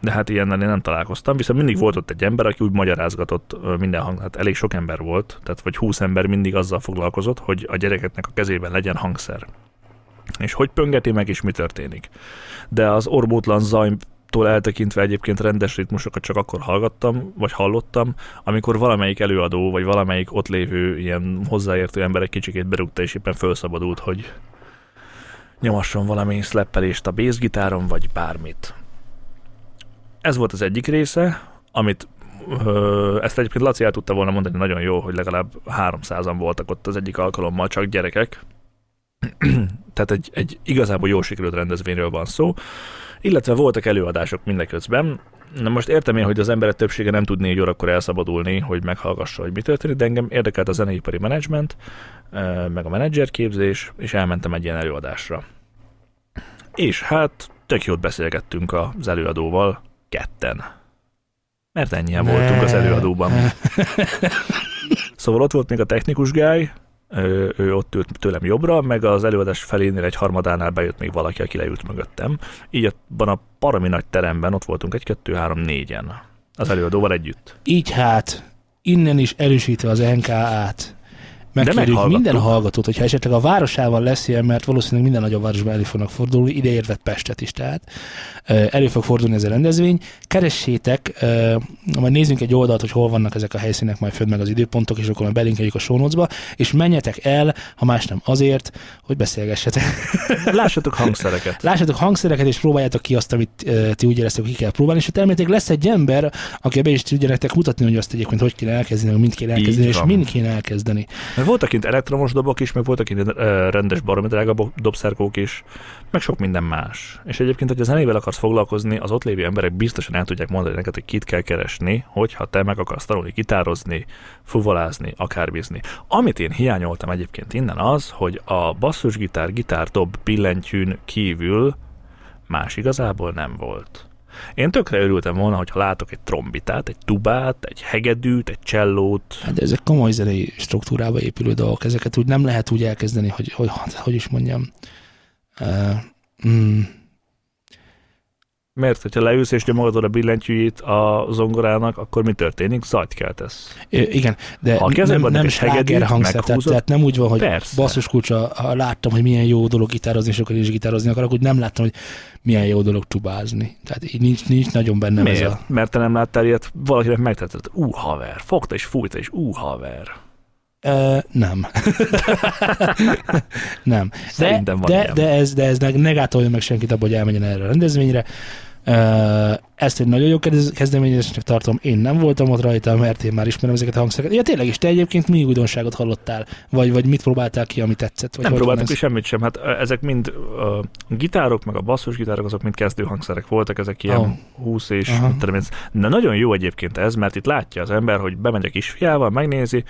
De 0.00 0.10
hát 0.10 0.28
ilyennel 0.28 0.60
én 0.60 0.68
nem 0.68 0.80
találkoztam, 0.80 1.36
viszont 1.36 1.58
mindig 1.58 1.78
volt 1.78 1.96
ott 1.96 2.10
egy 2.10 2.24
ember, 2.24 2.46
aki 2.46 2.64
úgy 2.64 2.72
magyarázgatott 2.72 3.56
minden 3.78 4.00
hang, 4.00 4.20
hát 4.20 4.36
elég 4.36 4.54
sok 4.54 4.74
ember 4.74 4.98
volt, 4.98 5.40
tehát 5.42 5.60
vagy 5.60 5.76
húsz 5.76 6.00
ember 6.00 6.26
mindig 6.26 6.54
azzal 6.54 6.80
foglalkozott, 6.80 7.38
hogy 7.38 7.66
a 7.70 7.76
gyerekeknek 7.76 8.26
a 8.26 8.32
kezében 8.34 8.72
legyen 8.72 8.96
hangszer. 8.96 9.46
És 10.38 10.52
hogy 10.52 10.70
pöngeti 10.70 11.12
meg, 11.12 11.28
és 11.28 11.40
mi 11.40 11.52
történik. 11.52 12.08
De 12.68 12.90
az 12.90 13.06
orbótlan 13.06 13.60
zajtól 14.34 14.54
eltekintve 14.54 15.02
egyébként 15.02 15.40
rendes 15.40 15.76
ritmusokat 15.76 16.22
csak 16.22 16.36
akkor 16.36 16.60
hallgattam, 16.60 17.32
vagy 17.38 17.52
hallottam, 17.52 18.14
amikor 18.44 18.78
valamelyik 18.78 19.20
előadó, 19.20 19.70
vagy 19.70 19.84
valamelyik 19.84 20.34
ott 20.34 20.48
lévő 20.48 20.98
ilyen 20.98 21.40
hozzáértő 21.48 22.02
ember 22.02 22.22
egy 22.22 22.28
kicsikét 22.28 22.66
berúgta, 22.66 23.02
és 23.02 23.14
éppen 23.14 23.32
felszabadult, 23.32 23.98
hogy 23.98 24.32
nyomasson 25.60 26.06
valami 26.06 26.42
szleppelést 26.42 27.06
a 27.06 27.10
bassgitáron, 27.10 27.86
vagy 27.86 28.06
bármit. 28.12 28.74
Ez 30.20 30.36
volt 30.36 30.52
az 30.52 30.62
egyik 30.62 30.86
része, 30.86 31.40
amit 31.72 32.08
ö, 32.64 33.18
ezt 33.22 33.38
egyébként 33.38 33.64
Laci 33.64 33.84
el 33.84 33.90
tudta 33.90 34.14
volna 34.14 34.30
mondani 34.30 34.58
nagyon 34.58 34.80
jó, 34.80 35.00
hogy 35.00 35.14
legalább 35.14 35.52
300-an 35.66 36.34
voltak 36.38 36.70
ott 36.70 36.86
az 36.86 36.96
egyik 36.96 37.18
alkalommal, 37.18 37.68
csak 37.68 37.84
gyerekek. 37.84 38.40
Tehát 39.94 40.10
egy, 40.10 40.30
egy 40.32 40.58
igazából 40.62 41.08
jó 41.08 41.22
sikerült 41.22 41.54
rendezvényről 41.54 42.10
van 42.10 42.24
szó, 42.24 42.54
illetve 43.24 43.54
voltak 43.54 43.86
előadások 43.86 44.44
mindeközben. 44.44 45.20
Na 45.60 45.68
most 45.68 45.88
értem 45.88 46.16
én, 46.16 46.24
hogy 46.24 46.40
az 46.40 46.48
emberek 46.48 46.74
többsége 46.74 47.10
nem 47.10 47.24
tud 47.24 47.40
négy 47.40 47.60
órakor 47.60 47.88
elszabadulni, 47.88 48.58
hogy 48.58 48.84
meghallgassa, 48.84 49.42
hogy 49.42 49.52
mi 49.52 49.62
történik, 49.62 49.96
de 49.96 50.04
engem 50.04 50.26
érdekelt 50.28 50.68
a 50.68 50.72
zeneipari 50.72 51.18
menedzsment, 51.18 51.76
meg 52.74 52.86
a 52.86 52.88
menedzserképzés, 52.88 53.92
és 53.96 54.14
elmentem 54.14 54.54
egy 54.54 54.64
ilyen 54.64 54.76
előadásra. 54.76 55.44
És 56.74 57.02
hát 57.02 57.50
tök 57.66 57.84
jót 57.84 58.00
beszélgettünk 58.00 58.72
az 58.72 59.08
előadóval, 59.08 59.82
ketten. 60.08 60.64
Mert 61.72 61.92
ennyien 61.92 62.24
voltunk 62.24 62.62
az 62.62 62.72
előadóban. 62.72 63.32
Szóval 65.16 65.40
ott 65.40 65.52
volt 65.52 65.70
még 65.70 65.80
a 65.80 65.84
technikus 65.84 66.30
guy, 66.30 66.70
ő, 67.16 67.74
ott 67.74 67.94
ült 67.94 68.18
tőlem 68.18 68.44
jobbra, 68.44 68.80
meg 68.80 69.04
az 69.04 69.24
előadás 69.24 69.62
felénél 69.62 70.04
egy 70.04 70.14
harmadánál 70.14 70.70
bejött 70.70 70.98
még 70.98 71.12
valaki, 71.12 71.42
aki 71.42 71.56
leült 71.56 71.86
mögöttem. 71.88 72.38
Így 72.70 72.84
abban 72.84 73.28
a 73.28 73.40
parami 73.58 73.88
nagy 73.88 74.04
teremben 74.04 74.54
ott 74.54 74.64
voltunk 74.64 74.94
egy, 74.94 75.02
kettő, 75.02 75.34
három, 75.34 75.58
négyen. 75.58 76.12
Az 76.54 76.70
előadóval 76.70 77.12
együtt. 77.12 77.56
Így 77.64 77.90
hát, 77.90 78.50
innen 78.82 79.18
is 79.18 79.34
erősítve 79.36 79.90
az 79.90 79.98
NK-át, 79.98 80.96
megkérjük 81.54 82.06
minden 82.06 82.38
hallgatót, 82.38 82.84
hogyha 82.84 83.04
esetleg 83.04 83.32
a 83.32 83.40
városával 83.40 84.02
lesz 84.02 84.28
ilyen, 84.28 84.44
mert 84.44 84.64
valószínűleg 84.64 85.02
minden 85.02 85.22
nagyobb 85.22 85.42
városban 85.42 85.72
elő 85.72 85.82
fognak 85.82 86.10
fordulni, 86.10 86.52
ideértve 86.52 86.96
Pestet 87.02 87.40
is, 87.40 87.50
tehát 87.50 87.82
elő 88.44 88.86
fog 88.86 89.04
fordulni 89.04 89.34
ez 89.34 89.44
a 89.44 89.48
rendezvény. 89.48 89.98
Keressétek, 90.22 91.24
majd 91.98 92.12
nézzünk 92.12 92.40
egy 92.40 92.54
oldalt, 92.54 92.80
hogy 92.80 92.90
hol 92.90 93.08
vannak 93.08 93.34
ezek 93.34 93.54
a 93.54 93.58
helyszínek, 93.58 94.00
majd 94.00 94.12
föld 94.12 94.30
meg 94.30 94.40
az 94.40 94.48
időpontok, 94.48 94.98
és 94.98 95.08
akkor 95.08 95.22
majd 95.22 95.34
belinkeljük 95.34 95.74
a 95.74 95.78
show 95.78 96.08
és 96.56 96.72
menjetek 96.72 97.24
el, 97.24 97.54
ha 97.76 97.84
más 97.84 98.06
nem 98.06 98.20
azért, 98.24 98.72
hogy 99.02 99.16
beszélgessetek. 99.16 99.82
Lássatok 100.52 100.94
hangszereket. 100.94 101.62
Lássátok 101.62 101.96
hangszereket, 101.96 102.46
és 102.46 102.58
próbáljátok 102.58 103.02
ki 103.02 103.14
azt, 103.14 103.32
amit 103.32 103.72
ti 103.92 104.06
úgy 104.06 104.18
éreztek, 104.18 104.44
hogy 104.44 104.52
ki 104.52 104.58
kell 104.58 104.70
próbálni, 104.70 105.00
és 105.00 105.10
elméletek 105.14 105.48
lesz 105.48 105.70
egy 105.70 105.86
ember, 105.86 106.32
aki 106.60 106.82
be 106.82 106.90
is 106.90 107.02
tudja 107.02 107.28
nektek 107.28 107.54
mutatni, 107.54 107.84
hogy 107.84 107.96
azt 107.96 108.12
egyébként 108.12 108.40
hogy 108.40 108.54
kéne 108.54 108.72
elkezdeni, 108.72 109.10
hogy 109.12 109.20
mind 109.20 109.34
kéne 109.34 109.52
elkezdeni, 109.52 109.86
és 109.86 110.02
mind 110.04 110.26
kéne 110.26 110.48
elkezdeni. 110.48 111.06
Mert 111.44 111.56
voltak 111.56 111.72
kint 111.72 111.94
elektromos 111.94 112.32
dobok 112.32 112.60
is, 112.60 112.72
meg 112.72 112.84
voltak 112.84 113.10
ö, 113.10 113.70
rendes 113.70 114.00
baromi 114.00 114.28
drága 114.28 114.54
dobszerkók 114.76 115.36
is, 115.36 115.64
meg 116.10 116.20
sok 116.20 116.38
minden 116.38 116.62
más. 116.62 117.20
És 117.24 117.40
egyébként, 117.40 117.70
hogy 117.70 117.80
a 117.80 117.84
zenével 117.84 118.16
akarsz 118.16 118.38
foglalkozni, 118.38 118.98
az 118.98 119.10
ott 119.10 119.24
lévő 119.24 119.44
emberek 119.44 119.72
biztosan 119.72 120.14
el 120.14 120.24
tudják 120.24 120.48
mondani 120.48 120.74
neked, 120.74 120.94
hogy 120.94 121.04
kit 121.04 121.24
kell 121.24 121.40
keresni, 121.40 122.04
hogyha 122.08 122.44
te 122.44 122.62
meg 122.62 122.78
akarsz 122.78 123.04
tanulni 123.04 123.30
gitározni, 123.30 124.06
fuvolázni, 124.42 125.14
akárbizni. 125.16 125.80
Amit 126.08 126.38
én 126.38 126.50
hiányoltam 126.50 127.10
egyébként 127.10 127.54
innen 127.54 127.78
az, 127.78 128.10
hogy 128.10 128.40
a 128.44 128.72
basszusgitár, 128.72 129.52
gitárdob 129.52 130.16
billentyűn 130.24 130.98
kívül 131.04 131.74
más 132.46 132.76
igazából 132.76 133.32
nem 133.32 133.54
volt. 133.56 134.06
Én 134.54 134.70
tökre 134.70 134.98
örültem 134.98 135.34
volna, 135.34 135.56
hogyha 135.56 135.78
látok 135.78 136.12
egy 136.12 136.20
trombitát, 136.20 136.88
egy 136.88 136.96
tubát, 137.04 137.64
egy 137.64 137.82
hegedűt, 137.82 138.48
egy 138.48 138.58
csellót, 138.62 139.38
Hát 139.42 139.58
ezek 139.58 139.80
komoly 139.84 140.10
zenei 140.10 140.52
struktúrába 140.56 141.20
épülő 141.20 141.52
dolgok, 141.52 141.84
ezeket 141.84 142.16
úgy 142.16 142.26
nem 142.26 142.44
lehet 142.44 142.70
úgy 142.70 142.84
elkezdeni, 142.84 143.28
hogy 143.28 143.52
hogy, 143.52 143.68
hogy 143.96 144.14
is 144.14 144.28
mondjam. 144.28 144.72
Uh, 145.60 145.94
mm, 146.48 146.80
Mert, 148.80 149.02
hogyha 149.02 149.22
leülsz 149.22 149.50
és 149.52 149.64
nyomogatod 149.64 150.04
a 150.04 150.08
billentyűjét 150.08 150.80
a 150.80 151.26
zongorának, 151.30 151.98
akkor 151.98 152.24
mi 152.24 152.32
történik? 152.32 152.84
Zajt 152.84 153.14
keltesz. 153.14 153.76
Ö, 153.90 153.98
Igen, 153.98 154.36
de 154.60 154.78
Ha 154.78 154.90
nem, 155.06 155.20
nem, 155.20 155.48
sláger 155.48 156.02
hangszer, 156.02 156.42
tehát, 156.42 156.88
nem 156.88 157.02
úgy 157.02 157.16
van, 157.16 157.28
hogy 157.28 157.38
Persze. 157.38 157.76
basszus 157.76 158.08
kulcsa, 158.08 158.52
ha 158.54 158.74
láttam, 158.74 159.12
hogy 159.12 159.22
milyen 159.22 159.44
jó 159.44 159.66
dolog 159.66 159.90
gitározni, 159.90 160.30
és 160.30 160.38
akkor 160.38 160.56
is 160.56 160.70
gitározni 160.70 161.10
akarok, 161.10 161.32
úgy 161.32 161.40
nem 161.40 161.58
láttam, 161.58 161.84
hogy 161.84 161.94
milyen 162.42 162.66
jó 162.66 162.82
dolog 162.82 163.04
tubázni. 163.04 163.76
Tehát 163.84 164.14
így 164.14 164.20
nincs, 164.20 164.48
nincs 164.48 164.72
nagyon 164.72 164.98
bennem 164.98 165.22
Miért? 165.24 165.40
ez 165.40 165.50
a... 165.50 165.60
Mert 165.66 165.90
te 165.90 165.98
nem 165.98 166.14
láttál 166.14 166.44
ilyet, 166.44 166.70
valakinek 166.72 167.18
megtetted, 167.18 167.64
ú, 167.72 167.90
haver, 167.90 168.40
fogta 168.44 168.74
és 168.74 168.84
fújta, 168.84 169.18
és 169.18 169.28
ú, 169.32 169.52
haver. 169.52 170.23
Uh, 170.84 171.18
nem. 171.32 171.66
nem. 173.82 174.10
De, 174.38 174.60
de, 174.64 174.74
ilyen. 174.86 175.10
de, 175.14 175.28
ez, 175.28 175.54
de 175.54 175.64
ez 175.64 175.78
ne, 175.78 176.12
gátolja 176.12 176.50
meg 176.50 176.60
senkit 176.60 176.92
abban, 176.92 177.08
hogy 177.08 177.18
elmenjen 177.18 177.42
erre 177.42 177.64
a 177.64 177.66
rendezvényre. 177.66 178.24
Uh, 178.86 179.52
ezt 179.74 180.00
egy 180.00 180.06
nagyon 180.06 180.28
jó 180.28 180.38
kezd- 180.38 180.74
kezdeményezésnek 180.74 181.44
tartom. 181.44 181.78
Én 181.82 181.98
nem 181.98 182.18
voltam 182.18 182.50
ott 182.50 182.60
rajta, 182.60 182.96
mert 182.96 183.24
én 183.24 183.32
már 183.32 183.46
ismerem 183.46 183.74
ezeket 183.74 183.96
a 183.96 183.98
hangszereket. 183.98 184.36
Ja, 184.36 184.42
tényleg 184.42 184.66
is, 184.66 184.78
te 184.78 184.88
egyébként 184.88 185.28
mi 185.28 185.44
újdonságot 185.44 185.94
hallottál? 185.94 186.46
Vagy, 186.70 186.92
vagy 186.92 187.06
mit 187.06 187.22
próbáltál 187.22 187.66
ki, 187.66 187.80
ami 187.80 187.94
tetszett? 187.94 188.36
Vagy 188.36 188.66
nem 188.66 188.78
ez? 188.78 188.88
ki 188.88 188.94
semmit 188.94 189.24
sem. 189.24 189.40
Hát 189.40 189.56
ezek 189.56 190.00
mind 190.00 190.32
a 190.58 190.84
gitárok, 191.08 191.64
meg 191.64 191.76
a 191.76 191.80
basszusgitárok, 191.80 192.44
azok 192.44 192.62
mind 192.62 192.74
kezdő 192.74 193.02
hangszerek 193.02 193.48
voltak, 193.48 193.78
ezek 193.78 194.02
ilyen 194.02 194.18
Oh. 194.18 194.26
oh. 194.26 194.64
20 194.64 194.90
és 194.90 195.08
én. 195.08 195.62
De 195.92 196.08
nagyon 196.08 196.36
jó 196.36 196.52
egyébként 196.52 196.98
ez, 196.98 197.14
mert 197.14 197.36
itt 197.36 197.46
látja 197.46 197.82
az 197.82 197.90
ember, 197.90 198.20
hogy 198.20 198.36
bemegy 198.36 198.64
a 198.64 198.68
kisfiával, 198.70 199.30
megnézi, 199.30 199.84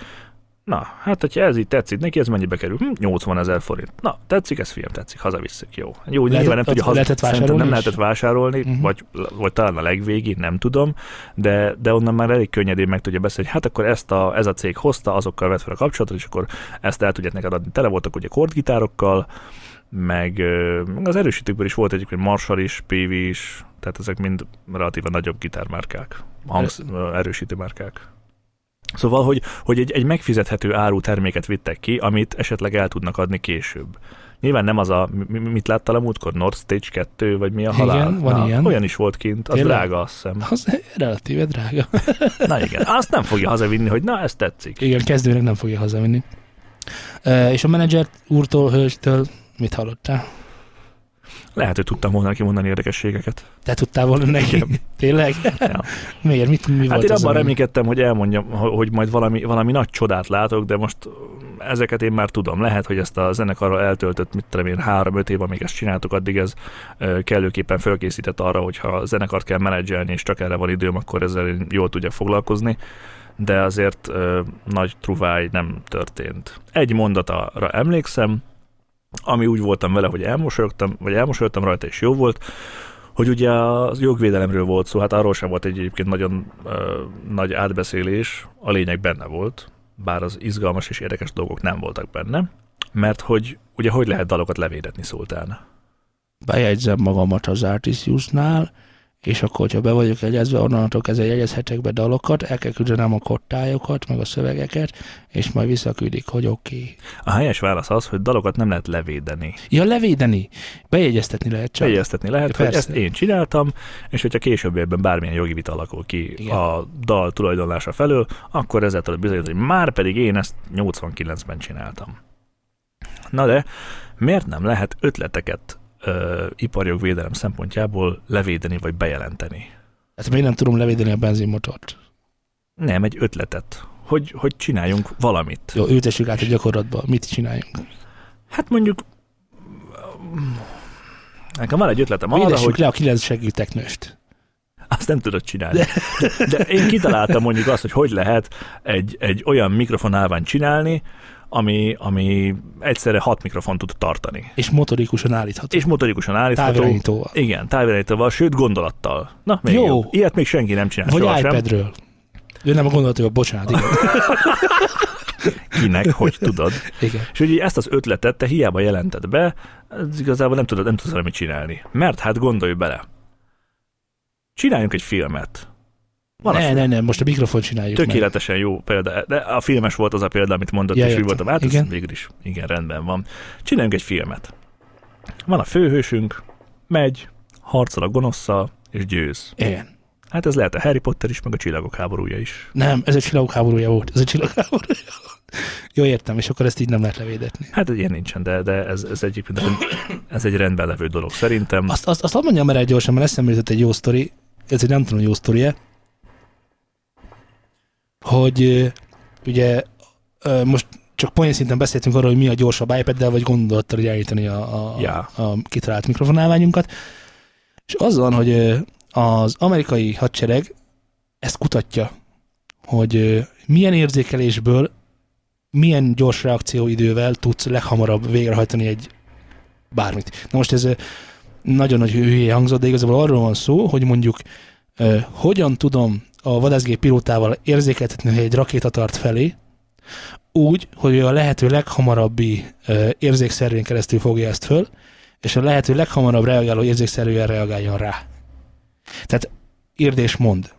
Na, 0.65 0.87
hát 1.01 1.21
hogyha 1.21 1.41
ez 1.41 1.57
így 1.57 1.67
tetszik 1.67 1.99
neki, 1.99 2.19
ez 2.19 2.27
mennyibe 2.27 2.57
kerül? 2.57 2.77
Hm, 2.77 2.91
80 2.99 3.37
ezer 3.37 3.61
forint. 3.61 3.91
Na, 4.01 4.17
tetszik, 4.27 4.59
ez 4.59 4.71
fiam, 4.71 4.91
tetszik, 4.91 5.19
hazavisszük, 5.19 5.75
jó. 5.75 5.91
Jó, 6.05 6.25
Lehetett- 6.25 6.39
nyilván 6.39 6.55
nem 6.55 6.65
tudja 6.65 6.83
haza... 6.83 6.95
lehetett 6.95 7.19
vásárolni 7.19 7.55
nem 7.55 7.65
is? 7.65 7.69
lehetett 7.69 7.95
vásárolni, 7.95 8.59
uh-huh. 8.59 8.81
vagy, 8.81 9.05
vagy 9.35 9.53
talán 9.53 9.77
a 9.77 9.81
legvégig, 9.81 10.37
nem 10.37 10.57
tudom, 10.57 10.95
de, 11.35 11.75
de 11.81 11.93
onnan 11.93 12.13
már 12.13 12.29
elég 12.29 12.49
könnyedén 12.49 12.87
meg 12.87 13.01
tudja 13.01 13.19
beszélni, 13.19 13.49
hogy 13.49 13.61
hát 13.61 13.71
akkor 13.71 13.85
ezt 13.85 14.11
a, 14.11 14.37
ez 14.37 14.45
a 14.45 14.53
cég 14.53 14.77
hozta, 14.77 15.13
azokkal 15.13 15.49
vett 15.49 15.61
fel 15.61 15.73
a 15.73 15.77
kapcsolatot, 15.77 16.17
és 16.17 16.25
akkor 16.25 16.45
ezt 16.81 17.01
el 17.01 17.11
tudják 17.11 17.33
neked 17.33 17.53
adni. 17.53 17.71
Tele 17.71 17.87
voltak 17.87 18.15
ugye 18.15 18.27
kordgitárokkal, 18.27 19.27
meg, 19.89 20.43
az 21.03 21.15
erősítőkből 21.15 21.65
is 21.65 21.73
volt 21.73 21.93
egyébként 21.93 22.21
Marshall 22.21 22.59
is, 22.59 22.83
PV 22.87 23.11
is, 23.11 23.65
tehát 23.79 23.99
ezek 23.99 24.17
mind 24.17 24.45
relatíven 24.73 25.11
nagyobb 25.11 25.39
gitármárkák, 25.39 26.23
hangsz, 26.47 26.81
erősítő 27.13 27.55
márkák. 27.55 28.13
Szóval, 28.95 29.23
hogy, 29.23 29.41
hogy 29.63 29.79
egy, 29.79 29.91
egy 29.91 30.03
megfizethető 30.05 30.73
áru 30.73 30.99
terméket 30.99 31.45
vittek 31.45 31.79
ki, 31.79 31.97
amit 31.97 32.33
esetleg 32.37 32.75
el 32.75 32.87
tudnak 32.87 33.17
adni 33.17 33.37
később. 33.39 33.97
Nyilván 34.39 34.63
nem 34.63 34.77
az 34.77 34.89
a, 34.89 35.09
mi- 35.11 35.39
mi- 35.39 35.49
mit 35.49 35.67
láttál 35.67 35.95
a 35.95 35.99
múltkor, 35.99 36.33
North 36.33 36.57
Stage 36.57 36.87
2, 36.91 37.37
vagy 37.37 37.51
mi 37.51 37.65
a 37.65 37.71
Igen, 37.73 37.87
halál? 37.87 38.17
van 38.19 38.39
Na, 38.39 38.45
ilyen. 38.47 38.65
Olyan 38.65 38.83
is 38.83 38.95
volt 38.95 39.17
kint, 39.17 39.47
az 39.47 39.55
Tényleg? 39.55 39.77
drága, 39.77 40.01
azt 40.01 40.13
hiszem. 40.13 40.37
Az 40.49 40.79
relatíve 40.95 41.45
drága. 41.45 41.85
Na 42.47 42.61
igen, 42.61 42.83
azt 42.85 43.11
nem 43.11 43.23
fogja 43.23 43.49
hazavinni, 43.49 43.89
hogy 43.89 44.03
na, 44.03 44.19
ez 44.19 44.35
tetszik. 44.35 44.81
Igen, 44.81 45.03
kezdőnek 45.03 45.41
nem 45.41 45.53
fogja 45.55 45.79
hazavinni. 45.79 46.23
Uh, 47.25 47.51
és 47.51 47.63
a 47.63 47.67
menedzser 47.67 48.07
úrtól, 48.27 48.71
hölgytől 48.71 49.25
mit 49.57 49.73
hallottál? 49.73 50.25
Lehet, 51.53 51.75
hogy 51.75 51.85
tudtam 51.85 52.11
volna 52.11 52.27
neki 52.27 52.43
mondani 52.43 52.67
érdekességeket. 52.67 53.45
Te 53.63 53.73
tudtál 53.73 54.05
volna 54.05 54.25
neki? 54.25 54.55
Igen. 54.55 54.69
Tényleg? 54.97 55.33
Ja. 55.59 55.81
Miért? 56.21 56.49
Mit, 56.49 56.67
mi 56.67 56.87
Hát 56.87 56.97
volt 56.97 57.09
én 57.09 57.15
abban 57.15 57.33
reménykedtem, 57.33 57.85
hogy 57.85 58.01
elmondjam, 58.01 58.49
ho- 58.49 58.75
hogy 58.75 58.91
majd 58.91 59.11
valami, 59.11 59.43
valami 59.43 59.71
nagy 59.71 59.89
csodát 59.89 60.27
látok, 60.27 60.65
de 60.65 60.77
most 60.77 60.97
ezeket 61.57 62.01
én 62.01 62.11
már 62.11 62.29
tudom. 62.29 62.61
Lehet, 62.61 62.85
hogy 62.85 62.97
ezt 62.97 63.17
a 63.17 63.31
zenekarral 63.31 63.81
eltöltött, 63.81 64.33
mit 64.33 64.45
tudom 64.49 64.65
én, 64.65 64.77
három-öt 64.77 65.29
év, 65.29 65.41
amíg 65.41 65.61
ezt 65.61 65.75
csináltuk, 65.75 66.13
addig 66.13 66.37
ez 66.37 66.53
kellőképpen 67.23 67.77
felkészített 67.77 68.39
arra, 68.39 68.59
hogyha 68.59 68.87
a 68.87 69.05
zenekart 69.05 69.45
kell 69.45 69.59
menedzselni, 69.59 70.11
és 70.11 70.23
csak 70.23 70.39
erre 70.39 70.55
van 70.55 70.69
időm, 70.69 70.95
akkor 70.95 71.23
ezzel 71.23 71.47
én 71.47 71.65
jól 71.69 71.89
tudjak 71.89 72.11
foglalkozni 72.11 72.77
de 73.35 73.61
azért 73.61 74.07
ö, 74.07 74.41
nagy 74.63 74.93
truváj 74.99 75.49
nem 75.51 75.81
történt. 75.87 76.59
Egy 76.71 76.93
mondatára 76.93 77.69
emlékszem, 77.69 78.43
ami 79.23 79.45
úgy 79.45 79.59
voltam 79.59 79.93
vele, 79.93 80.07
hogy 80.07 80.23
elmosolyogtam, 80.23 80.95
vagy 80.99 81.13
elmosolyogtam 81.13 81.63
rajta, 81.63 81.87
és 81.87 82.01
jó 82.01 82.13
volt, 82.13 82.43
hogy 83.13 83.29
ugye 83.29 83.51
a 83.51 83.93
jogvédelemről 83.99 84.63
volt 84.63 84.87
szó, 84.87 84.99
hát 84.99 85.13
arról 85.13 85.33
sem 85.33 85.49
volt 85.49 85.65
egy 85.65 85.77
egyébként 85.77 86.07
nagyon 86.07 86.51
ö, 86.65 87.01
nagy 87.29 87.53
átbeszélés, 87.53 88.47
a 88.59 88.71
lényeg 88.71 88.99
benne 88.99 89.25
volt, 89.25 89.71
bár 89.95 90.23
az 90.23 90.37
izgalmas 90.39 90.89
és 90.89 90.99
érdekes 90.99 91.33
dolgok 91.33 91.61
nem 91.61 91.79
voltak 91.79 92.09
benne, 92.09 92.51
mert 92.91 93.21
hogy 93.21 93.57
ugye 93.77 93.89
hogy 93.91 94.07
lehet 94.07 94.25
dalokat 94.25 94.57
levédetni 94.57 95.03
szóltán. 95.03 95.59
Bejegyzem 96.45 96.97
magamat 97.01 97.45
az 97.45 97.63
Artisiusnál, 97.63 98.71
és 99.25 99.43
akkor, 99.43 99.59
hogyha 99.59 99.81
be 99.81 99.91
vagyok 99.91 100.19
jegyezve, 100.19 100.59
onnantól 100.59 101.01
kezdve 101.01 101.25
jegyezhetek 101.25 101.81
be 101.81 101.91
dalokat, 101.91 102.43
el 102.43 102.57
kell 102.57 102.71
küldenem 102.71 103.13
a 103.13 103.19
kottájokat, 103.19 104.07
meg 104.07 104.19
a 104.19 104.25
szövegeket, 104.25 104.91
és 105.31 105.51
majd 105.51 105.67
visszaküldik, 105.67 106.27
hogy 106.27 106.47
oké. 106.47 106.75
Okay. 106.75 106.95
A 107.23 107.31
helyes 107.31 107.59
válasz 107.59 107.89
az, 107.89 108.07
hogy 108.07 108.21
dalokat 108.21 108.55
nem 108.55 108.69
lehet 108.69 108.87
levédeni. 108.87 109.53
Ja, 109.69 109.83
levédeni. 109.83 110.49
Bejegyeztetni 110.89 111.49
lehet 111.49 111.71
csak. 111.71 111.87
Bejegyeztetni 111.87 112.29
lehet, 112.29 112.49
Ja, 112.49 112.55
hogy 112.55 112.65
persze. 112.65 112.79
ezt 112.79 112.97
én 112.97 113.11
csináltam, 113.11 113.69
és 114.09 114.21
hogyha 114.21 114.39
későbbiekben 114.39 115.01
bármilyen 115.01 115.35
jogi 115.35 115.53
vita 115.53 115.71
alakul 115.71 116.05
ki 116.05 116.31
Igen. 116.31 116.57
a 116.57 116.85
dal 117.05 117.31
tulajdonlása 117.31 117.91
felől, 117.91 118.25
akkor 118.51 118.83
ezzel 118.83 119.01
tudod 119.01 119.19
bizonyítani, 119.19 119.57
hogy 119.57 119.65
már 119.65 119.91
pedig 119.91 120.15
én 120.15 120.35
ezt 120.35 120.55
89-ben 120.75 121.57
csináltam. 121.57 122.17
Na 123.29 123.45
de, 123.45 123.65
miért 124.17 124.45
nem 124.45 124.65
lehet 124.65 124.95
ötleteket 124.99 125.79
ö, 126.05 126.47
iparjogvédelem 126.55 127.33
szempontjából 127.33 128.21
levédeni 128.27 128.77
vagy 128.77 128.95
bejelenteni? 128.95 129.69
Hát 130.15 130.29
miért 130.29 130.45
nem 130.45 130.53
tudom 130.53 130.77
levédeni 130.77 131.11
a 131.11 131.15
benzinmotort? 131.15 131.97
Nem, 132.73 133.03
egy 133.03 133.15
ötletet. 133.19 133.87
Hogy, 134.03 134.33
hogy 134.37 134.55
csináljunk 134.57 135.09
valamit. 135.19 135.71
Jó, 135.75 135.87
ültessük 135.87 136.27
át 136.27 136.41
a 136.41 136.45
gyakorlatba. 136.45 137.03
Mit 137.05 137.29
csináljunk? 137.29 137.77
Hát 138.49 138.69
mondjuk 138.69 138.99
nekem 141.57 141.79
van 141.79 141.89
egy 141.89 142.01
ötletem 142.01 142.33
arra, 142.33 142.43
Védessük 142.43 142.65
hogy 142.65 142.79
le 142.79 142.87
a 142.87 142.91
kilenc 142.91 143.21
segíteknőst. 143.21 144.17
azt 144.87 145.07
nem 145.07 145.19
tudod 145.19 145.41
csinálni. 145.41 145.79
De, 146.37 146.45
de 146.45 146.57
én 146.57 146.87
kitaláltam 146.87 147.41
mondjuk 147.41 147.67
azt, 147.67 147.81
hogy 147.81 147.91
hogy 147.91 148.09
lehet 148.09 148.53
egy, 148.83 149.17
egy 149.19 149.43
olyan 149.45 149.71
mikrofonálványt 149.71 150.45
csinálni, 150.47 151.01
ami, 151.55 151.95
ami 151.99 152.55
egyszerre 152.79 153.19
hat 153.19 153.43
mikrofon 153.43 153.77
tud 153.77 153.91
tartani. 153.97 154.51
És 154.55 154.69
motorikusan 154.69 155.33
állítható. 155.33 155.77
És 155.77 155.85
motorikusan 155.85 156.35
állítható. 156.35 156.71
távirányítóval. 156.73 157.29
Igen, 157.33 157.67
távirányítóval, 157.67 158.29
sőt 158.29 158.55
gondolattal. 158.55 159.29
Na, 159.43 159.59
még 159.63 159.73
Jó. 159.73 159.85
jó. 159.85 160.03
Ilyet 160.09 160.35
még 160.35 160.47
senki 160.47 160.73
nem 160.73 160.87
csinál 160.89 161.09
Vagy 161.09 161.21
sohasem. 161.21 161.49
iPadről. 161.51 161.91
Ő 162.63 162.73
nem 162.73 162.85
a 162.85 162.89
gondolatról, 162.89 163.29
bocsánat, 163.29 163.69
igen. 163.69 163.83
Kinek, 165.69 166.11
hogy 166.11 166.35
tudod. 166.39 166.71
igen. 167.01 167.21
És 167.33 167.39
ugye 167.39 167.63
ezt 167.63 167.77
az 167.77 167.87
ötletet 167.89 168.35
te 168.35 168.47
hiába 168.47 168.79
jelented 168.79 169.27
be, 169.27 169.53
igazából 170.19 170.55
nem 170.55 170.65
tudod, 170.65 170.85
nem 170.85 170.95
tudsz 170.95 171.23
mit 171.23 171.33
csinálni. 171.33 171.81
Mert 171.91 172.19
hát 172.19 172.37
gondolj 172.37 172.73
bele. 172.73 173.03
Csináljunk 174.53 174.93
egy 174.93 175.01
filmet. 175.01 175.67
Van 176.45 176.55
a 176.55 176.59
ne, 176.59 176.73
ne, 176.73 176.85
ne, 176.85 177.01
most 177.01 177.21
a 177.21 177.23
mikrofon 177.23 177.61
csináljuk 177.61 177.97
meg. 177.97 178.07
Tökéletesen 178.07 178.57
jó 178.57 178.79
példa, 178.79 179.25
de 179.27 179.35
a 179.35 179.61
filmes 179.61 179.95
volt 179.95 180.13
az 180.13 180.21
a 180.21 180.27
példa, 180.27 180.53
amit 180.53 180.71
mondott, 180.71 180.97
Ja, 180.97 181.07
és 181.07 181.19
voltam, 181.21 181.47
hát 181.47 181.63
Igen. 181.63 181.83
ez 181.83 181.89
végül 181.89 182.11
is, 182.11 182.27
igen, 182.43 182.67
rendben 182.67 183.05
van. 183.05 183.25
Csináljunk 183.63 183.93
egy 183.93 184.01
filmet. 184.01 184.53
Van 185.45 185.59
a 185.59 185.63
főhősünk, 185.63 186.43
megy, 186.87 187.27
harcol 187.59 188.03
a 188.03 188.07
gonoszszal, 188.07 188.71
és 188.91 189.05
győz. 189.05 189.53
Igen. 189.55 189.87
Hát 190.29 190.45
ez 190.45 190.55
lehet 190.55 190.75
a 190.75 190.79
Harry 190.79 190.99
Potter 190.99 191.29
is, 191.29 191.41
meg 191.41 191.53
a 191.53 191.57
Csillagok 191.57 191.95
háborúja 191.95 192.37
is. 192.37 192.69
Nem, 192.71 193.01
ez 193.05 193.15
egy 193.15 193.23
csillagok 193.23 193.51
háborúja 193.51 193.89
volt. 193.89 194.11
Ez 194.13 194.19
egy 194.19 194.27
csillagok 194.27 194.55
háborúja 194.55 194.99
volt. 195.21 195.39
Jó, 195.93 196.05
értem, 196.05 196.37
és 196.37 196.49
akkor 196.49 196.65
ezt 196.65 196.79
így 196.79 196.89
nem 196.89 197.01
lehet 197.01 197.17
levédetni. 197.17 197.67
Hát 197.71 197.89
ilyen 197.89 198.11
nincsen, 198.11 198.43
de, 198.43 198.61
de 198.61 198.85
ez, 198.85 199.03
ez 199.03 199.23
egyébként 199.23 199.59
ez 200.27 200.45
egy 200.45 200.55
rendben 200.55 200.87
levő 200.87 201.07
dolog 201.07 201.31
szerintem. 201.31 201.89
Azt, 201.89 202.07
azt, 202.07 202.23
azt 202.23 202.33
mondjam 202.33 202.69
el 202.69 202.77
egy 202.77 202.87
gyorsan, 202.87 203.13
mert 203.13 203.25
eszembe 203.25 203.51
jutott 203.51 203.69
egy 203.69 203.79
jó 203.79 203.91
sztori, 203.91 204.31
ez 204.67 204.83
egy 204.83 204.89
nem 204.89 205.03
tudom, 205.03 205.23
jó 205.23 205.33
sztori 205.33 205.73
hogy 208.25 208.91
ugye 209.45 209.83
most 210.63 210.87
csak 211.15 211.33
poén 211.33 211.53
szinten 211.53 211.77
beszéltünk 211.77 212.15
arról, 212.15 212.29
hogy 212.29 212.39
mi 212.39 212.47
a 212.47 212.53
gyorsabb 212.53 212.93
iPad-del, 212.97 213.29
vagy 213.29 213.41
gondolattal 213.41 214.07
elítani 214.07 214.47
a, 214.47 214.95
a, 214.95 215.01
Ja. 215.01 215.17
a 215.17 215.57
kitalált 215.63 216.07
mikrofonálványunkat. 216.07 216.91
És 217.85 217.95
az 217.97 218.17
van, 218.17 218.33
hogy 218.33 218.75
az 219.09 219.55
amerikai 219.57 220.13
hadsereg 220.13 220.75
ezt 221.39 221.57
kutatja, 221.57 222.11
hogy 222.85 223.43
milyen 223.65 223.93
érzékelésből, 223.93 224.91
milyen 225.69 226.15
gyors 226.15 226.43
reakcióidővel 226.43 227.35
tudsz 227.35 227.65
leghamarabb 227.65 228.31
végrehajtani 228.31 228.87
egy 228.87 229.09
bármit. 229.89 230.47
Na 230.51 230.57
most 230.57 230.71
ez 230.71 230.87
nagyon 231.61 231.99
nagy 231.99 232.11
hülye 232.11 232.53
hangzott, 232.53 232.79
de 232.81 232.87
igazából 232.87 233.21
arról 233.21 233.39
van 233.39 233.53
szó, 233.53 233.85
hogy 233.87 234.03
mondjuk 234.03 234.37
hogyan 235.31 235.77
tudom 235.77 236.23
a 236.45 236.59
vadászgép 236.59 236.99
pilótával 236.99 237.57
érzékeltetni, 237.63 238.29
hogy 238.29 238.43
egy 238.43 238.53
rakéta 238.53 238.89
tart 238.89 239.15
felé, 239.15 239.55
úgy, 240.51 240.87
hogy 240.95 241.19
a 241.19 241.31
lehető 241.31 241.67
leghamarabbi 241.67 242.65
érzékszervén 243.19 243.83
keresztül 243.83 244.19
fogja 244.19 244.47
ezt 244.47 244.65
föl, 244.65 244.87
és 245.41 245.55
a 245.55 245.61
lehető 245.61 245.95
leghamarabb 245.95 246.43
reagáló 246.43 246.83
érzékszerűen 246.83 247.47
reagáljon 247.47 247.97
rá. 247.97 248.25
Tehát 249.25 249.49
írd 249.95 250.17
és 250.17 250.37
mond. 250.37 250.73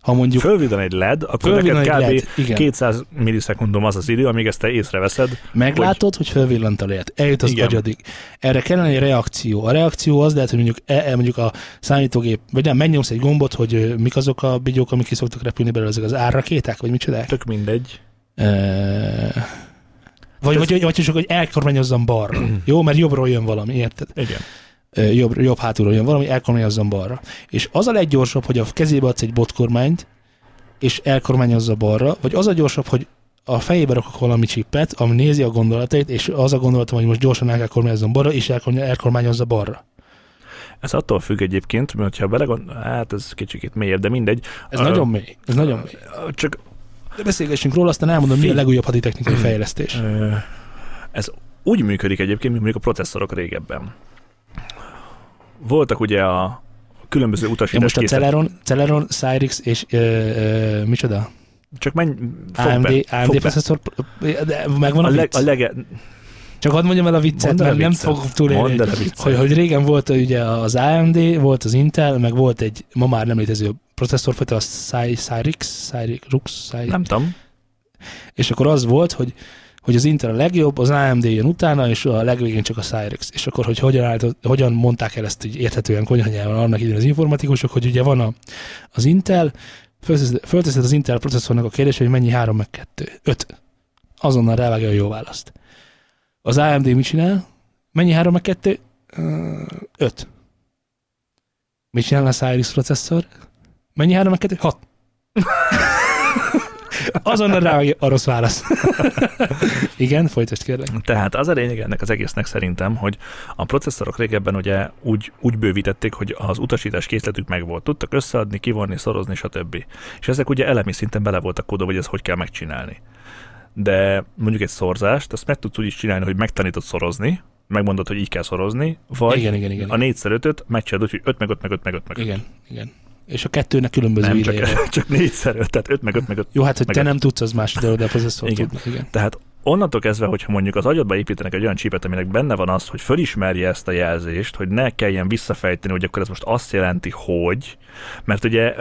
Ha 0.00 0.12
mondjuk 0.12 0.42
Fölvillan 0.42 0.80
egy 0.80 0.92
LED, 0.92 1.22
akkor 1.22 1.62
neked 1.62 1.88
kb. 1.88 2.00
LED, 2.00 2.24
igen. 2.36 2.56
200 2.56 3.04
millisekundum 3.18 3.84
az 3.84 3.96
az 3.96 4.08
idő, 4.08 4.26
amíg 4.26 4.46
ezt 4.46 4.58
te 4.58 4.70
észreveszed. 4.70 5.38
Meglátod, 5.52 6.16
hogy 6.16 6.28
felvillant 6.28 6.82
a 6.82 6.86
lehet. 6.86 7.12
Eljut 7.16 7.42
az 7.42 7.50
Igen. 7.50 7.66
agyadig. 7.66 7.96
Erre 8.38 8.60
kellene 8.60 8.88
egy 8.88 8.98
reakció. 8.98 9.64
A 9.64 9.70
reakció 9.70 10.20
az 10.20 10.34
lehet, 10.34 10.50
hogy 10.50 10.58
mondjuk, 10.58 10.78
e, 10.86 11.10
e, 11.10 11.14
mondjuk 11.14 11.36
a 11.36 11.52
számítógép, 11.80 12.40
vagy 12.52 12.64
nem, 12.64 12.76
megnyomsz 12.76 13.10
egy 13.10 13.18
gombot, 13.18 13.54
hogy 13.54 13.94
mik 13.98 14.16
azok 14.16 14.42
a 14.42 14.58
bigyók, 14.58 14.92
amik 14.92 15.06
ki 15.06 15.14
szoktak 15.14 15.42
repülni 15.42 15.70
belőle, 15.70 15.90
ezek 15.90 16.04
az 16.04 16.14
árrakéták, 16.14 16.80
vagy 16.80 16.90
micsodák? 16.90 17.26
Tök 17.26 17.44
mindegy. 17.44 18.00
E, 18.34 19.46
vagy, 20.40 20.58
vagy, 20.58 20.82
vagy 20.82 20.94
csak, 20.94 21.14
hogy 21.14 21.26
elkormányozzam 21.28 22.04
balra. 22.04 22.38
Jó, 22.64 22.82
mert 22.82 22.98
jobbról 22.98 23.28
jön 23.28 23.44
valami, 23.44 23.74
érted? 23.74 24.08
Igen. 24.14 24.38
Jobb, 24.98 25.36
jobb 25.36 25.58
hátulról 25.58 25.94
jön 25.94 26.04
valami, 26.04 26.28
elkormányozzam 26.28 26.88
balra. 26.88 27.20
És 27.50 27.68
az 27.72 27.86
a 27.86 27.92
leggyorsabb, 27.92 28.44
hogy 28.44 28.58
a 28.58 28.64
kezébe 28.72 29.06
adsz 29.06 29.22
egy 29.22 29.32
botkormányt, 29.32 30.06
és 30.78 31.00
elkormányozza 31.04 31.74
balra, 31.74 32.16
vagy 32.20 32.34
az 32.34 32.46
a 32.46 32.52
gyorsabb, 32.52 32.86
hogy 32.86 33.06
a 33.44 33.58
fejébe 33.58 33.94
rakok 33.94 34.18
valami 34.18 34.46
csippet, 34.46 34.92
ami 34.92 35.14
nézi 35.14 35.42
a 35.42 35.48
gondolatait, 35.48 36.10
és 36.10 36.28
az 36.28 36.52
a 36.52 36.58
gondolatom, 36.58 36.98
hogy 36.98 37.06
most 37.06 37.20
gyorsan 37.20 37.50
el 37.50 37.56
kell 37.58 37.66
kormányozzam 37.66 38.12
balra, 38.12 38.32
és 38.32 38.48
elkormány- 38.48 38.82
elkormányozza 38.88 39.44
balra. 39.44 39.84
Ez 40.80 40.94
attól 40.94 41.20
függ 41.20 41.42
egyébként, 41.42 41.94
mert 41.94 42.16
ha 42.16 42.26
belegond, 42.26 42.72
hát 42.72 43.12
ez 43.12 43.32
kicsikét 43.32 43.74
mélyebb, 43.74 44.00
de 44.00 44.08
mindegy. 44.08 44.44
Ez 44.70 44.80
Ö, 44.80 44.82
nagyon 44.82 45.08
mély. 45.08 45.36
Ez 45.46 45.54
nagyon 45.54 45.78
mély. 45.78 45.92
Csak 46.30 46.58
De 47.16 47.22
beszélgessünk 47.22 47.74
róla, 47.74 47.88
aztán 47.88 48.08
elmondom, 48.08 48.38
mi 48.38 48.48
a 48.48 48.54
legújabb 48.54 48.84
haditechnikai 48.84 49.34
fejlesztés. 49.34 50.00
ez 51.10 51.28
úgy 51.62 51.82
működik 51.82 52.18
egyébként, 52.18 52.52
mint 52.52 52.62
mondjuk 52.64 52.76
a 52.76 52.90
processzorok 52.90 53.34
régebben. 53.34 53.92
Voltak 55.58 56.00
ugye 56.00 56.22
a 56.22 56.62
különböző 57.08 57.46
Ja, 57.46 57.52
utasítás 57.52 57.82
most 57.82 57.96
a 57.96 58.02
Celeron, 58.02 58.50
Celeron, 58.62 59.06
Cyrix 59.08 59.60
és 59.64 59.84
ö, 59.90 59.96
ö, 59.98 60.84
micsoda? 60.84 61.30
Csak 61.78 61.92
menj, 61.92 62.12
fog 62.52 62.66
AMD, 62.70 62.82
be, 62.82 63.02
AMD 63.10 63.24
fog 63.26 63.38
processzor, 63.38 63.80
de 64.20 64.64
megvan 64.78 65.04
a, 65.04 65.08
A, 65.08 65.10
leg, 65.10 65.28
a 65.32 65.40
lege... 65.40 65.72
Csak 66.58 66.72
hadd 66.72 66.84
mondjam 66.84 67.06
el 67.06 67.14
a 67.14 67.20
viccet, 67.20 67.46
Mondd 67.46 67.62
mert 67.62 67.76
nem 67.78 67.90
viccet. 67.90 68.34
túlélni. 68.34 68.72
El 68.78 68.88
a 68.88 68.96
viccet. 68.96 69.18
hogy, 69.20 69.36
hogy 69.36 69.52
régen 69.52 69.82
volt 69.84 70.08
ugye 70.08 70.42
az 70.42 70.74
AMD, 70.74 71.40
volt 71.40 71.64
az 71.64 71.72
Intel, 71.72 72.18
meg 72.18 72.34
volt 72.34 72.60
egy 72.60 72.84
ma 72.94 73.06
már 73.06 73.26
nem 73.26 73.38
létező 73.38 73.70
processzorfajta, 73.94 74.54
a 74.54 74.60
Cy- 74.60 75.18
Cyrix, 75.20 75.88
Cyrix, 75.90 76.26
Rux, 76.30 76.68
Cyrix. 76.70 76.90
Nem 76.90 77.04
tudom. 77.04 77.34
És 78.34 78.50
akkor 78.50 78.66
az 78.66 78.84
volt, 78.84 79.12
hogy 79.12 79.34
hogy 79.88 79.96
az 79.96 80.04
Intel 80.04 80.30
a 80.30 80.36
legjobb, 80.36 80.78
az 80.78 80.90
AMD 80.90 81.24
jön 81.24 81.44
utána, 81.44 81.88
és 81.88 82.04
a 82.04 82.22
legvégén 82.22 82.62
csak 82.62 82.76
a 82.76 82.80
Cyrix. 82.80 83.30
És 83.32 83.46
akkor, 83.46 83.64
hogy 83.64 83.78
hogyan, 83.78 84.04
állított, 84.04 84.46
hogyan 84.46 84.72
mondták 84.72 85.16
el 85.16 85.24
ezt 85.24 85.44
így 85.44 85.56
érthetően 85.56 86.04
konyhanyelven 86.04 86.58
annak 86.58 86.78
idején 86.78 86.96
az 86.96 87.04
informatikusok, 87.04 87.70
hogy 87.70 87.86
ugye 87.86 88.02
van 88.02 88.20
a, 88.20 88.32
az 88.90 89.04
Intel, 89.04 89.52
fölteszed 90.42 90.84
az 90.84 90.92
Intel 90.92 91.18
processzornak 91.18 91.64
a 91.64 91.68
kérdés, 91.68 91.98
hogy 91.98 92.08
mennyi 92.08 92.30
3 92.30 92.56
meg 92.56 92.70
2. 92.70 93.08
5. 93.22 93.46
Azonnal 94.16 94.56
rávágja 94.56 94.88
a 94.88 94.92
jó 94.92 95.08
választ. 95.08 95.52
Az 96.42 96.58
AMD 96.58 96.86
mit 96.86 97.04
csinál? 97.04 97.46
Mennyi 97.92 98.12
3 98.12 98.32
meg 98.32 98.42
2? 98.42 98.78
5. 99.98 100.28
Mit 101.90 102.04
csinál 102.04 102.26
a 102.26 102.32
Cyrix 102.32 102.72
processzor? 102.72 103.26
Mennyi 103.94 104.12
3 104.12 104.30
meg 104.30 104.38
2? 104.38 104.56
6. 104.58 104.87
Azonnal 107.22 107.60
rávágja 107.60 107.94
a 107.98 108.08
rossz 108.08 108.24
válasz. 108.24 108.62
Igen, 109.96 110.26
folytasd 110.26 110.62
kérlek. 110.62 110.88
Tehát 111.00 111.34
az 111.34 111.48
a 111.48 111.52
lényeg 111.52 111.80
ennek 111.80 112.02
az 112.02 112.10
egésznek 112.10 112.46
szerintem, 112.46 112.96
hogy 112.96 113.18
a 113.56 113.64
processzorok 113.64 114.18
régebben 114.18 114.56
ugye 114.56 114.88
úgy, 115.02 115.32
úgy 115.40 115.58
bővítették, 115.58 116.12
hogy 116.12 116.34
az 116.38 116.58
utasítás 116.58 117.06
készletük 117.06 117.48
megvolt. 117.48 117.82
Tudtak 117.82 118.14
összeadni, 118.14 118.58
kivonni, 118.58 118.96
szorozni, 118.96 119.34
stb. 119.34 119.84
És 120.20 120.28
ezek 120.28 120.48
ugye 120.48 120.66
elemi 120.66 120.92
szinten 120.92 121.22
bele 121.22 121.40
voltak 121.40 121.66
kódolva, 121.66 121.92
hogy 121.92 122.00
ezt 122.00 122.10
hogy 122.10 122.22
kell 122.22 122.36
megcsinálni. 122.36 122.96
De 123.72 124.24
mondjuk 124.34 124.62
egy 124.62 124.68
szorzást, 124.68 125.32
azt 125.32 125.46
meg 125.46 125.58
tudsz 125.58 125.78
úgy 125.78 125.86
is 125.86 125.94
csinálni, 125.94 126.24
hogy 126.24 126.36
megtanítod 126.36 126.82
szorozni, 126.82 127.40
megmondod, 127.66 128.08
hogy 128.08 128.16
így 128.16 128.28
kell 128.28 128.42
szorozni, 128.42 128.98
vagy 129.18 129.38
Igen, 129.38 129.54
igen, 129.54 129.70
igen. 129.70 129.90
a 129.90 129.96
4x5-öt 129.96 130.64
megcsinálod 130.66 131.08
úgy, 131.08 131.20
hogy 131.22 131.34
5 131.34 131.38
meg 131.38 131.50
5 131.50 131.62
meg 131.62 131.70
5 131.70 131.84
meg 131.84 131.94
5 131.94 132.08
meg 132.08 132.18
5. 132.18 132.24
Igen, 132.24 132.44
igen. 132.70 132.92
És 133.28 133.44
a 133.44 133.48
kettőnek 133.48 133.90
különböző 133.90 134.28
Nem, 134.28 134.36
ideje 134.36 134.66
csak, 134.66 134.88
csak 134.96 135.06
4x5, 135.08 135.42
tehát 135.42 135.90
5 135.90 136.02
meg 136.02 136.16
5 136.16 136.28
meg 136.28 136.38
5. 136.38 136.46
Jó, 136.52 136.62
hát, 136.62 136.76
hogy 136.76 136.86
meg 136.86 136.96
te 136.96 137.00
öt. 137.00 137.06
nem 137.06 137.18
tudsz, 137.18 137.40
az 137.40 137.52
más 137.52 137.74
de 137.74 137.88
a 137.88 137.94
processzor 137.94 138.50
Igen. 138.50 138.68
tudna. 138.68 138.90
Igen. 138.90 139.06
Tehát 139.10 139.38
onnantól 139.62 140.00
kezdve, 140.00 140.26
hogyha 140.26 140.52
mondjuk 140.52 140.76
az 140.76 140.86
agyadba 140.86 141.16
építenek 141.16 141.54
egy 141.54 141.62
olyan 141.62 141.74
csípet, 141.74 142.04
aminek 142.04 142.26
benne 142.26 142.54
van 142.54 142.68
az, 142.68 142.88
hogy 142.88 143.00
fölismerje 143.00 143.68
ezt 143.68 143.88
a 143.88 143.92
jelzést, 143.92 144.56
hogy 144.56 144.68
ne 144.68 144.90
kelljen 144.90 145.28
visszafejteni, 145.28 145.92
hogy 145.92 146.04
akkor 146.04 146.22
ez 146.22 146.28
most 146.28 146.42
azt 146.42 146.72
jelenti, 146.72 147.12
hogy, 147.14 147.78
mert 148.24 148.44
ugye 148.44 148.74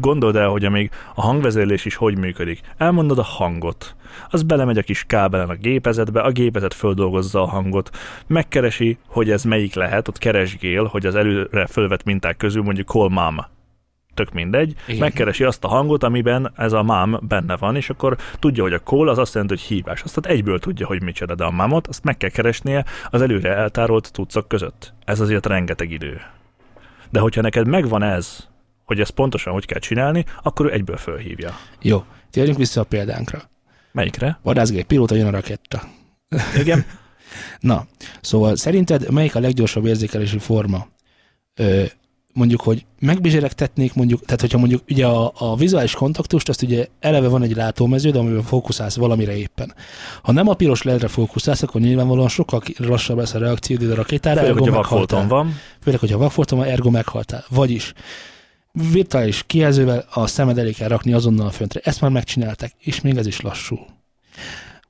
gondold 0.00 0.36
el, 0.36 0.48
hogy 0.48 0.64
amíg 0.64 0.90
a 1.14 1.20
hangvezérlés 1.20 1.84
is 1.84 1.94
hogy 1.94 2.18
működik. 2.18 2.60
Elmondod 2.76 3.18
a 3.18 3.22
hangot, 3.22 3.94
az 4.28 4.42
belemegy 4.42 4.78
a 4.78 4.82
kis 4.82 5.04
kábelen 5.06 5.48
a 5.48 5.54
gépezetbe, 5.54 6.20
a 6.20 6.30
gépezet 6.30 6.74
földolgozza 6.74 7.42
a 7.42 7.48
hangot, 7.48 7.90
megkeresi, 8.26 8.98
hogy 9.06 9.30
ez 9.30 9.44
melyik 9.44 9.74
lehet, 9.74 10.08
ott 10.08 10.18
keresgél, 10.18 10.84
hogy 10.84 11.06
az 11.06 11.14
előre 11.14 11.66
fölvett 11.66 12.04
minták 12.04 12.36
közül 12.36 12.62
mondjuk 12.62 12.88
call 12.88 13.08
mom 13.08 13.58
tök 14.20 14.32
mindegy, 14.32 14.74
Igen. 14.86 15.00
megkeresi 15.00 15.44
azt 15.44 15.64
a 15.64 15.68
hangot, 15.68 16.02
amiben 16.02 16.52
ez 16.56 16.72
a 16.72 16.82
mom 16.82 17.18
benne 17.22 17.56
van, 17.56 17.76
és 17.76 17.90
akkor 17.90 18.16
tudja, 18.38 18.62
hogy 18.62 18.72
a 18.72 18.80
call 18.80 19.08
az 19.08 19.18
azt 19.18 19.34
jelenti, 19.34 19.54
hogy 19.54 19.64
hívás. 19.64 20.02
Azt 20.02 20.26
egyből 20.26 20.58
tudja, 20.58 20.86
hogy 20.86 21.02
micsoda, 21.02 21.34
de 21.34 21.44
a 21.44 21.50
mámot 21.50 21.86
azt 21.86 22.04
meg 22.04 22.16
kell 22.16 22.30
keresnie 22.30 22.84
az 23.10 23.22
előre 23.22 23.54
eltárolt 23.54 24.12
tudszok 24.12 24.48
között. 24.48 24.92
Ez 25.04 25.20
azért 25.20 25.46
rengeteg 25.46 25.90
idő. 25.90 26.20
De 27.10 27.20
hogyha 27.20 27.40
neked 27.40 27.66
megvan 27.66 28.02
ez, 28.02 28.46
hogy 28.84 29.00
ezt 29.00 29.10
pontosan 29.10 29.52
hogy 29.52 29.66
kell 29.66 29.78
csinálni, 29.78 30.24
akkor 30.42 30.66
ő 30.66 30.72
egyből 30.72 30.96
fölhívja. 30.96 31.50
Jó, 31.82 32.04
térjünk 32.30 32.58
vissza 32.58 32.80
a 32.80 32.84
példánkra. 32.84 33.42
Melyikre? 33.92 34.38
Vadászgép, 34.42 34.86
pilóta, 34.86 35.14
jön 35.14 35.26
a 35.26 35.30
raketta. 35.30 35.82
Igen. 36.58 36.84
Na, 37.60 37.86
szóval 38.20 38.56
szerinted 38.56 39.10
melyik 39.10 39.34
a 39.34 39.40
leggyorsabb 39.40 39.86
érzékelési 39.86 40.38
forma? 40.38 40.86
Ö, 41.54 41.84
mondjuk, 42.32 42.60
hogy 42.60 42.86
megbizseregtetnék 42.98 43.94
mondjuk, 43.94 44.24
tehát 44.24 44.40
hogyha 44.40 44.58
mondjuk 44.58 44.82
ugye 44.90 45.06
a, 45.06 45.32
a 45.38 45.56
vizuális 45.56 45.94
kontaktust, 45.94 46.48
azt 46.48 46.62
ugye 46.62 46.86
eleve 47.00 47.28
van 47.28 47.42
egy 47.42 47.56
látómeződ, 47.56 48.16
amiben 48.16 48.42
fókuszálsz 48.42 48.96
valamire 48.96 49.36
éppen. 49.36 49.74
Ha 50.22 50.32
nem 50.32 50.48
a 50.48 50.54
piros 50.54 50.82
ledre 50.82 51.08
fókuszálsz, 51.08 51.62
akkor 51.62 51.80
nyilvánvalóan 51.80 52.28
sokkal 52.28 52.62
lassabb 52.76 53.18
lesz 53.18 53.34
a 53.34 53.38
reakciód 53.38 53.90
a 53.90 53.94
rakétára, 53.94 54.40
Főleg, 54.40 54.56
hogyha 54.56 54.74
vakfolton 54.74 55.28
van. 55.28 55.56
Főleg, 55.82 56.00
hogyha 56.00 56.18
vakfoltom, 56.18 56.58
van, 56.58 56.68
ergo 56.68 56.90
meghaltál. 56.90 57.44
Vagyis 57.48 57.92
virtuális 58.92 59.42
kijelzővel 59.46 60.04
a 60.12 60.26
szemed 60.26 60.58
elé 60.58 60.72
kell 60.72 60.88
rakni 60.88 61.12
azonnal 61.12 61.46
a 61.46 61.50
föntre. 61.50 61.80
Ezt 61.84 62.00
már 62.00 62.10
megcsinálták, 62.10 62.72
és 62.78 63.00
még 63.00 63.16
ez 63.16 63.26
is 63.26 63.40
lassú. 63.40 63.78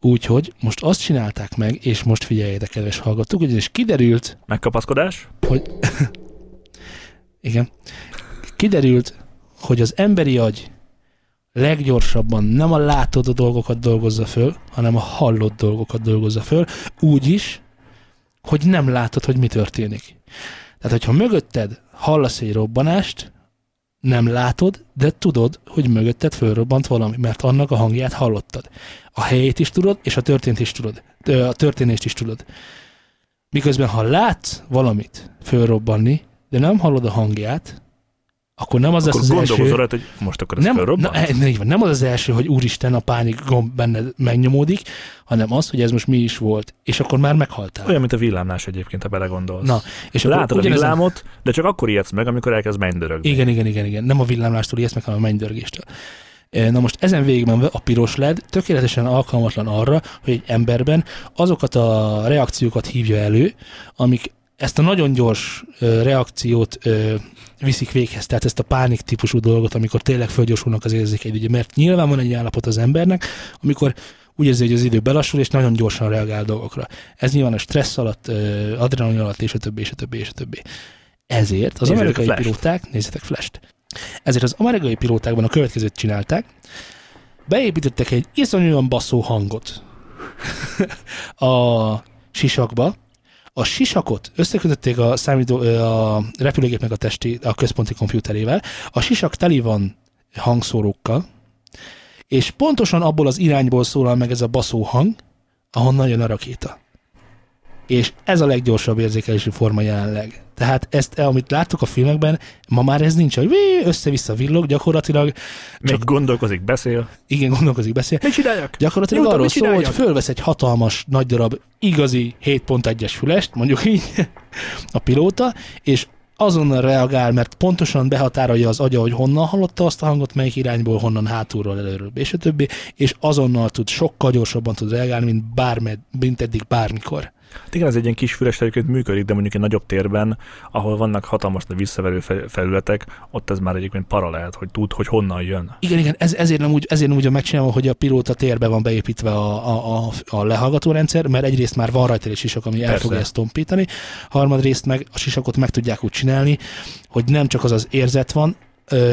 Úgyhogy 0.01 0.53
most 0.61 0.83
azt 0.83 1.01
csinálták 1.01 1.57
meg, 1.57 1.85
és 1.87 2.03
most 2.03 2.25
figyeljétek, 2.25 2.69
kedves 2.69 2.99
hallgatók, 2.99 3.41
ugyanis 3.41 3.69
kiderült, 3.69 4.39
Megkapaszkodás? 4.47 5.29
hogy 5.47 5.63
igen, 7.41 7.69
kiderült, 8.57 9.15
hogy 9.61 9.81
az 9.81 9.93
emberi 9.97 10.39
agy 10.39 10.71
leggyorsabban 11.53 12.45
nem 12.45 12.73
a 12.73 12.79
látod 12.79 13.29
dolgokat 13.29 13.79
dolgozza 13.79 14.27
föl, 14.27 14.57
hanem 14.71 14.97
a 14.97 15.01
hallott 15.01 15.57
dolgokat 15.57 16.03
dolgozza 16.03 16.41
föl, 16.41 16.65
úgy 17.01 17.27
is, 17.27 17.63
hogy 18.43 18.67
nem 18.67 18.89
látod, 18.89 19.25
hogy 19.25 19.39
mi 19.39 19.47
történik. 19.47 20.17
Tehát, 20.79 20.99
hogyha 20.99 21.13
mögötted 21.13 21.81
hallasz 21.93 22.41
egy 22.41 22.53
robbanást, 22.53 23.33
nem 24.01 24.27
látod, 24.27 24.85
de 24.95 25.11
tudod, 25.11 25.61
hogy 25.67 25.89
mögötted 25.89 26.35
fölrobbant 26.35 26.87
valami, 26.87 27.17
mert 27.17 27.43
annak 27.43 27.71
a 27.71 27.77
hangját 27.77 28.13
hallottad. 28.13 28.69
A 29.13 29.23
helyét 29.23 29.59
is 29.59 29.71
tudod, 29.71 29.99
és 30.03 30.17
a 30.17 30.21
történt 30.21 30.61
is 30.61 30.73
tudod. 30.73 31.03
A 31.25 31.53
történést 31.53 32.05
is 32.05 32.13
tudod. 32.13 32.45
Miközben, 33.51 33.89
ha 33.89 34.03
látsz 34.03 34.63
valamit 34.69 35.37
fölrobbanni, 35.43 36.23
de 36.51 36.59
nem 36.59 36.79
hallod 36.79 37.05
a 37.05 37.11
hangját, 37.11 37.83
akkor 38.61 38.81
nem 38.81 38.95
az 38.95 39.07
Akkor 39.07 39.21
lesz 39.21 39.31
az 39.31 39.51
első... 39.51 39.75
rajta, 39.75 39.97
hogy 39.97 40.07
most 40.19 40.43
akkor 40.43 40.59
ez 40.59 40.65
Nem, 40.65 40.77
fölrobban? 40.77 41.11
na, 41.13 41.19
eh, 41.19 41.49
így 41.49 41.59
van, 41.59 41.67
nem 41.67 41.83
az 41.83 41.89
az 41.89 42.03
első, 42.03 42.33
hogy 42.33 42.49
úristen, 42.49 42.95
a 42.95 42.99
pánik 42.99 43.45
gomb 43.47 43.75
benned 43.75 44.13
megnyomódik, 44.17 44.83
hanem 45.25 45.53
az, 45.53 45.71
hogy 45.71 45.83
ez 45.83 45.91
most 45.91 46.07
mi 46.07 46.17
is 46.17 46.39
volt, 46.39 46.75
és 46.85 47.01
akkor 47.01 47.19
már 47.19 47.35
meghaltál. 47.35 47.87
Olyan, 47.87 48.01
mint 48.01 48.13
a 48.13 48.17
villámlás 48.17 48.67
egyébként, 48.67 49.03
ha 49.03 49.09
belegondolsz. 49.09 49.67
Na, 49.67 49.81
és 50.11 50.23
Látod 50.23 50.59
a 50.59 50.61
villámot, 50.61 51.25
de 51.43 51.53
csak 51.53 51.65
akkor 51.65 51.89
ijedsz 51.89 52.11
meg, 52.11 52.27
amikor 52.27 52.53
elkezd 52.53 52.79
mennydörögni. 52.79 53.29
Igen, 53.31 53.49
igen, 53.49 53.67
igen, 53.67 53.85
igen. 53.85 54.05
Nem 54.05 54.21
a 54.21 54.25
villámlástól 54.25 54.79
ilyesz 54.79 54.93
meg, 54.95 55.05
hanem 55.05 55.21
a 55.21 55.23
mennydörgéstől. 55.23 55.85
E, 56.51 56.71
Na 56.71 56.81
most 56.81 56.97
ezen 57.01 57.25
végigmenve 57.25 57.69
a 57.73 57.79
piros 57.79 58.17
LED 58.17 58.43
tökéletesen 58.49 59.07
alkalmatlan 59.07 59.67
arra, 59.67 60.01
hogy 60.25 60.33
egy 60.33 60.43
emberben 60.47 61.05
azokat 61.37 61.75
a 61.75 62.23
reakciókat 62.27 62.87
hívja 62.87 63.17
elő, 63.17 63.53
amik 63.97 64.33
ezt 64.61 64.79
a 64.79 64.83
nagyon 64.83 65.13
gyors 65.13 65.65
ö, 65.79 66.03
reakciót 66.03 66.79
ö, 66.83 67.15
viszik 67.61 67.93
véghez, 67.93 68.27
tehát 68.27 68.45
ezt 68.45 68.59
a 68.59 68.63
pánik 68.63 69.01
típusú 69.01 69.39
dolgot, 69.39 69.75
amikor 69.75 70.03
tényleg 70.03 70.29
fölgyorsulnak 70.29 70.85
az 70.85 70.93
érzékeid, 70.93 71.35
ugye, 71.35 71.49
mert 71.49 71.75
nyilván 71.75 72.09
van 72.09 72.19
egy 72.19 72.33
állapot 72.33 72.67
az 72.67 72.79
embernek, 72.79 73.25
amikor 73.63 73.95
úgy 74.37 74.47
érzi, 74.47 74.67
hogy 74.67 74.75
az 74.75 74.83
idő 74.83 74.99
belassul, 74.99 75.41
és 75.41 75.49
nagyon 75.49 75.73
gyorsan 75.73 76.09
reagál 76.09 76.45
dolgokra. 76.45 76.87
Ez 77.17 77.33
nyilván 77.33 77.53
a 77.53 77.59
stressz 77.59 77.99
alatt, 77.99 78.29
ö, 78.29 78.77
adrenalin 78.77 79.21
alatt, 79.21 79.43
és 79.43 79.55
a 79.55 79.59
többi, 79.59 79.81
és 79.81 79.91
a 79.91 79.95
többi, 79.95 80.19
és 80.19 80.29
a 80.29 80.33
többi. 80.33 80.63
Ezért 81.27 81.79
az 81.79 81.89
Nézzétek 81.89 82.17
amerikai 82.17 82.43
pilóták, 82.43 82.91
nézzetek 82.91 83.23
Flash-t. 83.23 83.61
Ezért 84.23 84.45
az 84.45 84.55
amerikai 84.59 84.95
pilótákban 84.95 85.45
a 85.45 85.49
következőt 85.49 85.95
csinálták. 85.95 86.45
Beépítettek 87.49 88.11
egy 88.11 88.27
iszonyúan 88.35 88.89
baszó 88.89 89.21
hangot 89.21 89.83
a 91.55 92.03
sisakba. 92.31 92.95
A 93.53 93.65
sisakot 93.65 94.33
összekötötték 94.37 94.99
a, 94.99 95.17
számító, 95.17 95.57
a 95.59 96.25
repülőgépnek 96.39 96.91
a 96.91 96.97
testi, 96.97 97.39
a 97.43 97.55
központi 97.55 97.95
komputerével. 97.95 98.63
A 98.91 99.01
sisak 99.01 99.35
teli 99.35 99.61
van 99.61 99.97
hangszórókkal, 100.35 101.27
és 102.29 102.51
pontosan 102.51 103.03
abból 103.03 103.27
az 103.27 103.39
irányból 103.39 103.85
szólal 103.85 104.15
meg 104.15 104.31
ez 104.31 104.41
a 104.41 104.47
baszó 104.47 104.83
hang, 104.83 105.15
ahonnan 105.73 106.09
jön 106.09 106.21
a 106.21 106.27
rakéta. 106.27 106.80
És 107.91 108.13
ez 108.25 108.41
a 108.41 108.47
leggyorsabb 108.47 108.99
érzékelési 108.99 109.51
forma 109.51 109.81
jelenleg. 109.81 110.43
Tehát 110.55 110.87
ezt, 110.91 111.19
amit 111.19 111.51
láttuk 111.51 111.83
a 111.83 111.87
filmekben, 111.87 112.39
ma 112.69 112.83
már 112.83 113.03
ez 113.03 113.15
nincs, 113.15 113.37
hogy 113.37 113.49
ví, 113.49 113.85
össze-vissza 113.85 114.35
villog, 114.35 114.67
gyakorlatilag, 114.67 115.33
Még 115.81 116.05
gondolkozik, 116.05 116.63
beszél. 116.63 117.09
igen, 117.27 117.51
gondolkozik, 117.51 117.93
beszél, 117.93 118.19
Mit 118.23 118.33
csináljak? 118.33 118.77
Gyakorlatilag 118.77 119.23
Newton, 119.23 119.39
arról 119.39 119.51
szól, 119.51 119.75
hogy 119.75 119.89
fölvesz 119.89 120.29
egy 120.29 120.41
hatalmas, 120.41 121.05
nagy 121.09 121.27
darab, 121.27 121.59
igazi 121.79 122.35
7.1-es 122.45 123.13
fülest, 123.17 123.55
mondjuk 123.55 123.85
így, 123.85 124.03
a 124.93 124.99
pilóta, 124.99 125.55
és 125.83 126.07
azonnal 126.37 126.81
reagál, 126.81 127.33
mert 127.33 127.55
pontosan 127.55 128.09
behatárolja 128.09 128.69
az 128.69 128.81
agya, 128.81 129.01
hogy 129.01 129.13
honnan 129.13 129.47
hallotta 129.47 129.85
azt 129.85 130.03
a 130.03 130.07
hangot, 130.07 130.35
melyik 130.35 130.57
irányból, 130.57 130.99
honnan 130.99 131.27
hátulról, 131.27 131.79
előről, 131.79 132.11
és 132.15 132.33
a 132.33 132.39
többi, 132.39 132.69
és 132.95 133.15
azonnal 133.21 133.69
tud, 133.69 133.89
sokkal 133.89 134.31
gyorsabban 134.31 134.75
tud 134.75 134.91
reagálni, 134.91 135.25
mint, 135.25 135.55
bármed, 135.55 135.99
mint 136.19 136.41
eddig 136.41 136.63
bármikor. 136.69 137.33
Hát 137.53 137.75
igen, 137.75 137.87
ez 137.87 137.97
egy 137.97 138.03
ilyen 138.03 138.15
kis 138.15 138.35
füles 138.35 138.61
egyébként 138.61 138.89
működik, 138.89 139.25
de 139.25 139.33
mondjuk 139.33 139.55
egy 139.55 139.61
nagyobb 139.61 139.87
térben, 139.87 140.39
ahol 140.71 140.97
vannak 140.97 141.25
hatalmas 141.25 141.65
nagy 141.65 141.77
visszaverő 141.79 142.21
fe- 142.21 142.51
felületek, 142.51 143.07
ott 143.31 143.51
ez 143.51 143.59
már 143.59 143.77
egyébként 143.77 144.07
para 144.07 144.31
lehet, 144.31 144.55
hogy 144.55 144.69
tud, 144.71 144.93
hogy 144.93 145.07
honnan 145.07 145.43
jön. 145.43 145.77
Igen, 145.81 145.99
igen, 145.99 146.15
ez, 146.19 146.35
ezért 146.35 146.61
nem 146.61 146.73
úgy, 146.73 146.87
ezért 146.89 147.09
nem 147.09 147.17
úgy 147.17 147.25
van 147.25 147.33
megcsinálva, 147.33 147.73
hogy 147.73 147.89
a 147.89 147.95
pilóta 147.95 148.35
térbe 148.35 148.67
van 148.67 148.83
beépítve 148.83 149.31
a, 149.31 149.69
a, 149.69 149.97
a, 149.97 150.37
a 150.37 150.45
lehallgató 150.45 150.93
rendszer, 150.93 151.27
mert 151.27 151.45
egyrészt 151.45 151.77
már 151.77 151.93
van 151.93 152.07
rajta 152.07 152.31
egy 152.31 152.37
sisak, 152.37 152.67
ami 152.67 152.83
el 152.83 152.89
Persze. 152.89 153.03
fogja 153.05 153.19
ezt 153.19 153.35
tompítani, 153.35 153.87
harmadrészt 154.31 154.87
meg 154.87 155.07
a 155.13 155.19
sisakot 155.19 155.57
meg 155.57 155.71
tudják 155.71 156.05
úgy 156.05 156.11
csinálni, 156.11 156.59
hogy 157.09 157.25
nem 157.27 157.47
csak 157.47 157.65
az 157.65 157.73
az 157.73 157.87
érzet 157.91 158.33
van, 158.33 158.57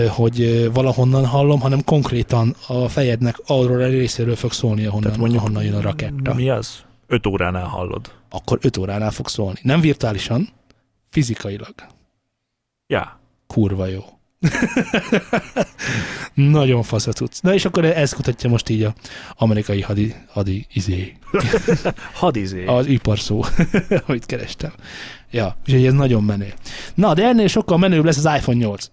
hogy 0.09 0.69
valahonnan 0.73 1.25
hallom, 1.25 1.59
hanem 1.59 1.83
konkrétan 1.83 2.55
a 2.67 2.87
fejednek 2.87 3.35
arról 3.45 3.81
a 3.81 3.87
részéről 3.87 4.35
fog 4.35 4.51
szólni, 4.51 4.81
ahonnan, 4.85 5.01
Tehát 5.01 5.17
mondjuk 5.17 5.41
ahonnan 5.41 5.63
jön 5.63 5.73
a 5.73 5.81
raketta. 5.81 6.33
Mi 6.33 6.49
az? 6.49 6.85
5 7.07 7.27
óránál 7.27 7.65
hallod. 7.65 8.11
Akkor 8.29 8.59
5 8.61 8.77
óránál 8.77 9.11
fog 9.11 9.27
szólni. 9.27 9.59
Nem 9.61 9.79
virtuálisan, 9.81 10.49
fizikailag. 11.09 11.73
Ja. 12.87 13.19
Kurva 13.47 13.85
jó. 13.85 14.03
Nagyon 16.33 16.83
fasz 16.83 17.07
tudsz. 17.11 17.39
Na 17.39 17.53
és 17.53 17.65
akkor 17.65 17.85
ez 17.85 18.13
kutatja 18.13 18.49
most 18.49 18.69
így 18.69 18.83
a 18.83 18.93
amerikai 19.35 19.81
hadi, 19.81 20.15
hadi 20.29 20.65
izé, 20.73 21.17
Hadizé. 22.13 22.65
az 22.65 22.85
iparszó, 22.85 23.45
amit 24.07 24.25
kerestem. 24.25 24.73
Ja, 25.31 25.57
úgyhogy 25.65 25.85
ez 25.85 25.93
nagyon 25.93 26.23
menő. 26.23 26.53
Na, 26.93 27.13
de 27.13 27.23
ennél 27.27 27.47
sokkal 27.47 27.77
menőbb 27.77 28.03
lesz 28.05 28.25
az 28.25 28.35
iPhone 28.37 28.57
8. 28.57 28.85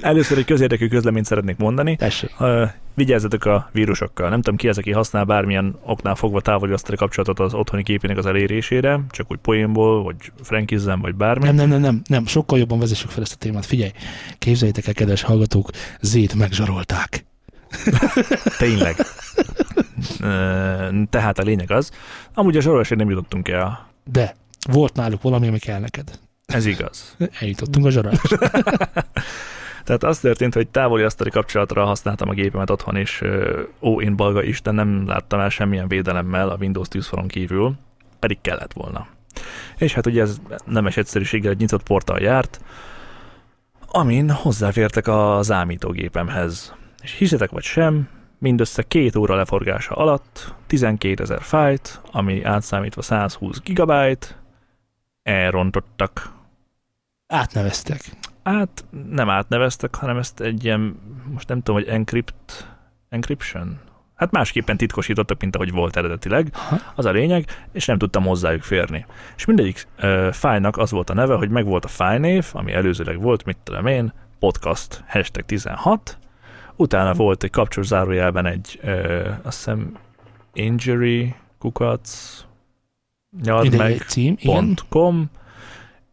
Először 0.00 0.38
egy 0.38 0.44
közérdekű 0.44 0.88
közleményt 0.88 1.26
szeretnék 1.26 1.56
mondani. 1.56 1.96
Tessék. 1.96 2.30
Uh, 2.38 2.68
vigyázzatok 2.94 3.44
a 3.44 3.68
vírusokkal. 3.72 4.28
Nem 4.28 4.40
tudom 4.40 4.58
ki 4.58 4.68
az, 4.68 4.78
aki 4.78 4.90
használ 4.90 5.24
bármilyen 5.24 5.78
oknál 5.84 6.14
fogva 6.14 6.40
távoli 6.40 6.72
azt 6.72 6.88
a 6.88 6.96
kapcsolatot 6.96 7.38
az 7.38 7.54
otthoni 7.54 7.82
képének 7.82 8.16
az 8.16 8.26
elérésére, 8.26 9.00
csak 9.10 9.30
úgy 9.30 9.38
poénból, 9.38 10.02
vagy 10.02 10.16
frankizzen, 10.42 11.00
vagy 11.00 11.14
bármi. 11.14 11.44
Nem, 11.44 11.54
nem, 11.54 11.68
nem, 11.68 11.80
nem, 11.80 12.02
nem, 12.06 12.26
sokkal 12.26 12.58
jobban 12.58 12.78
vezessük 12.78 13.10
fel 13.10 13.22
ezt 13.22 13.32
a 13.32 13.36
témát. 13.36 13.66
Figyelj, 13.66 13.90
képzeljétek 14.38 14.86
el, 14.86 14.94
kedves 14.94 15.22
hallgatók, 15.22 15.70
Zét 16.00 16.34
megzsarolták. 16.34 17.24
Tényleg. 18.58 18.96
Tehát 21.10 21.38
a 21.38 21.42
lényeg 21.42 21.70
az, 21.70 21.90
amúgy 22.34 22.56
a 22.56 22.60
zsarolásért 22.60 23.00
nem 23.00 23.10
jutottunk 23.10 23.48
el. 23.48 23.88
De 24.04 24.36
volt 24.70 24.94
náluk 24.94 25.22
valami, 25.22 25.46
ami 25.46 25.58
kell 25.58 25.80
neked. 25.80 26.18
Ez 26.46 26.66
igaz. 26.66 27.16
Eljutottunk 27.40 27.86
a 27.86 27.90
zsarolásra. 27.90 28.38
Tehát 29.90 30.04
az 30.04 30.18
történt, 30.18 30.54
hogy 30.54 30.68
távoli 30.68 31.02
asztali 31.02 31.30
kapcsolatra 31.30 31.84
használtam 31.84 32.28
a 32.28 32.32
gépemet 32.32 32.70
otthon, 32.70 32.96
és 32.96 33.24
ó, 33.80 34.00
én 34.00 34.16
balga 34.16 34.42
Isten, 34.42 34.74
nem 34.74 35.06
láttam 35.06 35.40
el 35.40 35.48
semmilyen 35.48 35.88
védelemmel 35.88 36.48
a 36.48 36.56
Windows 36.60 36.88
10 36.88 37.06
falon 37.06 37.26
kívül, 37.26 37.74
pedig 38.18 38.38
kellett 38.40 38.72
volna. 38.72 39.06
És 39.76 39.94
hát 39.94 40.06
ugye 40.06 40.22
ez 40.22 40.40
nemes 40.64 40.96
egyszerűséggel 40.96 41.50
egy 41.50 41.58
nyitott 41.58 41.82
portal 41.82 42.20
járt, 42.20 42.60
amin 43.86 44.30
hozzáfértek 44.30 45.08
a 45.08 45.38
számítógépemhez. 45.42 46.74
És 47.02 47.12
hiszetek 47.12 47.50
vagy 47.50 47.64
sem, 47.64 48.08
mindössze 48.38 48.82
két 48.82 49.16
óra 49.16 49.34
leforgása 49.34 49.94
alatt 49.94 50.54
12 50.66 51.22
ezer 51.22 51.42
fájt, 51.42 52.00
ami 52.10 52.44
átszámítva 52.44 53.02
120 53.02 53.60
gigabyte, 53.60 54.26
elrontottak. 55.22 56.32
Átneveztek. 57.26 58.00
Hát 58.42 58.84
nem 59.10 59.30
átneveztek, 59.30 59.94
hanem 59.94 60.16
ezt 60.16 60.40
egy 60.40 60.64
ilyen, 60.64 61.00
most 61.32 61.48
nem 61.48 61.62
tudom, 61.62 61.80
hogy 61.80 61.90
encrypt, 61.90 62.68
encryption? 63.08 63.78
Hát 64.14 64.30
másképpen 64.30 64.76
titkosítottak, 64.76 65.40
mint 65.40 65.54
ahogy 65.54 65.72
volt 65.72 65.96
eredetileg. 65.96 66.52
Az 66.94 67.04
a 67.04 67.10
lényeg, 67.10 67.44
és 67.72 67.86
nem 67.86 67.98
tudtam 67.98 68.24
hozzájuk 68.24 68.62
férni. 68.62 69.06
És 69.36 69.44
mindegyik 69.44 69.86
ö, 69.96 70.28
fájnak 70.32 70.76
az 70.76 70.90
volt 70.90 71.10
a 71.10 71.14
neve, 71.14 71.34
hogy 71.34 71.50
megvolt 71.50 71.84
a 71.84 71.88
fájnév, 71.88 72.46
ami 72.52 72.72
előzőleg 72.72 73.20
volt, 73.20 73.44
mit 73.44 73.56
tudom 73.62 73.86
én, 73.86 74.12
podcast, 74.38 75.04
hashtag 75.08 75.44
16, 75.44 76.18
utána 76.76 77.12
volt 77.12 77.42
egy 77.42 77.50
kapcsolós 77.50 77.88
zárójelben 77.88 78.46
egy, 78.46 78.78
ö, 78.82 79.28
azt 79.42 79.56
hiszem, 79.56 79.96
injury, 80.52 81.34
kukac, 81.58 82.40
nyald 83.42 83.76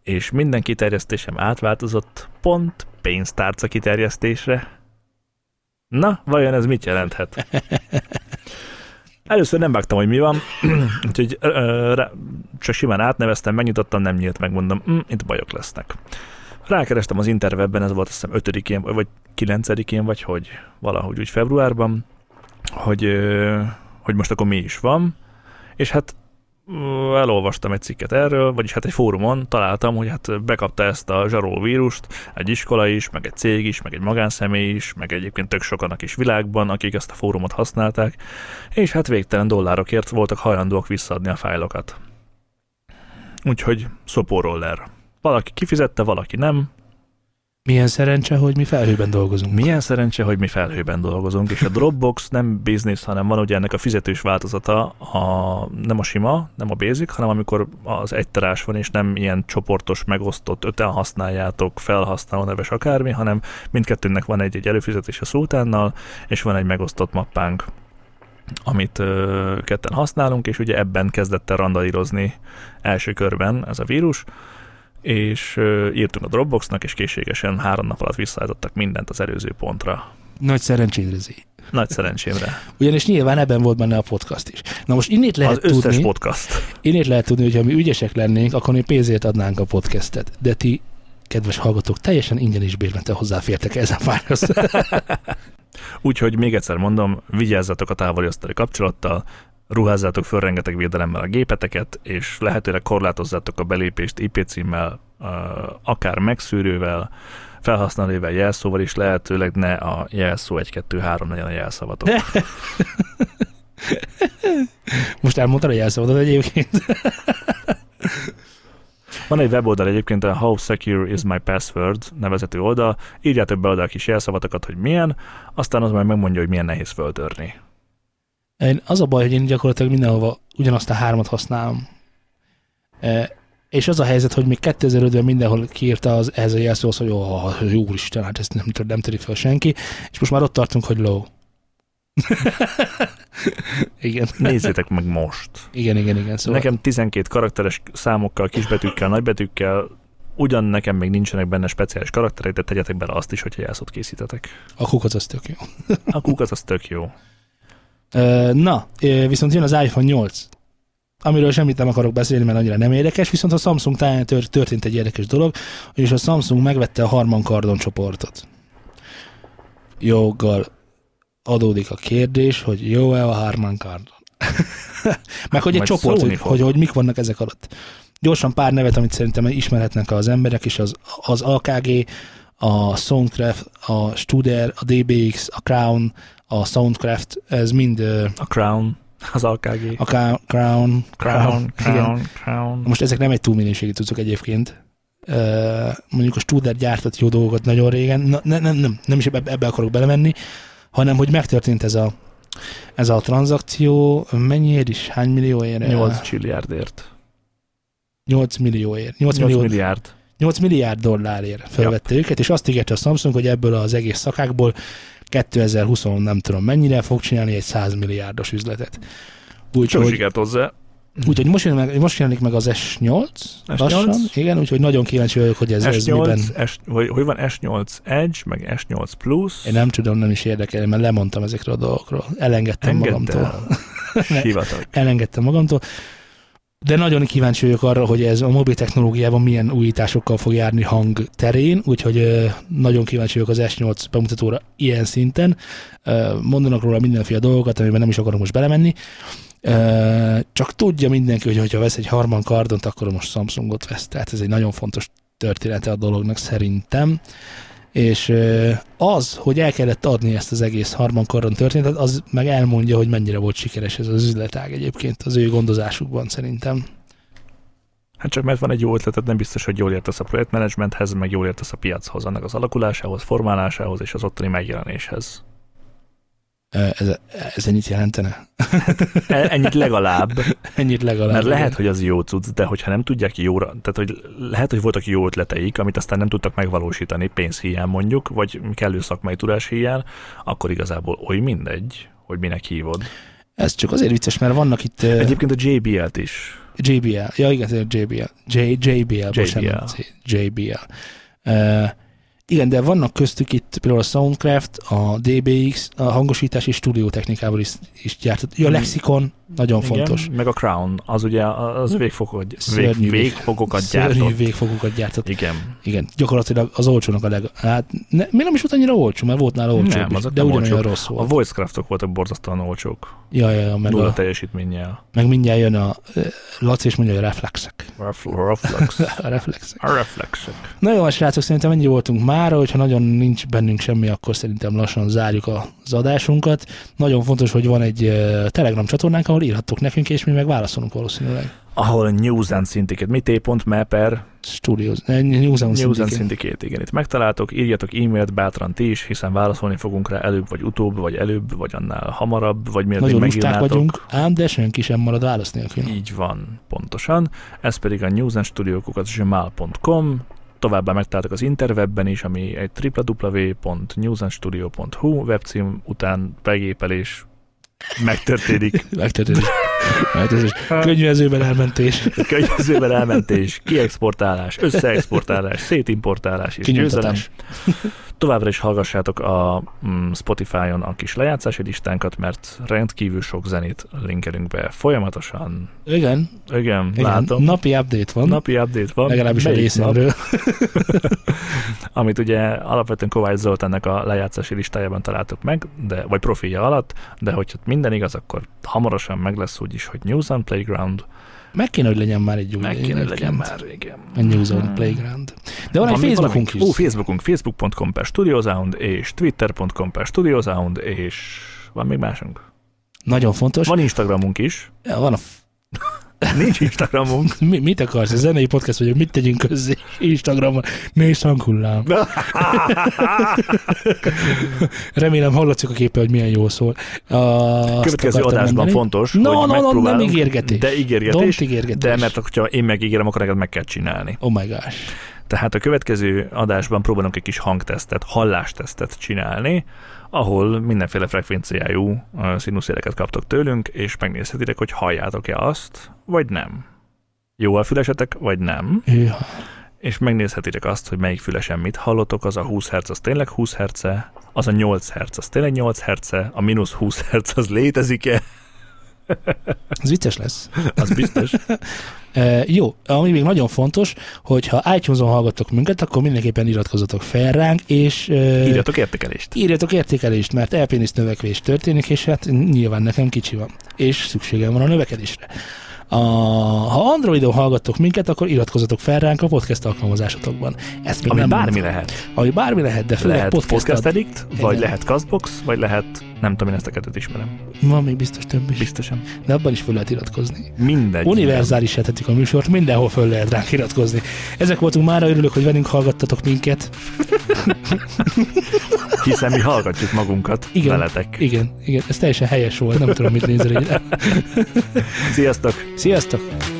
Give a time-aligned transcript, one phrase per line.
[0.08, 4.80] és minden kiterjesztésem átváltozott pont pénztárca kiterjesztésre.
[5.88, 7.48] Na, vajon ez mit jelenthet?
[9.24, 10.38] Először nem vágtam, hogy mi van,
[11.08, 12.12] úgyhogy ö, rá,
[12.60, 15.94] csak simán átneveztem, megnyitottam, nem nyílt, megmondom, hm, itt bajok lesznek.
[16.68, 20.50] Rákerestem az interwebben, ez volt azt hiszem 5-én, vagy 9-én, vagy hogy,
[20.80, 22.06] valahogy úgy februárban,
[22.72, 23.62] hogy, ö,
[24.02, 25.16] hogy most akkor mi is van,
[25.76, 26.16] és hát
[27.16, 31.62] elolvastam egy cikket erről, vagyis hát egy fórumon találtam, hogy hát bekapta ezt a zsaró
[31.62, 35.62] vírust egy iskola is, meg egy cég is, meg egy magánszemély is, meg egyébként tök
[35.62, 38.16] sokanak is világban, akik ezt a fórumot használták,
[38.74, 42.00] és hát végtelen dollárokért voltak hajlandóak visszaadni a fájlokat.
[43.44, 44.80] Úgyhogy szopóroller.
[45.22, 46.70] Valaki kifizette, valaki nem,
[47.68, 49.54] milyen szerencse, hogy mi felhőben dolgozunk.
[49.54, 53.74] Milyen szerencse, hogy mi felhőben dolgozunk, és a Dropbox nem business, hanem van ugye ennek
[53.74, 58.76] a fizetős változata, a, nem a sima, nem a basic, hanem amikor az egyterás van,
[58.76, 63.42] és nem ilyen csoportos, megosztott, öten használjátok, felhasználó neves akármi, hanem
[63.72, 65.94] mindkettőnek van egy-egy előfizetés a szultánnal,
[66.28, 67.66] és van egy megosztott mappánk
[68.64, 72.34] amit ö, ketten használunk, és ugye ebben kezdett el randalírozni
[72.82, 74.24] első körben ez a vírus,
[75.08, 75.60] és
[75.94, 80.12] írtunk a Dropboxnak, és készségesen három nap alatt visszaállítottak mindent az előző pontra.
[80.40, 81.18] Nagy szerencsédre,
[81.72, 82.62] Nagy szerencsémre.
[82.80, 84.62] Ugyanis nyilván ebben volt benne a podcast is.
[84.86, 86.52] Na most innét lehet az tudni, podcast.
[86.82, 90.32] Innét lehet tudni, hogy ha mi ügyesek lennénk, akkor mi pénzért adnánk a podcastet.
[90.40, 90.82] De ti,
[91.24, 94.48] kedves hallgatók, teljesen ingyen is bérmente hozzáfértek ez a fájhoz.
[96.02, 99.24] Úgyhogy még egyszer mondom, vigyázzatok a távoli kapcsolattal,
[99.68, 105.00] ruházzátok föl rengeteg védelemmel a gépeteket, és lehetőleg korlátozzátok a belépést IP címmel,
[105.84, 107.10] akár megszűrővel,
[107.62, 112.10] felhasználóval jelszóval is, lehetőleg ne a jelszó 1, 2, 3 legyen a jelszavatok.
[115.22, 116.70] Most elmondtad a jelszavadat egyébként.
[119.28, 123.82] Van egy weboldal egyébként, a How Secure is my password nevezető oldal, írjátok be oda
[123.82, 125.16] a kis jelszavatokat, hogy milyen,
[125.54, 127.54] aztán az majd megmondja, hogy milyen nehéz föltörni.
[128.58, 131.88] Én, az a baj, hogy én gyakorlatilag mindenhova ugyanazt a hármat használom.
[133.00, 133.36] E,
[133.70, 137.72] és az a helyzet, hogy még 2005-ben mindenhol kiírta az, ehhez a jelszóhoz, hogy oh,
[137.72, 139.76] jó úristen, hát ezt nem, nem töri fel senki,
[140.12, 141.24] és most már ott tartunk, hogy low.
[144.02, 144.28] igen.
[144.38, 145.50] Nézzétek meg most.
[145.72, 146.38] Igen, igen, igen.
[146.38, 146.60] Szóval...
[146.60, 149.88] Nekem 12 karakteres számokkal, kisbetűkkel, nagybetűkkel,
[150.36, 154.48] ugyan nekem még nincsenek benne speciális karakterek, de tegyetek bele azt is, hogyha jelszót készítetek.
[154.76, 155.56] A kukac az tök jó.
[156.06, 157.12] a kukac az tök jó.
[158.54, 158.88] Na,
[159.28, 160.48] viszont jön az iPhone 8,
[161.24, 164.96] amiről semmit nem akarok beszélni, mert annyira nem érdekes, viszont a Samsung táján történt egy
[164.96, 165.54] érdekes dolog,
[165.94, 168.48] és a Samsung megvette a Harman Kardon csoportot.
[170.00, 170.66] Joggal
[171.44, 174.16] adódik a kérdés, hogy jó-e a Harman Kardon.
[175.52, 177.76] Meg hogy egy Majd csoport, hogy, hogy, hogy mik vannak ezek alatt.
[178.20, 182.06] Gyorsan pár nevet, amit szerintem ismerhetnek az emberek, és az, az AKG,
[182.56, 186.14] a Soundcraft, a Studer, a DBX, a Crown,
[186.48, 188.00] a Soundcraft, ez mind...
[188.38, 188.98] A Crown,
[189.34, 189.94] az AKG.
[189.98, 192.82] A Crown, Crown, Crown, Crown, Crown.
[192.86, 194.84] Most ezek nem egy túl minőségi tudszok egyébként.
[196.10, 199.68] Mondjuk a Studer gyártott jó dolgokat nagyon régen, nem, nem, nem, nem is ebbe, ebbe
[199.68, 200.32] akarok belemenni,
[200.92, 202.14] hanem hogy megtörtént ez a,
[202.96, 205.88] ez a tranzakció, mennyiért is, hány millióért?
[205.88, 207.12] 8 csilliárdért.
[208.26, 209.18] 8 millióért.
[209.18, 210.16] 8, 8 millió, milliárd.
[210.38, 212.24] 8 milliárd dollárért felvette yep.
[212.24, 214.74] őket, és azt ígérte a Samsung, hogy ebből az egész szakákból
[215.28, 219.00] 2020 nem tudom mennyire fog csinálni egy 100 milliárdos üzletet.
[219.74, 220.72] Úgyhogy hozzá.
[221.28, 223.28] Úgyhogy most, meg, most jelenik meg az S8,
[223.68, 223.78] S8?
[223.78, 226.38] lassan, igen, úgyhogy nagyon kíváncsi vagyok, hogy ez, S8, ez miben.
[226.66, 229.66] S, hogy, hogy van S8 Edge, meg S8 Plus.
[229.66, 232.26] Én nem tudom, nem is érdekel, mert lemondtam ezekről a dolgokról.
[232.38, 233.68] Elengedtem Engedd magamtól.
[234.92, 235.80] Elengedtem magamtól.
[236.86, 241.26] De nagyon kíváncsi vagyok arra, hogy ez a mobil technológiában milyen újításokkal fog járni hang
[241.36, 245.58] terén, úgyhogy nagyon kíváncsi vagyok az S8 bemutatóra ilyen szinten.
[246.42, 248.94] Mondanak róla mindenféle dolgokat, amiben nem is akarok most belemenni.
[250.54, 254.08] Csak tudja mindenki, hogy ha vesz egy Harman kardont, akkor most Samsungot vesz.
[254.08, 257.20] Tehát ez egy nagyon fontos története a dolognak szerintem
[257.98, 258.34] és
[258.98, 263.38] az, hogy el kellett adni ezt az egész harmankaron történetet, az meg elmondja, hogy mennyire
[263.38, 266.86] volt sikeres ez az üzletág egyébként az ő gondozásukban szerintem.
[268.18, 271.32] Hát csak mert van egy jó ötleted, nem biztos, hogy jól értesz a projektmenedzsmenthez, meg
[271.32, 275.44] jól értesz a piachoz, annak az alakulásához, formálásához és az ottani megjelenéshez.
[276.70, 277.18] Ez,
[277.56, 278.48] ez ennyit jelentene?
[279.28, 280.32] E, ennyit legalább.
[280.76, 281.34] ennyit legalább.
[281.34, 284.82] Mert lehet, hogy az jó cucc, de hogyha nem tudják jóra, tehát hogy lehet, hogy
[284.82, 290.04] voltak jó ötleteik, amit aztán nem tudtak megvalósítani pénzhiány mondjuk, vagy kellő szakmai tudás hiány,
[290.44, 293.04] akkor igazából oly mindegy, hogy minek hívod.
[293.56, 295.02] Ez csak azért vicces, mert vannak itt...
[295.02, 296.62] Egyébként a JBL-t is.
[296.76, 298.24] JBL, ja igen, JBL.
[298.48, 299.30] J, JBL, JBL.
[299.34, 300.80] Bocsánat, JBL.
[301.44, 301.90] Uh,
[302.52, 308.18] igen, de vannak köztük itt például a Soundcraft, a DBX, a hangosítási stúdiótechnikával is, is
[308.18, 308.52] gyártott.
[308.52, 309.37] A hmm.
[309.56, 310.28] Nagyon Igen, fontos.
[310.36, 314.38] Meg a Crown, az ugye az végfokokat, Szörnyű vég, vég- végfokokat Szörnyű gyártott.
[314.38, 315.30] végfogokat gyártott.
[315.30, 315.56] Igen.
[315.84, 317.44] Igen, gyakorlatilag az olcsónak a leg...
[317.56, 320.34] Hát ne, mi nem is volt annyira olcsó, mert volt nála olcsó Nem, is, azok
[320.34, 320.90] de nem ugyanolyan olcsók.
[320.92, 321.30] rossz A volt.
[321.30, 323.16] voice-craftok voltak borzasztóan olcsók.
[323.32, 325.04] Ja, ja, ja, meg, Nulla a, teljesítménnyel.
[325.14, 325.96] meg mindjárt jön a
[326.60, 327.86] Laci, és mondja, hogy reflexek.
[328.00, 329.00] Refl- Reflex.
[329.26, 329.84] A reflexek.
[329.84, 330.54] A reflexek.
[330.80, 335.10] Na jó, srácok, szerintem ennyi voltunk már, hogyha nagyon nincs bennünk semmi, akkor szerintem lassan
[335.10, 336.66] zárjuk az adásunkat.
[336.96, 338.12] Nagyon fontos, hogy van egy
[338.48, 341.52] Telegram csatornánk, ahol írhattok nekünk, és mi meg válaszolunk valószínűleg.
[341.74, 346.66] Ahol News and Syndicate, mi t.me per Studios, eh, News and News and Syndicate.
[346.66, 350.96] Igen, itt megtaláltok, írjatok e-mailt bátran ti is, hiszen válaszolni fogunk rá előbb vagy utóbb,
[350.96, 355.00] vagy előbb, vagy annál hamarabb, vagy miért Nagyon még lusták vagyunk, ám de senki sem
[355.00, 355.88] marad válasz nélkül.
[355.88, 357.30] Így van, pontosan.
[357.62, 360.22] Ez pedig a newsandstudio.com
[360.60, 367.26] Továbbá megtaláltak az interwebben is, ami egy www.newsandstudio.hu webcím után begépelés
[368.06, 368.86] megtörténik.
[368.98, 369.44] Megtörténik.
[370.14, 370.54] Megtörténik.
[370.82, 372.04] Könyvezőben elmentés.
[372.28, 377.16] Könyvezőben elmentés, kiexportálás, összeexportálás, szétimportálás és győzelem.
[378.18, 384.48] Továbbra is hallgassátok a mm, Spotify-on a kis lejátszási listánkat, mert rendkívül sok zenét linkelünk
[384.48, 385.70] be folyamatosan.
[385.84, 387.04] Igen, Igen, igen.
[387.04, 387.44] látom.
[387.44, 388.28] napi update van.
[388.28, 389.08] Napi update van.
[389.08, 390.12] legalábbis a Melyik részemről.
[391.94, 397.32] amit ugye alapvetően Kovács Zoltánnak a lejátszási listájában találtok meg, de, vagy profilja alatt, de
[397.32, 401.06] hogyha minden igaz, akkor hamarosan meg lesz úgy is, hogy News on Playground,
[401.54, 403.62] Meg kéne, hogy legyen már egy új meg kéne, hogy legyen egyébként.
[403.62, 403.98] már, igen.
[404.16, 405.34] A News on Playground.
[405.72, 406.70] De van, egy még Facebookunk valami?
[406.70, 406.80] is.
[406.80, 411.40] Ó, Facebookunk, facebook.com per studiosound, és twitter.com per studiosound, és
[411.74, 412.42] van még másunk?
[413.04, 413.68] Nagyon fontos.
[413.68, 414.72] Van Instagramunk is.
[414.84, 415.18] Ja, van a
[416.38, 417.40] Nincs Instagramunk.
[417.40, 418.12] Mi, mit akarsz?
[418.12, 420.62] Ez zenei podcast vagyok, mit tegyünk közzé Instagramon?
[420.94, 421.84] Nézd hanghullám.
[424.94, 426.76] Remélem hallatszik a képe, hogy milyen jól szól.
[427.10, 428.72] A, Következő adásban mondani.
[428.72, 430.58] fontos, No, hogy no, no, nem ígérgetés.
[430.58, 431.36] De ígérgetés.
[431.38, 431.92] Don't ígérgetés.
[431.92, 434.18] De mert hogyha én megígérem, akkor neked meg kell csinálni.
[434.20, 434.76] Oh my gosh.
[435.28, 439.66] Tehát a következő adásban próbálunk egy kis hangtesztet, hallástesztet csinálni,
[440.10, 442.04] ahol mindenféle frekvenciájú
[442.38, 446.66] színuszéleket kaptok tőlünk, és megnézhetitek, hogy halljátok-e azt, vagy nem.
[447.36, 449.16] Jó a fülesetek, vagy nem, Ja.
[449.78, 453.56] és megnézhetitek azt, hogy melyik fülesen mit hallotok, az a 20 Hz az tényleg 20
[453.56, 453.88] Hz,
[454.34, 458.22] az a 8 Hz az tényleg 8 Hz, a mínusz 20 Hz az létezik-e,
[459.68, 460.50] Ez vicces lesz.
[460.76, 461.32] az biztos.
[462.12, 463.94] E, jó, ami még nagyon fontos,
[464.24, 468.14] hogy ha iTunes-on hallgattok minket, akkor mindenképpen iratkozzatok fel ránk, és e,
[468.48, 469.36] Írjatok értékelést.
[469.36, 474.62] írjatok értékelést, mert elpénisz növekvés történik, és hát nyilván nekem kicsi van, és szükségem van
[474.62, 475.28] a növekedésre.
[475.90, 480.56] A, ha Androidon hallgattok minket, akkor iratkozzatok fel ránk a podcast alkalmazásotokban.
[480.84, 481.72] Ezt még Ami nem bármi mondtam.
[481.72, 482.10] lehet.
[482.14, 484.64] Ami bármi lehet, de főleg Lehet podcast, podcast ad- addict, vagy Igen.
[484.64, 485.86] lehet Castbox, vagy lehet,
[486.22, 487.30] nem tudom, én ezt a kettőt ismerem.
[487.62, 489.02] Van még biztos több is, Biztosan.
[489.26, 490.54] de abban is fel lehet iratkozni.
[490.58, 491.06] Mindegy.
[491.06, 494.02] Univerzális tetik a műsort, mindenhol föl lehet ránk iratkozni.
[494.38, 496.70] Ezek voltunk már, örülök, hogy velünk hallgattatok minket.
[499.04, 500.70] Hiszen mi hallgatjuk magunkat Igen.
[500.70, 501.16] veletek.
[501.20, 503.82] Igen, igen, ez teljesen helyes volt, nem tudom, mit nézel.
[505.14, 505.54] Sziasztok!
[505.78, 506.57] Sziasztok!